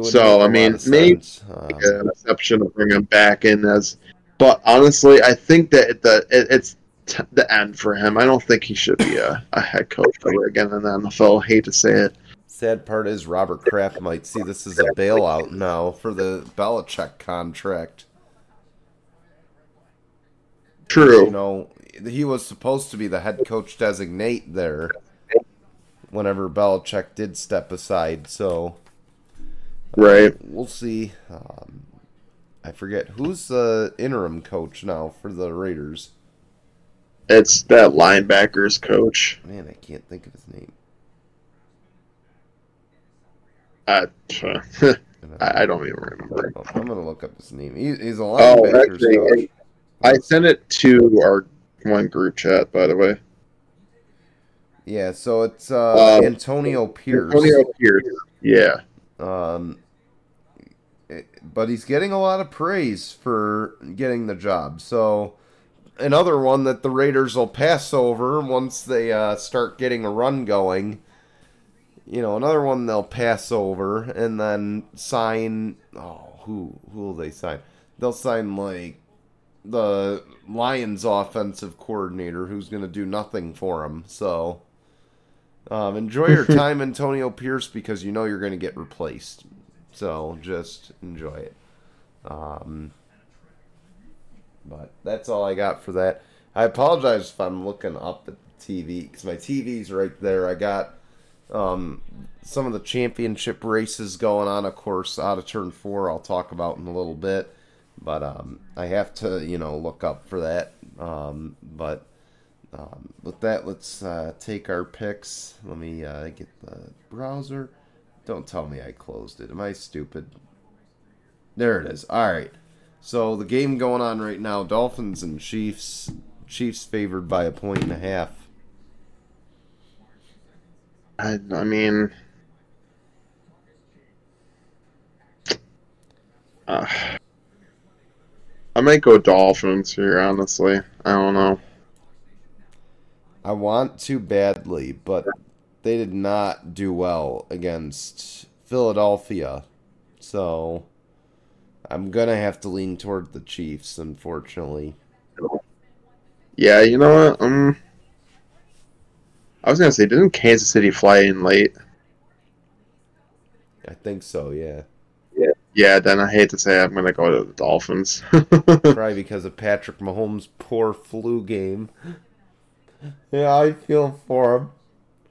so 0.03 0.41
I 0.41 0.49
mean, 0.49 0.79
maybe 0.87 1.21
um, 1.51 1.69
an 1.83 2.09
exception 2.09 2.61
to 2.61 2.65
bring 2.67 2.91
him 2.91 3.03
back 3.03 3.45
in 3.45 3.65
as, 3.67 3.99
but 4.39 4.63
honestly, 4.65 5.23
I 5.23 5.35
think 5.35 5.71
that 5.73 6.01
the 6.01 6.27
it, 6.31 6.47
it's 6.51 6.77
t- 7.11 7.25
the 7.33 7.53
end 7.53 7.79
for 7.79 7.95
him. 7.95 8.17
I 8.17 8.25
don't 8.25 8.43
think 8.43 8.65
he 8.65 8.75
should 8.75 8.99
be 8.99 9.17
a, 9.17 9.45
a 9.53 9.61
head 9.61 9.91
coach 9.91 10.17
ever 10.27 10.47
again 10.47 10.73
in 10.73 10.83
the 10.83 10.89
NFL. 10.89 11.43
I 11.43 11.47
hate 11.47 11.65
to 11.65 11.73
say 11.73 11.93
it. 11.93 12.17
Sad 12.47 12.85
part 12.87 13.07
is 13.07 13.27
Robert 13.27 13.63
Kraft 13.65 14.01
might 14.01 14.27
see 14.27 14.43
this 14.43 14.67
as 14.67 14.79
a 14.79 14.85
bailout 14.97 15.51
now 15.51 15.93
for 15.93 16.13
the 16.13 16.45
Belichick 16.57 17.19
contract. 17.19 18.05
True. 20.89 21.25
You 21.27 21.31
know, 21.31 21.71
he 22.07 22.25
was 22.25 22.45
supposed 22.45 22.91
to 22.91 22.97
be 22.97 23.09
the 23.09 23.21
head 23.21 23.41
coach 23.47 23.79
designate 23.79 24.53
there. 24.55 24.91
whenever 26.11 26.51
Belichick 26.51 27.15
did 27.15 27.37
step 27.37 27.73
aside. 27.73 28.27
So, 28.27 28.77
right, 29.97 30.35
we'll 30.45 30.67
see. 30.67 31.13
Um, 31.31 31.87
I 32.63 32.73
forget 32.73 33.11
who's 33.11 33.49
the 33.49 33.95
interim 33.99 34.43
coach 34.43 34.85
now 34.85 35.15
for 35.23 35.33
the 35.33 35.53
Raiders. 35.55 36.11
It's 37.31 37.63
that 37.65 37.93
linebackers 37.93 38.83
coach. 38.83 39.41
Man, 39.45 39.69
I 39.69 39.75
can't 39.75 40.05
think 40.09 40.27
of 40.27 40.33
his 40.33 40.49
name. 40.49 40.73
Uh, 43.87 44.07
I, 45.41 45.63
I 45.63 45.67
don't 45.67 45.87
even 45.87 45.95
remember. 45.95 46.53
Oh, 46.57 46.63
I'm 46.75 46.85
gonna 46.87 47.05
look 47.05 47.23
up 47.23 47.37
his 47.37 47.53
name. 47.53 47.77
He, 47.77 47.95
he's 47.95 48.19
a 48.19 48.25
Oh, 48.25 48.67
actually, 48.67 49.17
coach. 49.17 49.49
I 50.03 50.15
sent 50.15 50.45
it 50.45 50.69
to 50.71 51.21
our 51.23 51.47
one 51.85 52.09
group 52.09 52.37
chat, 52.37 52.73
by 52.73 52.89
the 52.89 52.97
way. 52.97 53.17
Yeah, 54.85 55.13
so 55.13 55.43
it's 55.43 55.71
uh, 55.71 56.19
Uh, 56.19 56.21
Antonio 56.25 56.89
Pierce. 56.89 57.33
Antonio 57.33 57.65
Pierce. 57.79 58.05
Yeah. 58.41 58.81
Um, 59.21 59.79
but 61.55 61.69
he's 61.69 61.85
getting 61.85 62.11
a 62.11 62.21
lot 62.21 62.41
of 62.41 62.51
praise 62.51 63.13
for 63.13 63.77
getting 63.95 64.27
the 64.27 64.35
job. 64.35 64.81
So 64.81 65.35
another 66.01 66.39
one 66.39 66.65
that 66.65 66.83
the 66.83 66.91
Raiders 66.91 67.37
will 67.37 67.47
pass 67.47 67.93
over 67.93 68.41
once 68.41 68.83
they 68.83 69.13
uh, 69.13 69.37
start 69.37 69.79
getting 69.79 70.05
a 70.05 70.11
run 70.11 70.45
going. 70.45 71.03
You 72.07 72.23
know, 72.23 72.37
another 72.37 72.63
one 72.63 72.87
they'll 72.87 73.03
pass 73.03 73.53
over 73.53 74.03
and 74.03 74.41
then 74.41 74.85
sign. 74.95 75.77
Oh, 75.95 76.41
who 76.41 76.79
who 76.93 77.01
will 77.01 77.15
they 77.15 77.31
sign? 77.31 77.61
They'll 77.99 78.13
sign 78.13 78.57
like 78.57 79.01
the 79.65 80.25
Lions 80.49 81.05
offensive 81.05 81.79
coordinator, 81.79 82.47
who's 82.47 82.69
going 82.69 82.83
to 82.83 82.89
do 82.89 83.07
nothing 83.07 83.55
for 83.55 83.83
them. 83.83 84.05
So. 84.07 84.63
Um, 85.71 85.97
enjoy 85.97 86.29
your 86.29 86.47
time, 86.47 86.81
Antonio 86.81 87.31
Pierce, 87.31 87.69
because 87.69 88.03
you 88.03 88.11
know 88.11 88.25
you're 88.25 88.41
going 88.41 88.51
to 88.51 88.59
get 88.59 88.77
replaced. 88.77 89.45
So 89.93 90.39
just 90.41 90.91
enjoy 91.03 91.37
it. 91.37 91.57
Um, 92.25 92.93
but 94.71 94.93
that's 95.05 95.29
all 95.29 95.45
I 95.45 95.55
got 95.55 95.83
for 95.83 95.93
that. 95.93 96.23
I 96.55 96.65
apologize 96.65 97.31
if 97.31 97.41
I'm 97.41 97.67
looking 97.67 97.97
up 97.97 98.25
at 98.29 98.37
the 98.59 98.65
TV 98.65 99.03
because 99.03 99.25
my 99.25 99.37
TV's 99.37 99.93
right 99.93 100.19
there. 100.21 100.49
I 100.49 100.55
got 100.55 100.95
um, 101.53 102.03
some 102.43 102.67
of 102.67 102.73
the 102.73 102.81
championship 102.81 103.63
races 103.65 104.17
going 104.17 104.49
on, 104.49 104.65
of 104.65 104.77
course, 104.77 105.19
out 105.19 105.39
of 105.39 105.47
turn 105.47 105.71
four. 105.71 106.11
I'll 106.11 106.21
talk 106.21 106.53
about 106.53 106.79
in 106.79 106.87
a 106.87 106.93
little 106.93 107.15
bit, 107.15 107.55
but 108.01 108.23
um, 108.23 108.61
I 108.77 108.87
have 108.87 109.13
to, 109.17 109.45
you 109.45 109.59
know, 109.59 109.77
look 109.77 110.05
up 110.05 110.27
for 110.27 110.41
that. 110.41 110.75
Um, 110.99 111.57
but 111.63 112.07
um, 112.73 113.13
with 113.23 113.41
that, 113.41 113.67
let's 113.67 114.03
uh, 114.03 114.33
take 114.39 114.69
our 114.71 114.85
picks. 114.85 115.55
Let 115.65 115.79
me 115.79 116.05
uh, 116.05 116.29
get 116.29 116.49
the 116.61 116.91
browser. 117.11 117.71
Don't 118.27 118.47
tell 118.47 118.69
me 118.69 118.81
I 118.81 118.93
closed 118.93 119.41
it. 119.41 119.51
Am 119.51 119.61
I 119.61 119.73
stupid? 119.73 120.31
There 121.57 121.81
it 121.81 121.91
is. 121.91 122.05
All 122.05 122.33
right. 122.33 122.53
So 123.01 123.37
the 123.37 123.45
game 123.45 123.79
going 123.79 124.03
on 124.03 124.21
right 124.21 124.41
now: 124.41 124.63
Dolphins 124.63 125.23
and 125.23 125.41
Chiefs. 125.41 126.13
Chiefs 126.47 126.85
favored 126.85 127.29
by 127.29 127.45
a 127.45 127.53
point 127.53 127.83
and 127.83 127.93
a 127.93 127.99
half. 127.99 128.31
I, 131.19 131.39
I 131.53 131.65
mean, 131.65 132.11
uh, 136.67 136.87
I 138.75 138.81
might 138.81 139.03
go 139.03 139.19
Dolphins 139.19 139.93
here. 139.95 140.19
Honestly, 140.19 140.81
I 141.05 141.13
don't 141.13 141.35
know. 141.35 141.61
I 143.45 143.53
want 143.53 143.99
to 144.01 144.19
badly, 144.19 144.93
but 144.93 145.27
they 145.83 145.97
did 145.97 146.13
not 146.13 146.75
do 146.75 146.93
well 146.93 147.47
against 147.51 148.47
Philadelphia. 148.65 149.65
So 150.19 150.87
I'm 151.91 152.11
gonna 152.11 152.37
have 152.37 152.61
to 152.61 152.69
lean 152.69 152.97
toward 152.97 153.33
the 153.33 153.41
Chiefs, 153.41 153.99
unfortunately. 153.99 154.95
Yeah, 156.57 156.83
you 156.83 156.99
know 156.99 157.31
what? 157.31 157.41
Um, 157.41 157.77
I 159.65 159.71
was 159.71 159.79
gonna 159.79 159.93
say, 159.93 160.07
didn't 160.07 160.31
Kansas 160.31 160.69
City 160.69 160.91
fly 160.91 161.21
in 161.21 161.43
late? 161.43 161.75
I 163.89 163.95
think 163.95 164.23
so, 164.23 164.51
yeah. 164.51 164.83
Yeah, 165.37 165.53
Yeah. 165.75 165.99
then 166.01 166.21
I 166.21 166.31
hate 166.31 166.51
to 166.51 166.59
say 166.59 166.81
I'm 166.81 166.95
gonna 166.95 167.13
go 167.13 167.31
to 167.31 167.45
the 167.45 167.53
Dolphins. 167.55 168.23
Probably 168.31 169.15
because 169.15 169.45
of 169.45 169.57
Patrick 169.57 169.99
Mahomes' 169.99 170.49
poor 170.59 170.93
flu 170.93 171.43
game. 171.43 171.89
Yeah, 173.33 173.55
I 173.57 173.73
feel 173.73 174.21
for 174.27 174.71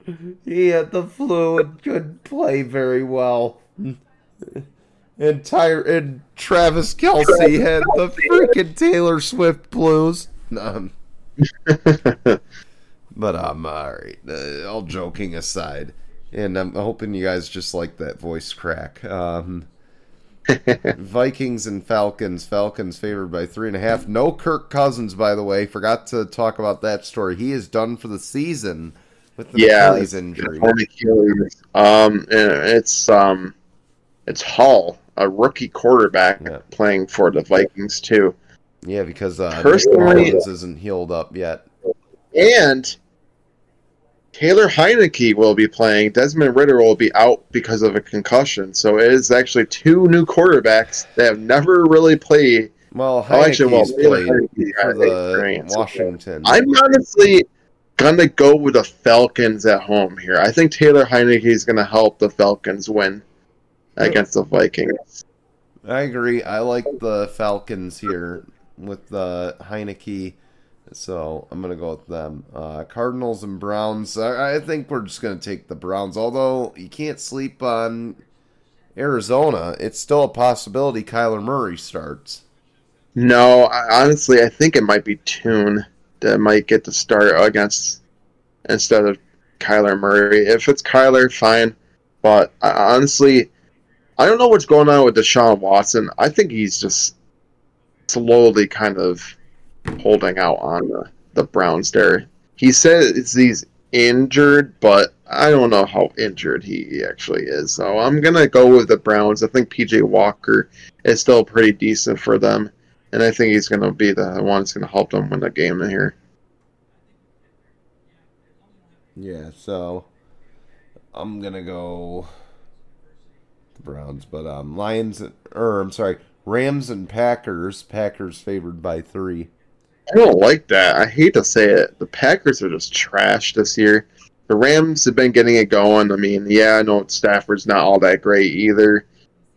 him. 0.06 0.38
He 0.44 0.68
had 0.68 0.90
the 0.90 1.04
flu 1.04 1.58
and 1.58 1.80
couldn't 1.82 2.24
play 2.24 2.62
very 2.62 3.02
well. 3.04 3.60
And 5.20 5.44
Tyre 5.44 5.82
and 5.82 6.22
Travis 6.34 6.94
Kelce 6.94 7.60
had 7.60 7.82
the 7.94 8.08
freaking 8.08 8.74
Taylor 8.74 9.20
Swift 9.20 9.70
blues. 9.70 10.28
Um, 10.58 10.92
but 11.66 12.40
I'm 13.36 13.66
um, 13.66 13.66
all 13.66 13.92
right. 13.92 14.18
Uh, 14.26 14.66
all 14.66 14.80
joking 14.80 15.34
aside, 15.34 15.92
and 16.32 16.56
I'm 16.56 16.72
hoping 16.72 17.12
you 17.12 17.22
guys 17.22 17.50
just 17.50 17.74
like 17.74 17.98
that 17.98 18.18
voice 18.18 18.54
crack. 18.54 19.04
Um, 19.04 19.68
Vikings 20.96 21.66
and 21.66 21.86
Falcons. 21.86 22.46
Falcons 22.46 22.98
favored 22.98 23.30
by 23.30 23.44
three 23.44 23.68
and 23.68 23.76
a 23.76 23.80
half. 23.80 24.08
No 24.08 24.32
Kirk 24.32 24.70
Cousins, 24.70 25.14
by 25.14 25.34
the 25.34 25.44
way. 25.44 25.66
Forgot 25.66 26.06
to 26.08 26.24
talk 26.24 26.58
about 26.58 26.80
that 26.80 27.04
story. 27.04 27.36
He 27.36 27.52
is 27.52 27.68
done 27.68 27.98
for 27.98 28.08
the 28.08 28.18
season 28.18 28.94
with 29.36 29.52
the 29.52 29.60
yeah, 29.60 29.90
Achilles 29.90 30.14
injury. 30.14 30.58
Achilles. 30.58 31.62
Um, 31.74 32.26
it's 32.30 33.08
um, 33.10 33.54
it's 34.26 34.42
Hall, 34.42 34.98
a 35.20 35.28
rookie 35.28 35.68
quarterback, 35.68 36.40
Yeah. 36.44 36.58
playing 36.70 37.06
for 37.06 37.30
the 37.30 37.42
Vikings 37.42 38.00
too. 38.00 38.34
Yeah, 38.86 39.02
because 39.04 39.38
uh, 39.38 39.60
Personally- 39.62 40.30
isn't 40.34 40.76
healed 40.76 41.12
up 41.12 41.36
yet. 41.36 41.66
And 42.34 42.96
Taylor 44.32 44.68
Heinicke 44.68 45.34
will 45.34 45.54
be 45.54 45.68
playing. 45.68 46.12
Desmond 46.12 46.56
Ridder 46.56 46.78
will 46.78 46.94
be 46.94 47.12
out 47.14 47.42
because 47.52 47.82
of 47.82 47.96
a 47.96 48.00
concussion. 48.00 48.72
So 48.72 48.98
it 48.98 49.12
is 49.12 49.30
actually 49.30 49.66
two 49.66 50.06
new 50.08 50.24
quarterbacks 50.24 51.06
that 51.16 51.26
have 51.26 51.38
never 51.40 51.84
really 51.84 52.16
played. 52.16 52.70
Well, 52.94 53.26
Oh, 53.28 53.42
actually, 53.44 53.72
well, 53.72 53.84
played 53.84 54.28
Heinicke 54.28 55.70
for. 55.70 55.78
Washington. 55.78 56.42
I'm 56.46 56.64
honestly 56.82 57.44
gonna 57.96 58.28
go 58.28 58.56
with 58.56 58.74
the 58.74 58.84
Falcons 58.84 59.66
at 59.66 59.82
home 59.82 60.16
here. 60.16 60.38
I 60.38 60.50
think 60.50 60.72
Taylor 60.72 61.04
Heinicke 61.04 61.44
is 61.44 61.64
gonna 61.64 61.84
help 61.84 62.18
the 62.18 62.30
Falcons 62.30 62.88
win 62.88 63.22
against 64.06 64.34
the 64.34 64.42
Vikings. 64.42 65.24
I 65.86 66.02
agree. 66.02 66.42
I 66.42 66.58
like 66.60 66.84
the 67.00 67.30
Falcons 67.34 67.98
here 67.98 68.46
with 68.76 69.08
the 69.08 69.56
Heinicke, 69.60 70.34
so 70.92 71.48
I'm 71.50 71.62
gonna 71.62 71.76
go 71.76 71.90
with 71.90 72.06
them. 72.06 72.44
Uh, 72.54 72.84
Cardinals 72.84 73.42
and 73.42 73.58
Browns. 73.58 74.18
I, 74.18 74.56
I 74.56 74.60
think 74.60 74.90
we're 74.90 75.02
just 75.02 75.22
gonna 75.22 75.36
take 75.36 75.68
the 75.68 75.74
Browns. 75.74 76.16
Although 76.16 76.74
you 76.76 76.88
can't 76.88 77.18
sleep 77.18 77.62
on 77.62 78.16
Arizona, 78.96 79.76
it's 79.80 79.98
still 79.98 80.24
a 80.24 80.28
possibility 80.28 81.02
Kyler 81.02 81.42
Murray 81.42 81.78
starts. 81.78 82.42
No, 83.14 83.64
I, 83.64 84.02
honestly, 84.02 84.42
I 84.42 84.48
think 84.48 84.76
it 84.76 84.82
might 84.82 85.04
be 85.04 85.16
Tune 85.24 85.84
that 86.20 86.38
might 86.38 86.66
get 86.66 86.84
the 86.84 86.92
start 86.92 87.32
against 87.40 88.02
instead 88.68 89.04
of 89.04 89.18
Kyler 89.58 89.98
Murray. 89.98 90.46
If 90.46 90.68
it's 90.68 90.82
Kyler, 90.82 91.32
fine. 91.32 91.74
But 92.22 92.52
I, 92.60 92.70
honestly, 92.94 93.50
I 94.20 94.26
don't 94.26 94.36
know 94.36 94.48
what's 94.48 94.66
going 94.66 94.90
on 94.90 95.06
with 95.06 95.16
Deshaun 95.16 95.60
Watson. 95.60 96.10
I 96.18 96.28
think 96.28 96.50
he's 96.50 96.78
just 96.78 97.16
slowly 98.08 98.68
kind 98.68 98.98
of 98.98 99.24
holding 100.02 100.38
out 100.38 100.56
on 100.56 100.88
the, 100.88 101.10
the 101.32 101.44
Browns 101.44 101.90
there. 101.90 102.26
He 102.56 102.70
says 102.70 103.32
he's 103.32 103.64
injured, 103.92 104.78
but 104.80 105.14
I 105.26 105.48
don't 105.48 105.70
know 105.70 105.86
how 105.86 106.10
injured 106.18 106.62
he 106.62 107.02
actually 107.08 107.44
is. 107.44 107.72
So 107.72 107.98
I'm 107.98 108.20
going 108.20 108.34
to 108.34 108.46
go 108.46 108.68
with 108.76 108.88
the 108.88 108.98
Browns. 108.98 109.42
I 109.42 109.46
think 109.46 109.70
PJ 109.70 110.02
Walker 110.02 110.68
is 111.06 111.22
still 111.22 111.42
pretty 111.42 111.72
decent 111.72 112.20
for 112.20 112.38
them. 112.38 112.70
And 113.12 113.22
I 113.22 113.30
think 113.30 113.54
he's 113.54 113.68
going 113.68 113.80
to 113.80 113.90
be 113.90 114.12
the 114.12 114.42
one 114.42 114.60
that's 114.60 114.74
going 114.74 114.86
to 114.86 114.92
help 114.92 115.12
them 115.12 115.30
win 115.30 115.40
the 115.40 115.48
game 115.48 115.80
here. 115.88 116.14
Yeah, 119.16 119.50
so 119.56 120.04
I'm 121.12 121.40
gonna 121.40 121.62
go 121.62 122.28
the 123.80 123.90
Browns, 123.90 124.24
but 124.24 124.46
um, 124.46 124.76
Lions 124.76 125.22
or 125.52 125.80
I'm 125.80 125.90
sorry, 125.90 126.18
Rams 126.44 126.90
and 126.90 127.08
Packers. 127.08 127.82
Packers 127.82 128.40
favored 128.40 128.82
by 128.82 129.00
three. 129.00 129.48
I 130.12 130.16
don't 130.16 130.38
like 130.38 130.66
that. 130.68 130.96
I 130.96 131.06
hate 131.06 131.34
to 131.34 131.44
say 131.44 131.66
it. 131.66 131.98
The 131.98 132.06
Packers 132.06 132.62
are 132.62 132.70
just 132.70 132.92
trash 132.92 133.54
this 133.54 133.78
year. 133.78 134.08
The 134.48 134.56
Rams 134.56 135.04
have 135.04 135.14
been 135.14 135.30
getting 135.30 135.54
it 135.54 135.68
going. 135.68 136.10
I 136.10 136.16
mean, 136.16 136.46
yeah, 136.48 136.76
I 136.76 136.82
know 136.82 137.04
Stafford's 137.06 137.66
not 137.66 137.78
all 137.78 138.00
that 138.00 138.22
great 138.22 138.52
either. 138.52 139.06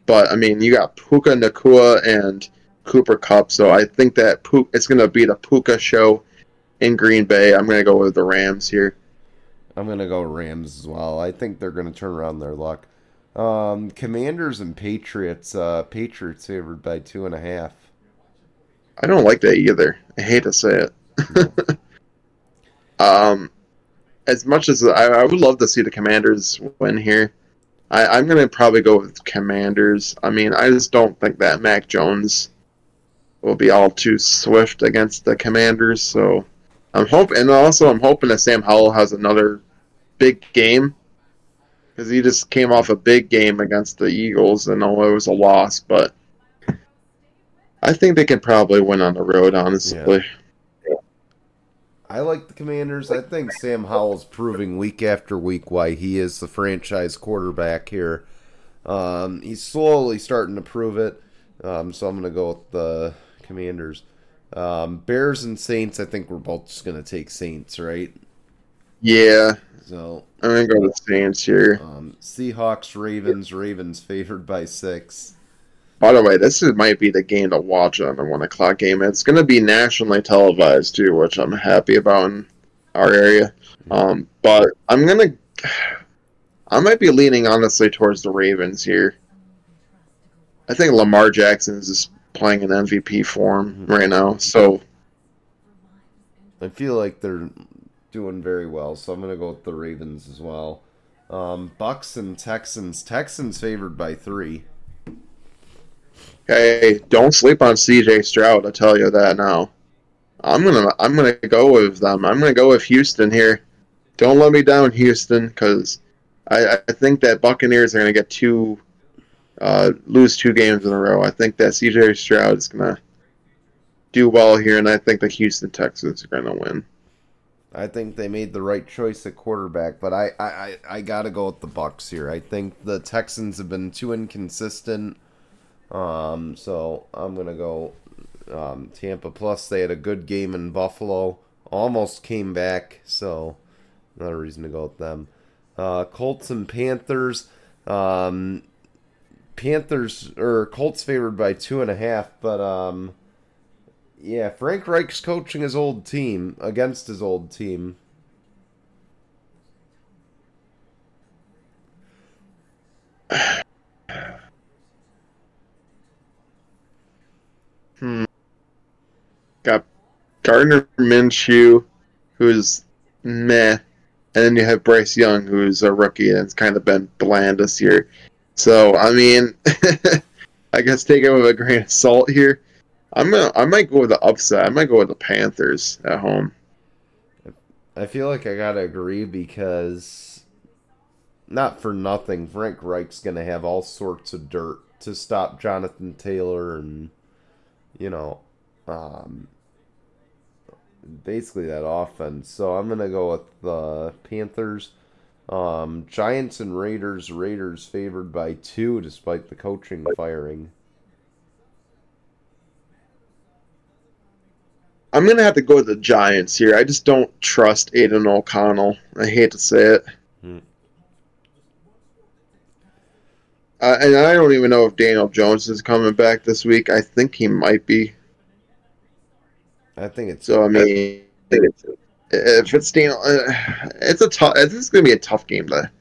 But, 0.06 0.32
I 0.32 0.36
mean, 0.36 0.62
you 0.62 0.72
got 0.72 0.96
Puka 0.96 1.32
Nacua 1.32 2.06
and 2.06 2.48
Cooper 2.84 3.18
Kupp. 3.18 3.52
So 3.52 3.72
I 3.72 3.86
think 3.86 4.14
that 4.16 4.44
Puka, 4.44 4.70
it's 4.74 4.86
going 4.86 5.00
to 5.00 5.08
be 5.08 5.26
the 5.26 5.36
Puka 5.36 5.80
show 5.80 6.22
in 6.82 6.96
Green 6.96 7.26
Bay. 7.26 7.56
I'm 7.56 7.66
going 7.66 7.80
to 7.80 7.84
go 7.84 7.98
with 7.98 8.14
the 8.14 8.24
Rams 8.24 8.70
here. 8.70 8.96
I'm 9.76 9.88
gonna 9.88 10.08
go 10.08 10.22
Rams 10.22 10.80
as 10.80 10.88
well. 10.88 11.20
I 11.20 11.32
think 11.32 11.60
they're 11.60 11.72
gonna 11.72 11.92
turn 11.92 12.12
around 12.12 12.40
their 12.40 12.54
luck. 12.54 12.88
Um, 13.36 13.90
Commanders 13.92 14.60
and 14.60 14.76
Patriots. 14.76 15.56
Uh, 15.56 15.84
Patriots 15.84 16.46
favored 16.46 16.82
by 16.82 17.00
two 17.00 17.26
and 17.26 17.34
a 17.34 17.40
half. 17.40 17.74
I 19.02 19.08
don't 19.08 19.24
like 19.24 19.42
that 19.42 19.56
either. 19.56 19.98
I 20.18 20.22
hate 20.22 20.44
to 20.44 20.54
say 20.54 20.88
it. 21.18 21.80
um, 23.00 23.50
as 24.28 24.46
much 24.46 24.70
as 24.70 24.84
I, 24.84 25.08
I, 25.08 25.24
would 25.24 25.40
love 25.40 25.58
to 25.60 25.68
see 25.68 25.82
the 25.82 25.92
Commanders 25.92 26.60
win 26.80 26.98
here, 26.98 27.34
I, 27.90 28.18
am 28.18 28.28
going 28.28 28.38
to 28.40 28.48
probably 28.48 28.82
go 28.82 29.00
with 29.00 29.24
Commanders. 29.26 30.16
I 30.22 30.30
mean, 30.30 30.54
I 30.54 30.70
just 30.70 30.92
don't 30.92 31.20
think 31.20 31.40
that 31.40 31.62
Mac 31.62 31.88
Jones 31.88 32.52
will 33.42 33.56
be 33.56 33.72
all 33.72 33.90
too 33.90 34.18
swift 34.18 34.84
against 34.84 35.26
the 35.26 35.36
Commanders. 35.36 36.02
So 36.02 36.46
I'm 36.94 37.08
hoping, 37.08 37.38
and 37.38 37.50
also 37.50 37.90
I'm 37.90 38.00
hoping 38.00 38.30
that 38.30 38.40
Sam 38.40 38.62
Howell 38.62 38.92
has 38.92 39.12
another 39.12 39.62
big 40.18 40.46
game 40.54 40.96
because 41.96 42.10
he 42.10 42.22
just 42.22 42.50
came 42.50 42.72
off 42.72 42.90
a 42.90 42.96
big 42.96 43.30
game 43.30 43.60
against 43.60 43.98
the 43.98 44.08
Eagles, 44.08 44.68
and 44.68 44.84
although 44.84 45.10
it 45.10 45.14
was 45.14 45.28
a 45.28 45.34
loss, 45.34 45.80
but 45.80 46.14
I 47.84 47.94
think 47.94 48.16
they 48.16 48.26
can 48.26 48.40
probably 48.40 48.82
win 48.82 49.02
on 49.02 49.14
the 49.14 49.22
road. 49.22 49.54
Honestly. 49.54 50.24
Yeah. 50.88 50.96
I 52.10 52.20
like 52.20 52.48
the 52.48 52.54
Commanders. 52.54 53.12
I 53.12 53.22
think 53.22 53.52
Sam 53.52 53.86
Howell's 53.86 54.24
proving 54.24 54.78
week 54.78 55.02
after 55.02 55.38
week 55.38 55.72
why 55.72 55.96
he 55.96 56.18
is 56.18 56.40
the 56.40 56.48
franchise 56.48 57.18
quarterback 57.18 57.90
here. 57.90 58.26
Um, 58.86 59.42
he's 59.42 59.64
slowly 59.64 60.20
starting 60.20 60.56
to 60.56 60.62
prove 60.62 60.98
it. 60.98 61.22
Um, 61.64 61.94
so 61.94 62.08
I'm 62.08 62.20
going 62.20 62.32
to 62.32 62.36
go 62.36 62.50
with 62.50 62.72
the 62.72 63.14
Commanders. 63.42 64.04
Um, 64.54 64.98
Bears 64.98 65.44
and 65.44 65.60
Saints, 65.60 66.00
I 66.00 66.06
think 66.06 66.30
we're 66.30 66.38
both 66.38 66.68
just 66.68 66.86
going 66.86 67.02
to 67.02 67.10
take 67.10 67.30
Saints, 67.30 67.80
right? 67.80 68.14
Yeah. 69.02 69.54
So 69.86 70.24
I'm 70.44 70.50
going 70.50 70.68
to 70.68 70.74
go 70.74 70.82
with 70.82 70.98
Saints 70.98 71.42
here. 71.42 71.80
Um, 71.82 72.18
Seahawks, 72.20 73.00
Ravens, 73.00 73.54
Ravens 73.54 74.02
favored 74.02 74.46
by 74.46 74.66
six. 74.66 75.38
By 76.00 76.12
the 76.12 76.22
way, 76.22 76.36
this 76.36 76.62
is, 76.62 76.74
might 76.74 77.00
be 77.00 77.10
the 77.10 77.24
game 77.24 77.52
to 77.52 77.62
watch 77.62 78.02
on 78.02 78.18
the 78.18 78.26
one 78.26 78.42
o'clock 78.42 78.78
game. 78.78 79.02
It's 79.02 79.24
going 79.24 79.38
to 79.38 79.46
be 79.46 79.62
nationally 79.62 80.22
televised 80.22 80.98
too, 80.98 81.16
which 81.16 81.38
I'm 81.38 81.54
happy 81.54 81.96
about 81.96 82.32
in 82.32 82.48
our 82.94 83.14
area. 83.14 83.54
Um, 83.90 84.28
but 84.42 84.70
I'm 84.90 85.06
gonna, 85.06 85.34
I 86.68 86.82
might 86.82 87.00
be 87.00 87.10
leaning 87.10 87.48
honestly 87.48 87.90
towards 87.90 88.22
the 88.22 88.32
Ravens 88.32 88.84
here. 88.84 89.16
I 90.68 90.74
think 90.74 90.92
Lamar 90.92 91.30
Jackson 91.30 91.78
is 91.78 91.88
just 91.88 92.12
playing 92.34 92.64
an 92.64 92.70
MVP 92.70 93.26
form 93.26 93.74
mm-hmm. 93.74 93.86
right 93.86 94.10
now, 94.10 94.36
so 94.38 94.82
I 96.62 96.70
feel 96.70 96.96
like 96.96 97.20
they're 97.20 97.50
doing 98.14 98.42
very 98.42 98.68
well. 98.68 98.96
So 98.96 99.12
I'm 99.12 99.20
gonna 99.20 99.36
go 99.36 99.50
with 99.50 99.66
the 99.66 99.74
Ravens 99.74 100.30
as 100.30 100.40
well. 100.40 100.84
Um, 101.30 101.72
Bucks 101.78 102.16
and 102.16 102.38
Texans. 102.38 103.04
Texans 103.04 103.60
favored 103.60 103.98
by 103.98 104.16
three. 104.16 104.64
Hey, 106.48 107.00
don't 107.10 107.34
sleep 107.34 107.62
on 107.62 107.76
CJ 107.76 108.24
Stroud. 108.24 108.66
I 108.66 108.72
tell 108.72 108.98
you 108.98 109.10
that 109.10 109.36
now. 109.36 109.72
I'm 110.44 110.64
gonna 110.64 110.92
I'm 111.00 111.16
gonna 111.16 111.34
go 111.34 111.72
with 111.72 112.00
them. 112.00 112.24
I'm 112.24 112.40
gonna 112.40 112.54
go 112.54 112.70
with 112.70 112.84
Houston 112.84 113.32
here. 113.32 113.62
Don't 114.18 114.38
let 114.38 114.52
me 114.52 114.62
down, 114.62 114.92
Houston, 114.92 115.48
because 115.48 116.00
I, 116.50 116.78
I 116.88 116.92
think 116.92 117.20
that 117.22 117.42
Buccaneers 117.42 117.96
are 117.96 118.00
gonna 118.00 118.14
get 118.14 118.30
two 118.30 118.78
uh, 119.62 119.92
lose 120.06 120.38
two 120.38 120.54
games 120.54 120.86
in 120.86 120.92
a 120.92 121.00
row. 121.00 121.24
I 121.24 121.32
think 121.32 121.58
that 121.58 121.72
CJ 121.72 122.18
Stroud 122.18 122.58
is 122.58 122.68
gonna 122.68 123.00
do 124.12 124.30
well 124.30 124.58
here, 124.58 124.78
and 124.78 124.88
I 124.90 124.98
think 124.98 125.22
the 125.22 125.30
Houston 125.30 125.72
Texans 125.72 126.24
are 126.26 126.28
gonna 126.28 126.54
win. 126.54 126.86
I 127.74 127.88
think 127.88 128.16
they 128.16 128.28
made 128.28 128.54
the 128.54 128.62
right 128.62 128.88
choice 128.88 129.26
at 129.26 129.36
quarterback, 129.36 130.00
but 130.00 130.14
I, 130.14 130.30
I, 130.40 130.78
I 130.88 131.02
gotta 131.02 131.32
go 131.32 131.48
with 131.48 131.60
the 131.60 131.68
Bucks 131.68 132.10
here. 132.10 132.30
I 132.30 132.40
think 132.40 132.84
the 132.86 133.00
Texans 133.00 133.58
have 133.58 133.70
been 133.70 133.92
too 133.92 134.14
inconsistent 134.14 135.18
um, 135.94 136.56
so 136.56 137.06
I'm 137.14 137.36
gonna 137.36 137.54
go 137.54 137.94
um, 138.52 138.92
Tampa. 138.94 139.32
Plus, 139.32 139.70
they 139.70 139.82
had 139.82 139.92
a 139.92 139.96
good 139.96 140.26
game 140.26 140.56
in 140.56 140.72
Buffalo. 140.72 141.38
Almost 141.72 142.24
came 142.24 142.54
back, 142.54 143.02
so 143.06 143.58
another 144.18 144.38
reason 144.38 144.64
to 144.64 144.70
go 144.70 144.84
with 144.84 144.98
them. 144.98 145.28
Uh, 145.78 146.06
Colts 146.06 146.50
and 146.50 146.68
Panthers. 146.68 147.48
Um, 147.86 148.64
Panthers 149.56 150.32
or 150.36 150.66
Colts 150.68 151.04
favored 151.04 151.38
by 151.38 151.54
two 151.54 151.82
and 151.82 151.92
a 151.92 151.96
half, 151.96 152.32
but 152.42 152.60
um, 152.60 153.14
yeah, 154.24 154.50
Frank 154.50 154.88
Reich's 154.88 155.20
coaching 155.20 155.62
his 155.62 155.76
old 155.76 156.06
team 156.06 156.56
against 156.62 157.08
his 157.08 157.22
old 157.22 157.52
team. 157.52 157.98
Hmm. 168.00 168.24
Got 169.64 169.84
Gardner 170.44 170.88
Minshew, 170.98 171.84
who's 172.38 172.86
meh, 173.24 173.74
and 173.74 173.82
then 174.34 174.56
you 174.56 174.64
have 174.64 174.86
Bryce 174.86 175.18
Young, 175.18 175.46
who's 175.46 175.84
a 175.84 175.92
rookie 175.92 176.30
and 176.30 176.40
it's 176.40 176.54
kind 176.54 176.78
of 176.78 176.86
been 176.86 177.10
bland 177.18 177.58
this 177.58 177.82
year. 177.82 178.10
So 178.56 178.96
I 178.96 179.12
mean, 179.12 179.54
I 180.74 180.82
guess 180.82 181.04
take 181.04 181.26
it 181.26 181.32
with 181.32 181.46
a 181.46 181.54
grain 181.54 181.82
of 181.82 181.92
salt 181.92 182.30
here. 182.30 182.62
I'm 183.14 183.32
gonna, 183.32 183.52
I 183.56 183.66
might 183.66 183.90
go 183.90 184.02
with 184.02 184.10
the 184.10 184.20
upset. 184.22 184.66
I 184.66 184.70
might 184.70 184.90
go 184.90 185.00
with 185.00 185.10
the 185.10 185.16
Panthers 185.16 186.00
at 186.04 186.20
home. 186.20 186.52
I 187.96 188.08
feel 188.08 188.28
like 188.28 188.48
I 188.48 188.56
gotta 188.56 188.80
agree 188.80 189.24
because, 189.26 190.44
not 191.48 191.80
for 191.80 191.94
nothing, 191.94 192.48
Frank 192.48 192.80
Reich's 192.82 193.20
gonna 193.20 193.44
have 193.44 193.64
all 193.64 193.84
sorts 193.84 194.34
of 194.34 194.50
dirt 194.50 194.80
to 195.02 195.14
stop 195.14 195.62
Jonathan 195.62 196.16
Taylor 196.16 196.78
and 196.78 197.12
you 197.98 198.10
know, 198.10 198.40
um, 198.88 199.48
basically 201.24 201.68
that 201.68 201.86
offense. 201.86 202.50
So 202.50 202.76
I'm 202.76 202.90
gonna 202.90 203.10
go 203.10 203.32
with 203.32 203.62
the 203.62 204.14
Panthers. 204.24 204.92
Um, 205.50 206.06
Giants 206.10 206.60
and 206.60 206.78
Raiders. 206.78 207.32
Raiders 207.32 207.86
favored 207.86 208.32
by 208.32 208.54
two, 208.54 209.02
despite 209.02 209.50
the 209.50 209.56
coaching 209.56 210.06
firing. 210.16 210.72
I'm 215.14 215.28
gonna 215.28 215.44
have 215.44 215.54
to 215.54 215.62
go 215.62 215.76
with 215.76 215.86
the 215.86 215.96
Giants 215.96 216.58
here. 216.58 216.76
I 216.76 216.84
just 216.84 217.06
don't 217.06 217.30
trust 217.40 217.92
Aidan 217.94 218.26
O'Connell. 218.28 218.98
I 219.16 219.28
hate 219.28 219.52
to 219.52 219.60
say 219.60 219.78
it. 219.78 220.06
Hmm. 220.42 220.60
Uh, 223.80 223.98
and 224.02 224.16
I 224.16 224.34
don't 224.34 224.54
even 224.54 224.72
know 224.72 224.86
if 224.86 224.96
Daniel 224.96 225.30
Jones 225.30 225.70
is 225.70 225.82
coming 225.84 226.14
back 226.14 226.44
this 226.44 226.66
week. 226.66 226.90
I 226.90 227.00
think 227.00 227.36
he 227.36 227.48
might 227.48 227.86
be. 227.86 228.14
I 229.98 230.08
think 230.08 230.32
it's 230.32 230.48
so. 230.48 230.64
I 230.64 230.68
mean, 230.68 231.26
I 231.52 231.58
it's, 231.62 231.86
if 232.32 232.74
it's 232.74 232.92
Daniel, 232.92 233.22
uh, 233.24 233.54
it's 234.02 234.22
a 234.22 234.30
tough. 234.30 234.56
This 234.56 234.74
is 234.74 234.90
going 234.90 235.06
to 235.06 235.10
be 235.10 235.16
a 235.16 235.20
tough 235.20 235.46
game 235.46 235.68
to 235.68 235.92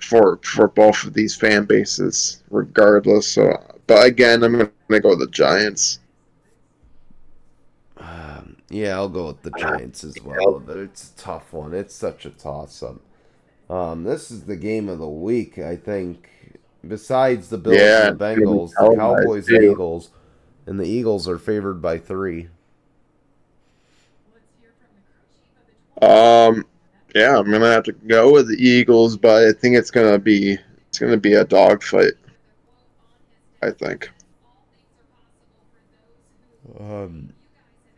for 0.00 0.38
for 0.42 0.68
both 0.68 1.04
of 1.04 1.12
these 1.12 1.34
fan 1.34 1.66
bases, 1.66 2.42
regardless. 2.50 3.28
So, 3.28 3.52
but 3.86 4.06
again, 4.06 4.42
I'm 4.42 4.52
going 4.52 4.70
to 4.88 5.00
go 5.00 5.10
with 5.10 5.18
the 5.18 5.26
Giants. 5.26 5.98
Yeah, 8.70 8.96
I'll 8.96 9.08
go 9.08 9.28
with 9.28 9.42
the 9.42 9.50
Giants 9.58 10.04
as 10.04 10.16
well. 10.22 10.60
But 10.60 10.76
it's 10.76 11.10
a 11.10 11.16
tough 11.16 11.52
one. 11.52 11.72
It's 11.72 11.94
such 11.94 12.26
a 12.26 12.30
toss 12.30 12.82
up. 12.82 13.00
Um, 13.70 14.04
this 14.04 14.30
is 14.30 14.44
the 14.44 14.56
game 14.56 14.88
of 14.88 14.98
the 14.98 15.08
week, 15.08 15.58
I 15.58 15.76
think 15.76 16.28
besides 16.86 17.48
the 17.48 17.58
Bills 17.58 17.76
yeah, 17.76 18.08
and 18.08 18.18
the 18.18 18.24
Bengals, 18.24 18.70
the 18.70 18.96
Cowboys 18.96 19.48
and 19.48 19.64
Eagles, 19.64 20.10
and 20.66 20.78
the 20.78 20.86
Eagles 20.86 21.28
are 21.28 21.38
favored 21.38 21.82
by 21.82 21.98
three. 21.98 22.48
Um, 26.00 26.64
yeah, 27.14 27.38
I'm 27.38 27.50
gonna 27.50 27.72
have 27.72 27.84
to 27.84 27.92
go 27.92 28.32
with 28.32 28.48
the 28.48 28.56
Eagles, 28.56 29.16
but 29.16 29.48
I 29.48 29.52
think 29.52 29.76
it's 29.76 29.90
gonna 29.90 30.18
be 30.18 30.58
it's 30.88 30.98
gonna 30.98 31.16
be 31.16 31.34
a 31.34 31.44
dogfight. 31.44 32.14
I 33.62 33.70
think. 33.70 34.10
Um, 36.78 37.32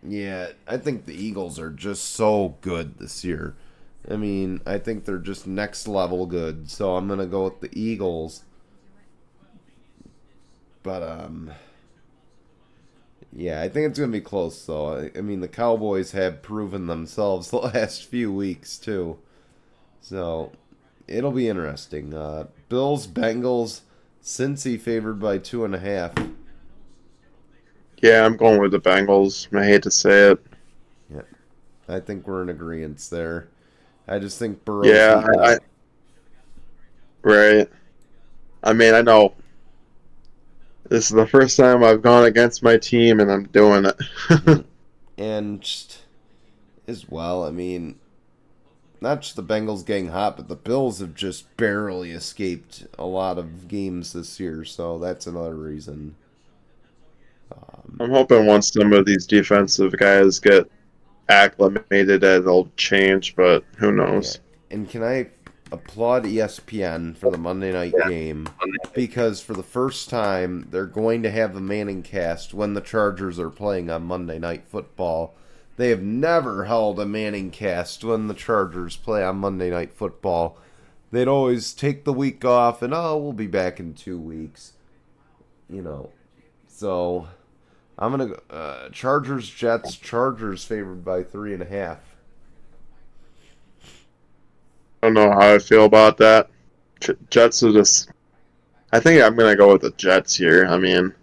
yeah, 0.07 0.49
I 0.67 0.77
think 0.79 1.07
the 1.07 1.15
Eagles 1.15 1.59
are 1.59 1.71
just 1.71 2.05
so 2.05 2.57
good 2.61 2.99
this 2.99 3.25
year. 3.25 3.55
I 4.09 4.17
mean, 4.17 4.61
I 4.67 4.79
think 4.79 5.05
they're 5.05 5.19
just 5.19 5.47
next 5.47 5.87
level 5.87 6.27
good. 6.27 6.71
So 6.71 6.97
I'm 6.97 7.07
gonna 7.09 7.27
go 7.27 7.45
with 7.45 7.61
the 7.61 7.71
Eagles. 7.79 8.45
But 10.83 11.03
um, 11.03 11.51
yeah, 13.33 13.61
I 13.61 13.69
think 13.69 13.89
it's 13.89 13.99
gonna 13.99 14.13
be 14.13 14.21
close 14.21 14.65
though. 14.65 14.97
I, 14.97 15.19
I 15.19 15.21
mean, 15.21 15.41
the 15.41 15.49
Cowboys 15.49 16.13
have 16.13 16.43
proven 16.43 16.87
themselves 16.87 17.51
the 17.51 17.59
last 17.59 18.07
few 18.07 18.33
weeks 18.33 18.79
too, 18.79 19.19
so 20.01 20.53
it'll 21.07 21.33
be 21.33 21.49
interesting. 21.49 22.15
Uh, 22.15 22.47
Bills, 22.71 23.07
Bengals, 23.07 23.83
Cincy 24.23 24.81
favored 24.81 25.21
by 25.21 25.37
two 25.39 25.65
and 25.65 25.75
a 25.75 25.79
half. 25.79 26.15
Yeah, 28.01 28.25
I'm 28.25 28.37
going 28.37 28.61
with 28.61 28.73
the 28.73 28.81
Bengals. 28.81 29.55
I 29.57 29.65
hate 29.65 29.83
to 29.83 29.91
say 29.91 30.31
it. 30.31 30.47
Yeah, 31.13 31.23
I 31.89 32.01
think 32.01 32.27
we're 32.27 32.43
in 32.43 32.49
agreement 32.49 33.07
there. 33.11 33.49
I 34.09 34.19
just 34.19 34.39
think 34.39 34.65
Burrow. 34.65 34.85
Yeah, 34.85 35.27
I, 35.39 35.59
right. 37.23 37.69
I 38.63 38.73
mean, 38.73 38.95
I 38.95 39.03
know 39.03 39.35
this 40.89 41.05
is 41.05 41.17
the 41.17 41.27
first 41.27 41.57
time 41.57 41.85
I've 41.85 42.03
gone 42.03 42.25
against 42.25 42.63
my 42.63 42.77
team, 42.77 43.21
and 43.21 43.31
I'm 43.31 43.45
doing 43.45 43.87
it. 43.87 43.97
Mm-hmm. 44.31 45.23
and 45.23 45.61
just 45.61 46.03
as 46.87 47.09
well, 47.09 47.45
I 47.45 47.51
mean, 47.51 47.99
not 49.01 49.23
just 49.23 49.37
the 49.37 49.43
Bengals 49.43 49.85
getting 49.85 50.09
hot, 50.09 50.37
but 50.37 50.49
the 50.49 50.57
Bills 50.57 51.01
have 51.01 51.15
just 51.15 51.57
barely 51.57 52.13
escaped 52.13 52.87
a 52.99 53.05
lot 53.05 53.39
of 53.39 53.69
games 53.69 54.13
this 54.13 54.39
year, 54.41 54.65
so 54.65 54.99
that's 54.99 55.27
another 55.27 55.55
reason. 55.55 56.15
Um, 57.53 57.97
I'm 58.01 58.11
hoping 58.11 58.47
once 58.47 58.73
some 58.73 58.93
of 58.93 59.07
these 59.07 59.27
defensive 59.27 59.93
guys 59.93 60.39
get 60.39 60.71
acclimated, 61.29 62.25
it'll 62.25 62.71
change, 62.77 63.37
but 63.37 63.65
who 63.77 63.93
knows? 63.93 64.37
Yeah. 64.37 64.77
And 64.77 64.89
can 64.89 65.03
I 65.03 65.29
applaud 65.73 66.25
ESPN 66.25 67.17
for 67.17 67.31
the 67.31 67.39
Monday 67.39 67.73
night 67.73 67.95
game 68.09 68.49
because 68.93 69.41
for 69.41 69.55
the 69.55 69.63
first 69.63 70.11
time 70.11 70.67
they're 70.71 70.85
going 70.85 71.23
to 71.23 71.31
have 71.31 71.55
a 71.55 71.61
Manning 71.61 72.03
cast 72.03 72.53
when 72.53 72.75
the 72.75 72.81
Chargers 72.81 73.39
are 73.39 73.51
playing 73.51 73.89
on 73.89 74.03
Monday 74.03 74.41
night 74.41 74.65
football 74.67 75.37
they 75.81 75.89
have 75.89 76.03
never 76.03 76.67
held 76.67 77.01
a 77.01 77.07
Manning 77.07 77.51
cast 77.51 78.05
when 78.05 78.27
the 78.27 78.35
Chargers 78.35 78.99
play 78.99 79.25
on 79.25 79.37
Monday 79.37 79.71
Night 79.71 79.95
Football. 79.95 80.59
They'd 81.11 81.27
always 81.27 81.73
take 81.73 82.05
the 82.05 82.13
week 82.13 82.45
off 82.45 82.83
and, 82.83 82.93
oh, 82.93 83.17
we'll 83.17 83.33
be 83.33 83.47
back 83.47 83.81
in 83.81 83.95
two 83.95 84.19
weeks. 84.19 84.75
You 85.71 85.81
know. 85.81 86.11
So, 86.69 87.29
I'm 88.01 88.17
going 88.17 88.31
to. 88.31 88.43
Uh, 88.55 88.89
Chargers, 88.91 89.49
Jets, 89.49 89.97
Chargers 89.97 90.65
favored 90.65 91.05
by 91.05 91.23
three 91.23 91.53
and 91.53 91.63
a 91.63 91.67
half. 91.67 91.99
I 95.03 95.07
don't 95.07 95.15
know 95.15 95.31
how 95.31 95.55
I 95.55 95.59
feel 95.59 95.85
about 95.85 96.17
that. 96.19 96.49
Jets 97.31 97.63
are 97.63 97.73
just. 97.73 98.11
I 98.93 99.01
think 99.01 99.23
I'm 99.23 99.37
going 99.37 99.51
to 99.51 99.57
go 99.57 99.73
with 99.73 99.83
the 99.83 99.91
Jets 99.93 100.35
here. 100.35 100.67
I 100.67 100.77
mean, 100.79 101.15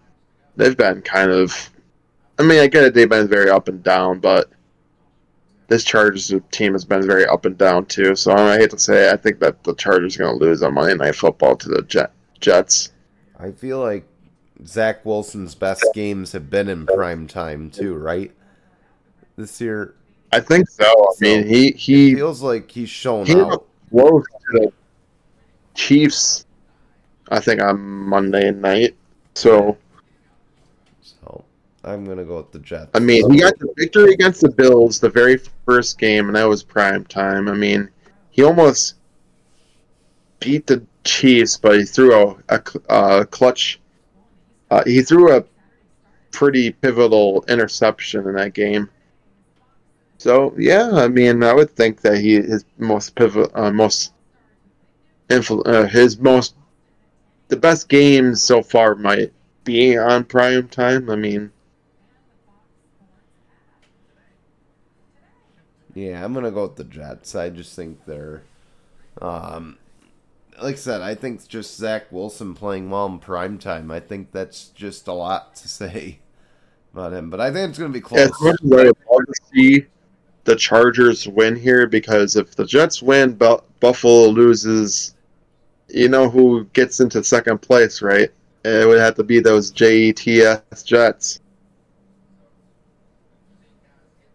they've 0.55 0.78
been 0.78 1.01
kind 1.01 1.32
of 1.32 1.69
I 2.39 2.43
mean, 2.43 2.59
I 2.59 2.67
get 2.67 2.84
it. 2.84 2.93
They've 2.93 3.09
been 3.09 3.28
very 3.28 3.49
up 3.49 3.67
and 3.67 3.82
down, 3.82 4.19
but 4.19 4.49
this 5.67 5.84
Chargers 5.84 6.32
team 6.51 6.73
has 6.73 6.86
been 6.86 7.05
very 7.05 7.25
up 7.25 7.45
and 7.45 7.57
down 7.57 7.86
too. 7.86 8.15
So 8.15 8.32
I 8.32 8.57
hate 8.57 8.69
to 8.71 8.80
say, 8.80 9.07
it, 9.07 9.13
I 9.13 9.17
think 9.17 9.39
that 9.39 9.63
the 9.63 9.73
Chargers 9.73 10.15
are 10.15 10.19
going 10.19 10.39
to 10.39 10.45
lose 10.45 10.61
on 10.61 10.75
Monday 10.75 10.95
Night 10.95 11.15
Football 11.15 11.55
to 11.57 11.69
the 11.69 11.82
Jet, 11.84 12.11
Jets. 12.39 12.91
I 13.39 13.51
feel 13.51 13.80
like 13.80 14.05
Zach 14.66 15.05
Wilson's 15.05 15.55
best 15.55 15.86
games 15.93 16.32
have 16.32 16.49
been 16.49 16.68
in 16.68 16.86
prime 16.86 17.28
time 17.28 17.70
too, 17.70 17.95
right? 17.95 18.32
This 19.36 19.62
year, 19.62 19.95
I 20.32 20.39
think 20.39 20.70
so. 20.70 20.86
I 20.86 21.14
so 21.14 21.16
mean, 21.22 21.47
he 21.47 21.72
he 21.72 22.16
feels 22.16 22.41
like 22.41 22.70
he's 22.72 22.89
shown 22.89 23.26
he 23.26 23.36
out 23.36 23.66
close 23.89 24.26
to 24.51 24.60
the 24.60 24.74
Chiefs. 25.76 26.45
I 27.30 27.39
think 27.39 27.62
on 27.62 27.80
Monday 27.80 28.51
night. 28.51 28.95
So 29.36 29.78
I'm 31.88 32.03
gonna 32.03 32.26
go 32.26 32.38
with 32.38 32.51
the 32.51 32.60
Jets. 32.60 32.91
I 32.93 32.99
mean, 32.99 33.32
he 33.32 33.39
got 33.39 33.58
the 33.60 33.74
victory 33.78 34.14
against 34.14 34.41
the 34.41 34.49
Bills 34.49 34.99
the 34.99 35.10
very 35.10 35.39
first 35.66 35.97
game, 35.97 36.28
and 36.28 36.36
that 36.36 36.43
was 36.43 36.62
prime 36.62 37.05
time. 37.05 37.47
I 37.47 37.53
mean, 37.53 37.89
he 38.30 38.43
almost 38.43 38.95
beat 40.39 40.68
the 40.68 40.86
Chiefs, 41.05 41.55
but 41.55 41.78
he 41.78 41.86
threw 41.86 42.14
a, 42.14 42.36
a, 42.49 42.62
a 42.89 42.91
uh, 42.91 43.24
clutch. 43.26 43.80
Uh, 44.70 44.84
he 44.86 45.01
threw 45.01 45.36
a 45.36 45.43
pretty 46.32 46.72
pivotal 46.72 47.43
interception 47.47 48.28
in 48.28 48.36
that 48.36 48.53
game. 48.53 48.89
So 50.18 50.53
yeah, 50.57 50.89
I 50.93 51.07
mean, 51.07 51.43
I 51.43 51.53
would 51.53 51.72
think 51.72 52.01
that 52.01 52.18
he 52.20 52.36
his 52.36 52.65
most 52.78 53.15
pivot, 53.15 53.51
uh, 53.55 53.72
most 53.72 54.13
influ- 55.30 55.65
uh, 55.65 55.88
his 55.88 56.20
most 56.20 56.55
the 57.49 57.57
best 57.57 57.89
games 57.89 58.41
so 58.41 58.61
far 58.61 58.95
might 58.95 59.34
be 59.63 59.97
on 59.97 60.24
prime 60.26 60.68
time. 60.70 61.09
I 61.09 61.15
mean, 61.15 61.51
Yeah, 65.93 66.24
I'm 66.24 66.34
gonna 66.34 66.51
go 66.51 66.63
with 66.63 66.76
the 66.76 66.84
Jets. 66.84 67.36
I 67.36 67.49
just 67.49 67.76
think 67.76 68.05
they're, 68.05 68.43
um, 69.22 69.78
like 70.62 70.76
I 70.76 70.78
said, 70.78 71.01
I 71.01 71.16
think 71.16 71.47
just 71.47 71.78
Zach 71.78 72.12
Wilson 72.12 72.53
playing 72.53 72.89
well 72.89 73.05
in 73.05 73.20
prime 73.20 73.58
time. 73.58 73.91
I 73.91 73.99
think 73.99 74.32
that's 74.32 74.68
just 74.70 75.08
a 75.08 75.14
lot 75.14 75.55
to 75.58 75.68
say 75.68 76.20
about 76.93 77.14
him. 77.14 77.30
But 77.30 77.41
I 77.41 77.51
think 77.51 77.70
it's 77.70 77.80
gonna 77.80 77.93
be 77.93 78.01
close. 78.01 78.20
Yeah, 78.20 78.51
it's 78.51 78.64
love 78.64 79.26
to 79.26 79.34
see 79.53 79.86
the 80.43 80.55
Chargers 80.55 81.28
win 81.28 81.55
here 81.55 81.88
because 81.88 82.36
if 82.36 82.55
the 82.55 82.66
Jets 82.66 83.01
win, 83.01 83.34
Bu- 83.34 83.62
Buffalo 83.80 84.28
loses. 84.28 85.14
You 85.89 86.10
know 86.10 86.30
who 86.30 86.66
gets 86.74 86.99
into 86.99 87.24
second 87.24 87.60
place, 87.60 88.01
right? 88.01 88.30
It 88.66 88.86
would 88.86 88.99
have 88.99 89.16
to 89.16 89.24
be 89.24 89.39
those 89.39 89.72
JETS 89.72 90.84
Jets. 90.84 91.39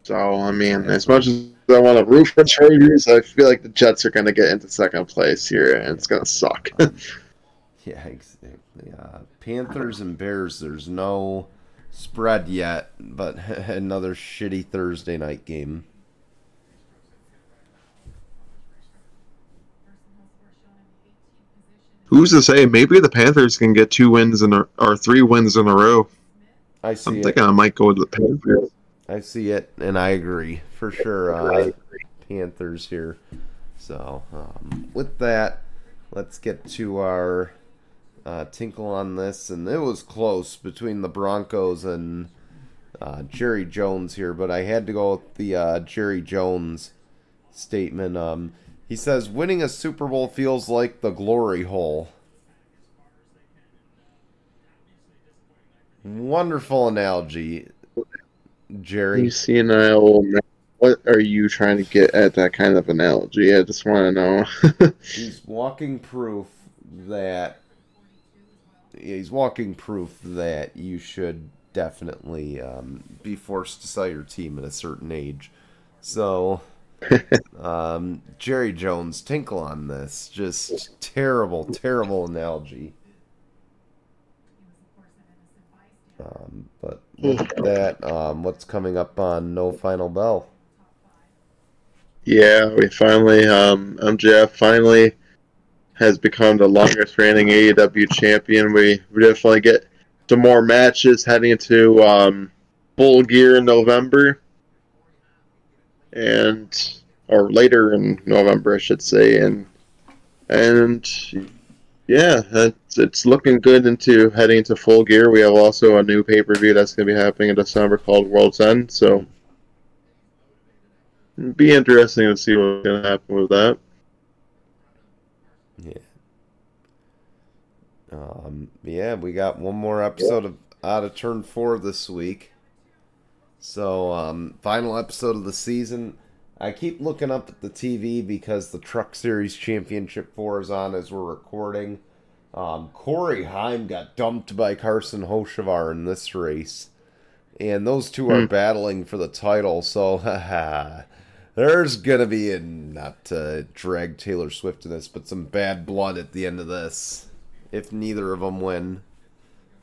So 0.03 0.41
I 0.41 0.51
mean, 0.51 0.85
as 0.85 1.07
much 1.07 1.27
as 1.27 1.52
I 1.71 1.79
want 1.79 1.99
to 1.99 2.05
root 2.05 2.29
for 2.29 2.45
Chargers, 2.45 3.07
I 3.07 3.21
feel 3.21 3.49
like 3.49 3.63
the 3.63 3.69
Jets 3.69 4.05
are 4.05 4.11
going 4.11 4.27
to 4.27 4.33
get 4.33 4.51
into 4.51 4.69
second 4.69 5.07
place 5.07 5.49
here, 5.49 5.77
and 5.77 5.97
it's 5.97 6.07
going 6.07 6.23
to 6.23 6.29
suck. 6.29 6.71
yeah, 7.85 8.05
exactly. 8.05 8.93
Uh, 8.99 9.19
Panthers 9.41 10.01
and 10.01 10.19
Bears. 10.19 10.61
There's 10.61 10.89
no 10.89 11.47
spread 11.91 12.49
yet, 12.49 12.91
but 12.99 13.37
another 13.49 14.15
shitty 14.15 14.67
Thursday 14.67 15.17
night 15.17 15.45
game. 15.45 15.85
Who's 22.07 22.31
to 22.31 22.43
say? 22.43 22.67
Maybe 22.67 23.01
the 23.01 23.09
Panthers 23.09 23.57
can 23.57 23.73
get 23.73 23.91
two 23.91 24.11
wins 24.11 24.43
in 24.43 24.53
a, 24.53 24.67
or 24.79 24.99
three 24.99 25.23
wins 25.23 25.57
in 25.57 25.67
a 25.67 25.75
row. 25.75 26.07
I 26.83 26.93
see. 26.93 27.11
I'm 27.11 27.17
it. 27.17 27.25
thinking 27.25 27.43
I 27.43 27.51
might 27.53 27.75
go 27.75 27.87
with 27.87 27.99
the 27.99 28.07
Panthers. 28.07 28.71
I 29.09 29.21
see 29.21 29.51
it, 29.51 29.73
and 29.79 29.99
I 29.99 30.11
agree 30.11 30.63
for 30.79 30.91
sure. 30.91 31.35
Uh, 31.35 31.71
Panthers 32.29 32.89
here. 32.89 33.19
So 33.77 34.23
um, 34.33 34.91
with 34.95 35.19
that, 35.19 35.63
let's 36.13 36.39
get 36.39 36.67
to 36.71 36.99
our 36.99 37.53
uh, 38.25 38.45
tinkle 38.47 38.87
on 38.87 39.17
this, 39.17 39.51
and 39.51 39.69
it 39.69 39.79
was 39.79 40.03
close 40.03 40.57
between 40.57 41.03
the 41.03 41.09
Broncos 41.09 41.85
and 41.85 42.29
uh, 43.01 43.23
Jerry 43.23 43.65
Jones 43.65 44.15
here, 44.15 44.33
but 44.33 44.51
I 44.51 44.63
had 44.63 44.87
to 44.87 44.93
go 44.93 45.13
with 45.13 45.35
the 45.35 45.57
uh, 45.57 45.81
Jerry 45.81 46.23
Jones 46.23 46.93
statement. 47.51 48.17
Um, 48.17 48.53
he 48.89 48.95
says, 48.95 49.29
"Winning 49.29 49.63
a 49.63 49.69
Super 49.69 50.07
Bowl 50.07 50.29
feels 50.29 50.69
like 50.69 51.01
the 51.01 51.11
glory 51.11 51.65
hole." 51.65 52.09
Wonderful 56.05 56.89
analogy. 56.89 57.69
Jerry. 58.81 59.25
You 59.25 59.31
senile. 59.31 60.25
What 60.79 61.01
are 61.07 61.21
you 61.21 61.49
trying 61.49 61.77
to 61.77 61.85
get 61.85 62.13
at 62.13 62.35
that 62.35 62.53
kind 62.53 62.77
of 62.77 62.89
analogy? 62.89 63.55
I 63.55 63.63
just 63.63 63.85
want 63.85 63.99
to 63.99 64.13
know. 64.13 64.93
he's 65.03 65.41
walking 65.47 66.01
proof 66.01 66.47
that 67.07 67.61
he's 68.99 69.31
walking 69.31 69.75
proof 69.75 70.19
that 70.23 70.77
you 70.77 70.99
should 70.99 71.51
definitely 71.73 72.61
um, 72.61 73.03
be 73.23 73.37
forced 73.37 73.81
to 73.83 73.89
sell 73.89 74.07
your 74.07 74.23
team 74.23 74.59
at 74.59 74.65
a 74.65 74.71
certain 74.71 75.11
age. 75.11 75.51
So, 76.01 76.61
um, 77.59 78.23
Jerry 78.39 78.73
Jones, 78.73 79.23
tinkle 79.23 79.59
on 79.59 79.89
this. 79.89 80.29
Just 80.29 81.01
terrible, 81.01 81.65
terrible 81.65 82.27
analogy. 82.27 82.95
Um, 86.25 86.69
but 86.81 87.03
with 87.19 87.49
that, 87.65 88.03
um, 88.05 88.43
what's 88.43 88.65
coming 88.65 88.97
up 88.97 89.19
on 89.19 89.55
No 89.55 89.73
Final 89.73 90.09
Bell? 90.09 90.49
Yeah, 92.25 92.73
we 92.75 92.89
finally, 92.89 93.47
um, 93.47 93.99
MJF 94.01 94.51
finally 94.51 95.13
has 95.95 96.19
become 96.19 96.57
the 96.57 96.69
longest 96.69 97.19
reigning 97.19 97.49
AEW 97.49 98.13
champion. 98.13 98.73
We, 98.73 99.01
we 99.11 99.23
definitely 99.23 99.61
get 99.61 99.87
some 100.29 100.41
more 100.41 100.63
matches 100.63 101.25
heading 101.25 101.51
into 101.51 102.03
um, 102.03 102.53
Full 102.97 103.23
Gear 103.23 103.57
in 103.57 103.65
November, 103.65 104.41
and 106.13 107.01
or 107.29 107.51
later 107.51 107.95
in 107.95 108.21
November, 108.27 108.75
I 108.75 108.79
should 108.79 109.03
say, 109.03 109.39
and 109.39 109.67
and 110.49 111.51
yeah, 112.07 112.43
it's, 112.53 112.99
it's 112.99 113.27
looking 113.27 113.61
good 113.61 113.87
into 113.87 114.31
heading 114.31 114.59
into 114.59 114.77
full 114.77 115.05
gear. 115.05 115.31
We 115.31 115.41
have 115.41 115.55
also 115.55 115.99
a 115.99 116.03
new 116.03 116.23
pay 116.23 116.43
per 116.43 116.55
view 116.55 116.75
that's 116.75 116.95
going 116.95 117.07
to 117.07 117.15
be 117.15 117.19
happening 117.19 117.51
in 117.51 117.55
December 117.55 117.99
called 117.99 118.27
World's 118.27 118.61
End. 118.61 118.91
So 118.91 119.25
it'd 121.39 121.57
be 121.57 121.73
interesting 121.73 122.29
to 122.29 122.37
see 122.37 122.57
what's 122.57 122.85
going 122.85 123.03
to 123.03 123.09
happen 123.09 123.35
with 123.37 123.49
that. 123.51 123.79
Yeah. 125.79 125.93
Um, 128.13 128.69
yeah, 128.85 129.15
we 129.15 129.33
got 129.33 129.59
one 129.59 129.77
more 129.77 130.03
episode 130.03 130.45
of 130.45 130.57
Out 130.85 131.05
of 131.05 131.15
Turn 131.15 131.43
4 131.43 131.79
this 131.79 132.11
week. 132.11 132.53
So, 133.59 134.13
um, 134.13 134.59
final 134.61 134.99
episode 134.99 135.37
of 135.37 135.45
the 135.45 135.53
season. 135.53 136.19
I 136.63 136.71
keep 136.71 137.01
looking 137.01 137.33
up 137.33 137.49
at 137.49 137.61
the 137.61 137.69
TV 137.69 138.25
because 138.25 138.71
the 138.71 138.79
Truck 138.79 139.17
Series 139.17 139.57
Championship 139.57 140.33
4 140.37 140.61
is 140.61 140.71
on 140.71 140.95
as 140.95 141.11
we're 141.11 141.25
recording. 141.25 141.99
Um, 142.55 142.91
Corey 142.95 143.45
Heim 143.45 143.89
got 143.89 144.15
dumped 144.15 144.57
by 144.57 144.77
Carson 144.77 145.27
Hocevar 145.27 145.91
in 145.91 146.05
this 146.05 146.37
race. 146.37 146.91
And 147.59 147.85
those 147.85 148.13
two 148.13 148.31
are 148.31 148.47
mm. 148.47 148.49
battling 148.49 149.05
for 149.05 149.17
the 149.17 149.27
title, 149.27 149.83
so 149.83 150.19
there's 151.57 151.97
going 151.97 152.21
to 152.21 152.27
be, 152.27 152.53
a, 152.53 152.61
not 152.61 153.25
to 153.25 153.67
drag 153.75 154.17
Taylor 154.17 154.49
Swift 154.49 154.83
to 154.83 154.89
this, 154.89 155.09
but 155.09 155.27
some 155.27 155.47
bad 155.47 155.85
blood 155.85 156.17
at 156.17 156.31
the 156.31 156.47
end 156.47 156.61
of 156.61 156.69
this 156.69 157.27
if 157.73 157.91
neither 157.91 158.33
of 158.33 158.39
them 158.39 158.61
win. 158.61 159.03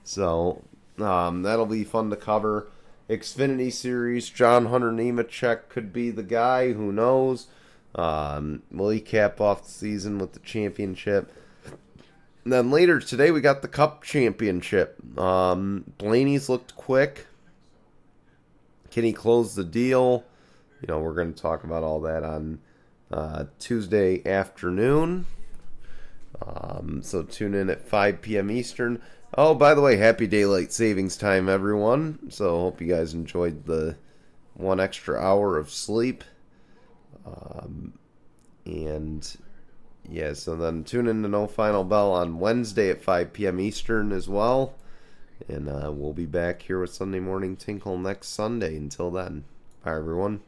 So 0.06 0.64
um, 0.98 1.42
that'll 1.42 1.66
be 1.66 1.84
fun 1.84 2.10
to 2.12 2.16
cover. 2.16 2.68
Xfinity 3.10 3.74
Series, 3.74 4.30
John 4.30 4.68
Hunter 4.68 4.92
Nemechek 4.92 5.70
could 5.70 5.92
be 5.92 6.12
the 6.12 6.24
guy. 6.24 6.74
Who 6.74 6.92
knows? 6.92 7.48
Um, 7.96 8.62
will 8.72 8.90
he 8.90 9.00
cap 9.00 9.42
off 9.42 9.66
the 9.66 9.72
season 9.72 10.20
with 10.20 10.34
the 10.34 10.40
championship? 10.40 11.34
And 12.44 12.54
then 12.54 12.72
later 12.72 13.00
today, 13.00 13.32
we 13.32 13.42
got 13.42 13.62
the 13.62 13.68
Cup 13.68 14.04
Championship. 14.04 14.98
Um, 15.20 15.86
Blaney's 15.98 16.50
looked 16.50 16.76
quick. 16.76 17.26
Can 18.92 19.04
he 19.04 19.14
close 19.14 19.56
the 19.56 19.64
deal? 19.64 20.24
You 20.82 20.88
know, 20.88 21.00
we're 21.00 21.14
going 21.14 21.34
to 21.34 21.42
talk 21.42 21.64
about 21.64 21.84
all 21.84 22.00
that 22.02 22.24
on 22.24 22.60
uh, 23.12 23.46
Tuesday 23.60 24.26
afternoon. 24.26 25.26
Um, 26.46 27.02
so 27.04 27.24
tune 27.24 27.54
in 27.54 27.70
at 27.70 27.88
5 27.88 28.22
p.m. 28.22 28.50
Eastern. 28.50 29.02
Oh, 29.42 29.56
by 29.56 29.74
the 29.74 29.80
way, 29.80 29.96
happy 29.96 30.28
daylight 30.28 30.74
savings 30.74 31.16
time, 31.16 31.48
everyone. 31.48 32.30
So 32.30 32.60
hope 32.60 32.82
you 32.82 32.88
guys 32.88 33.14
enjoyed 33.14 33.64
the 33.64 33.96
one 34.54 34.82
extra 34.82 35.18
hour 35.18 35.58
of 35.58 35.70
sleep. 35.70 36.26
Um, 37.26 37.94
and 38.66 39.38
yeah, 40.10 40.34
so 40.34 40.58
then 40.58 40.84
tune 40.84 41.08
in 41.08 41.24
to 41.24 41.30
No 41.30 41.48
Final 41.48 41.86
Bell 41.86 42.12
on 42.12 42.40
Wednesday 42.40 42.90
at 42.90 43.02
5 43.02 43.32
p.m. 43.32 43.62
Eastern 43.62 44.12
as 44.12 44.28
well. 44.28 44.74
And 45.48 45.70
uh, 45.70 45.90
we'll 45.94 46.12
be 46.12 46.26
back 46.26 46.64
here 46.64 46.82
with 46.82 46.94
Sunday 46.94 47.22
Morning 47.22 47.56
Tinkle 47.56 47.98
next 47.98 48.28
Sunday. 48.28 48.76
Until 48.76 49.10
then, 49.10 49.46
bye, 49.86 49.96
everyone. 49.96 50.42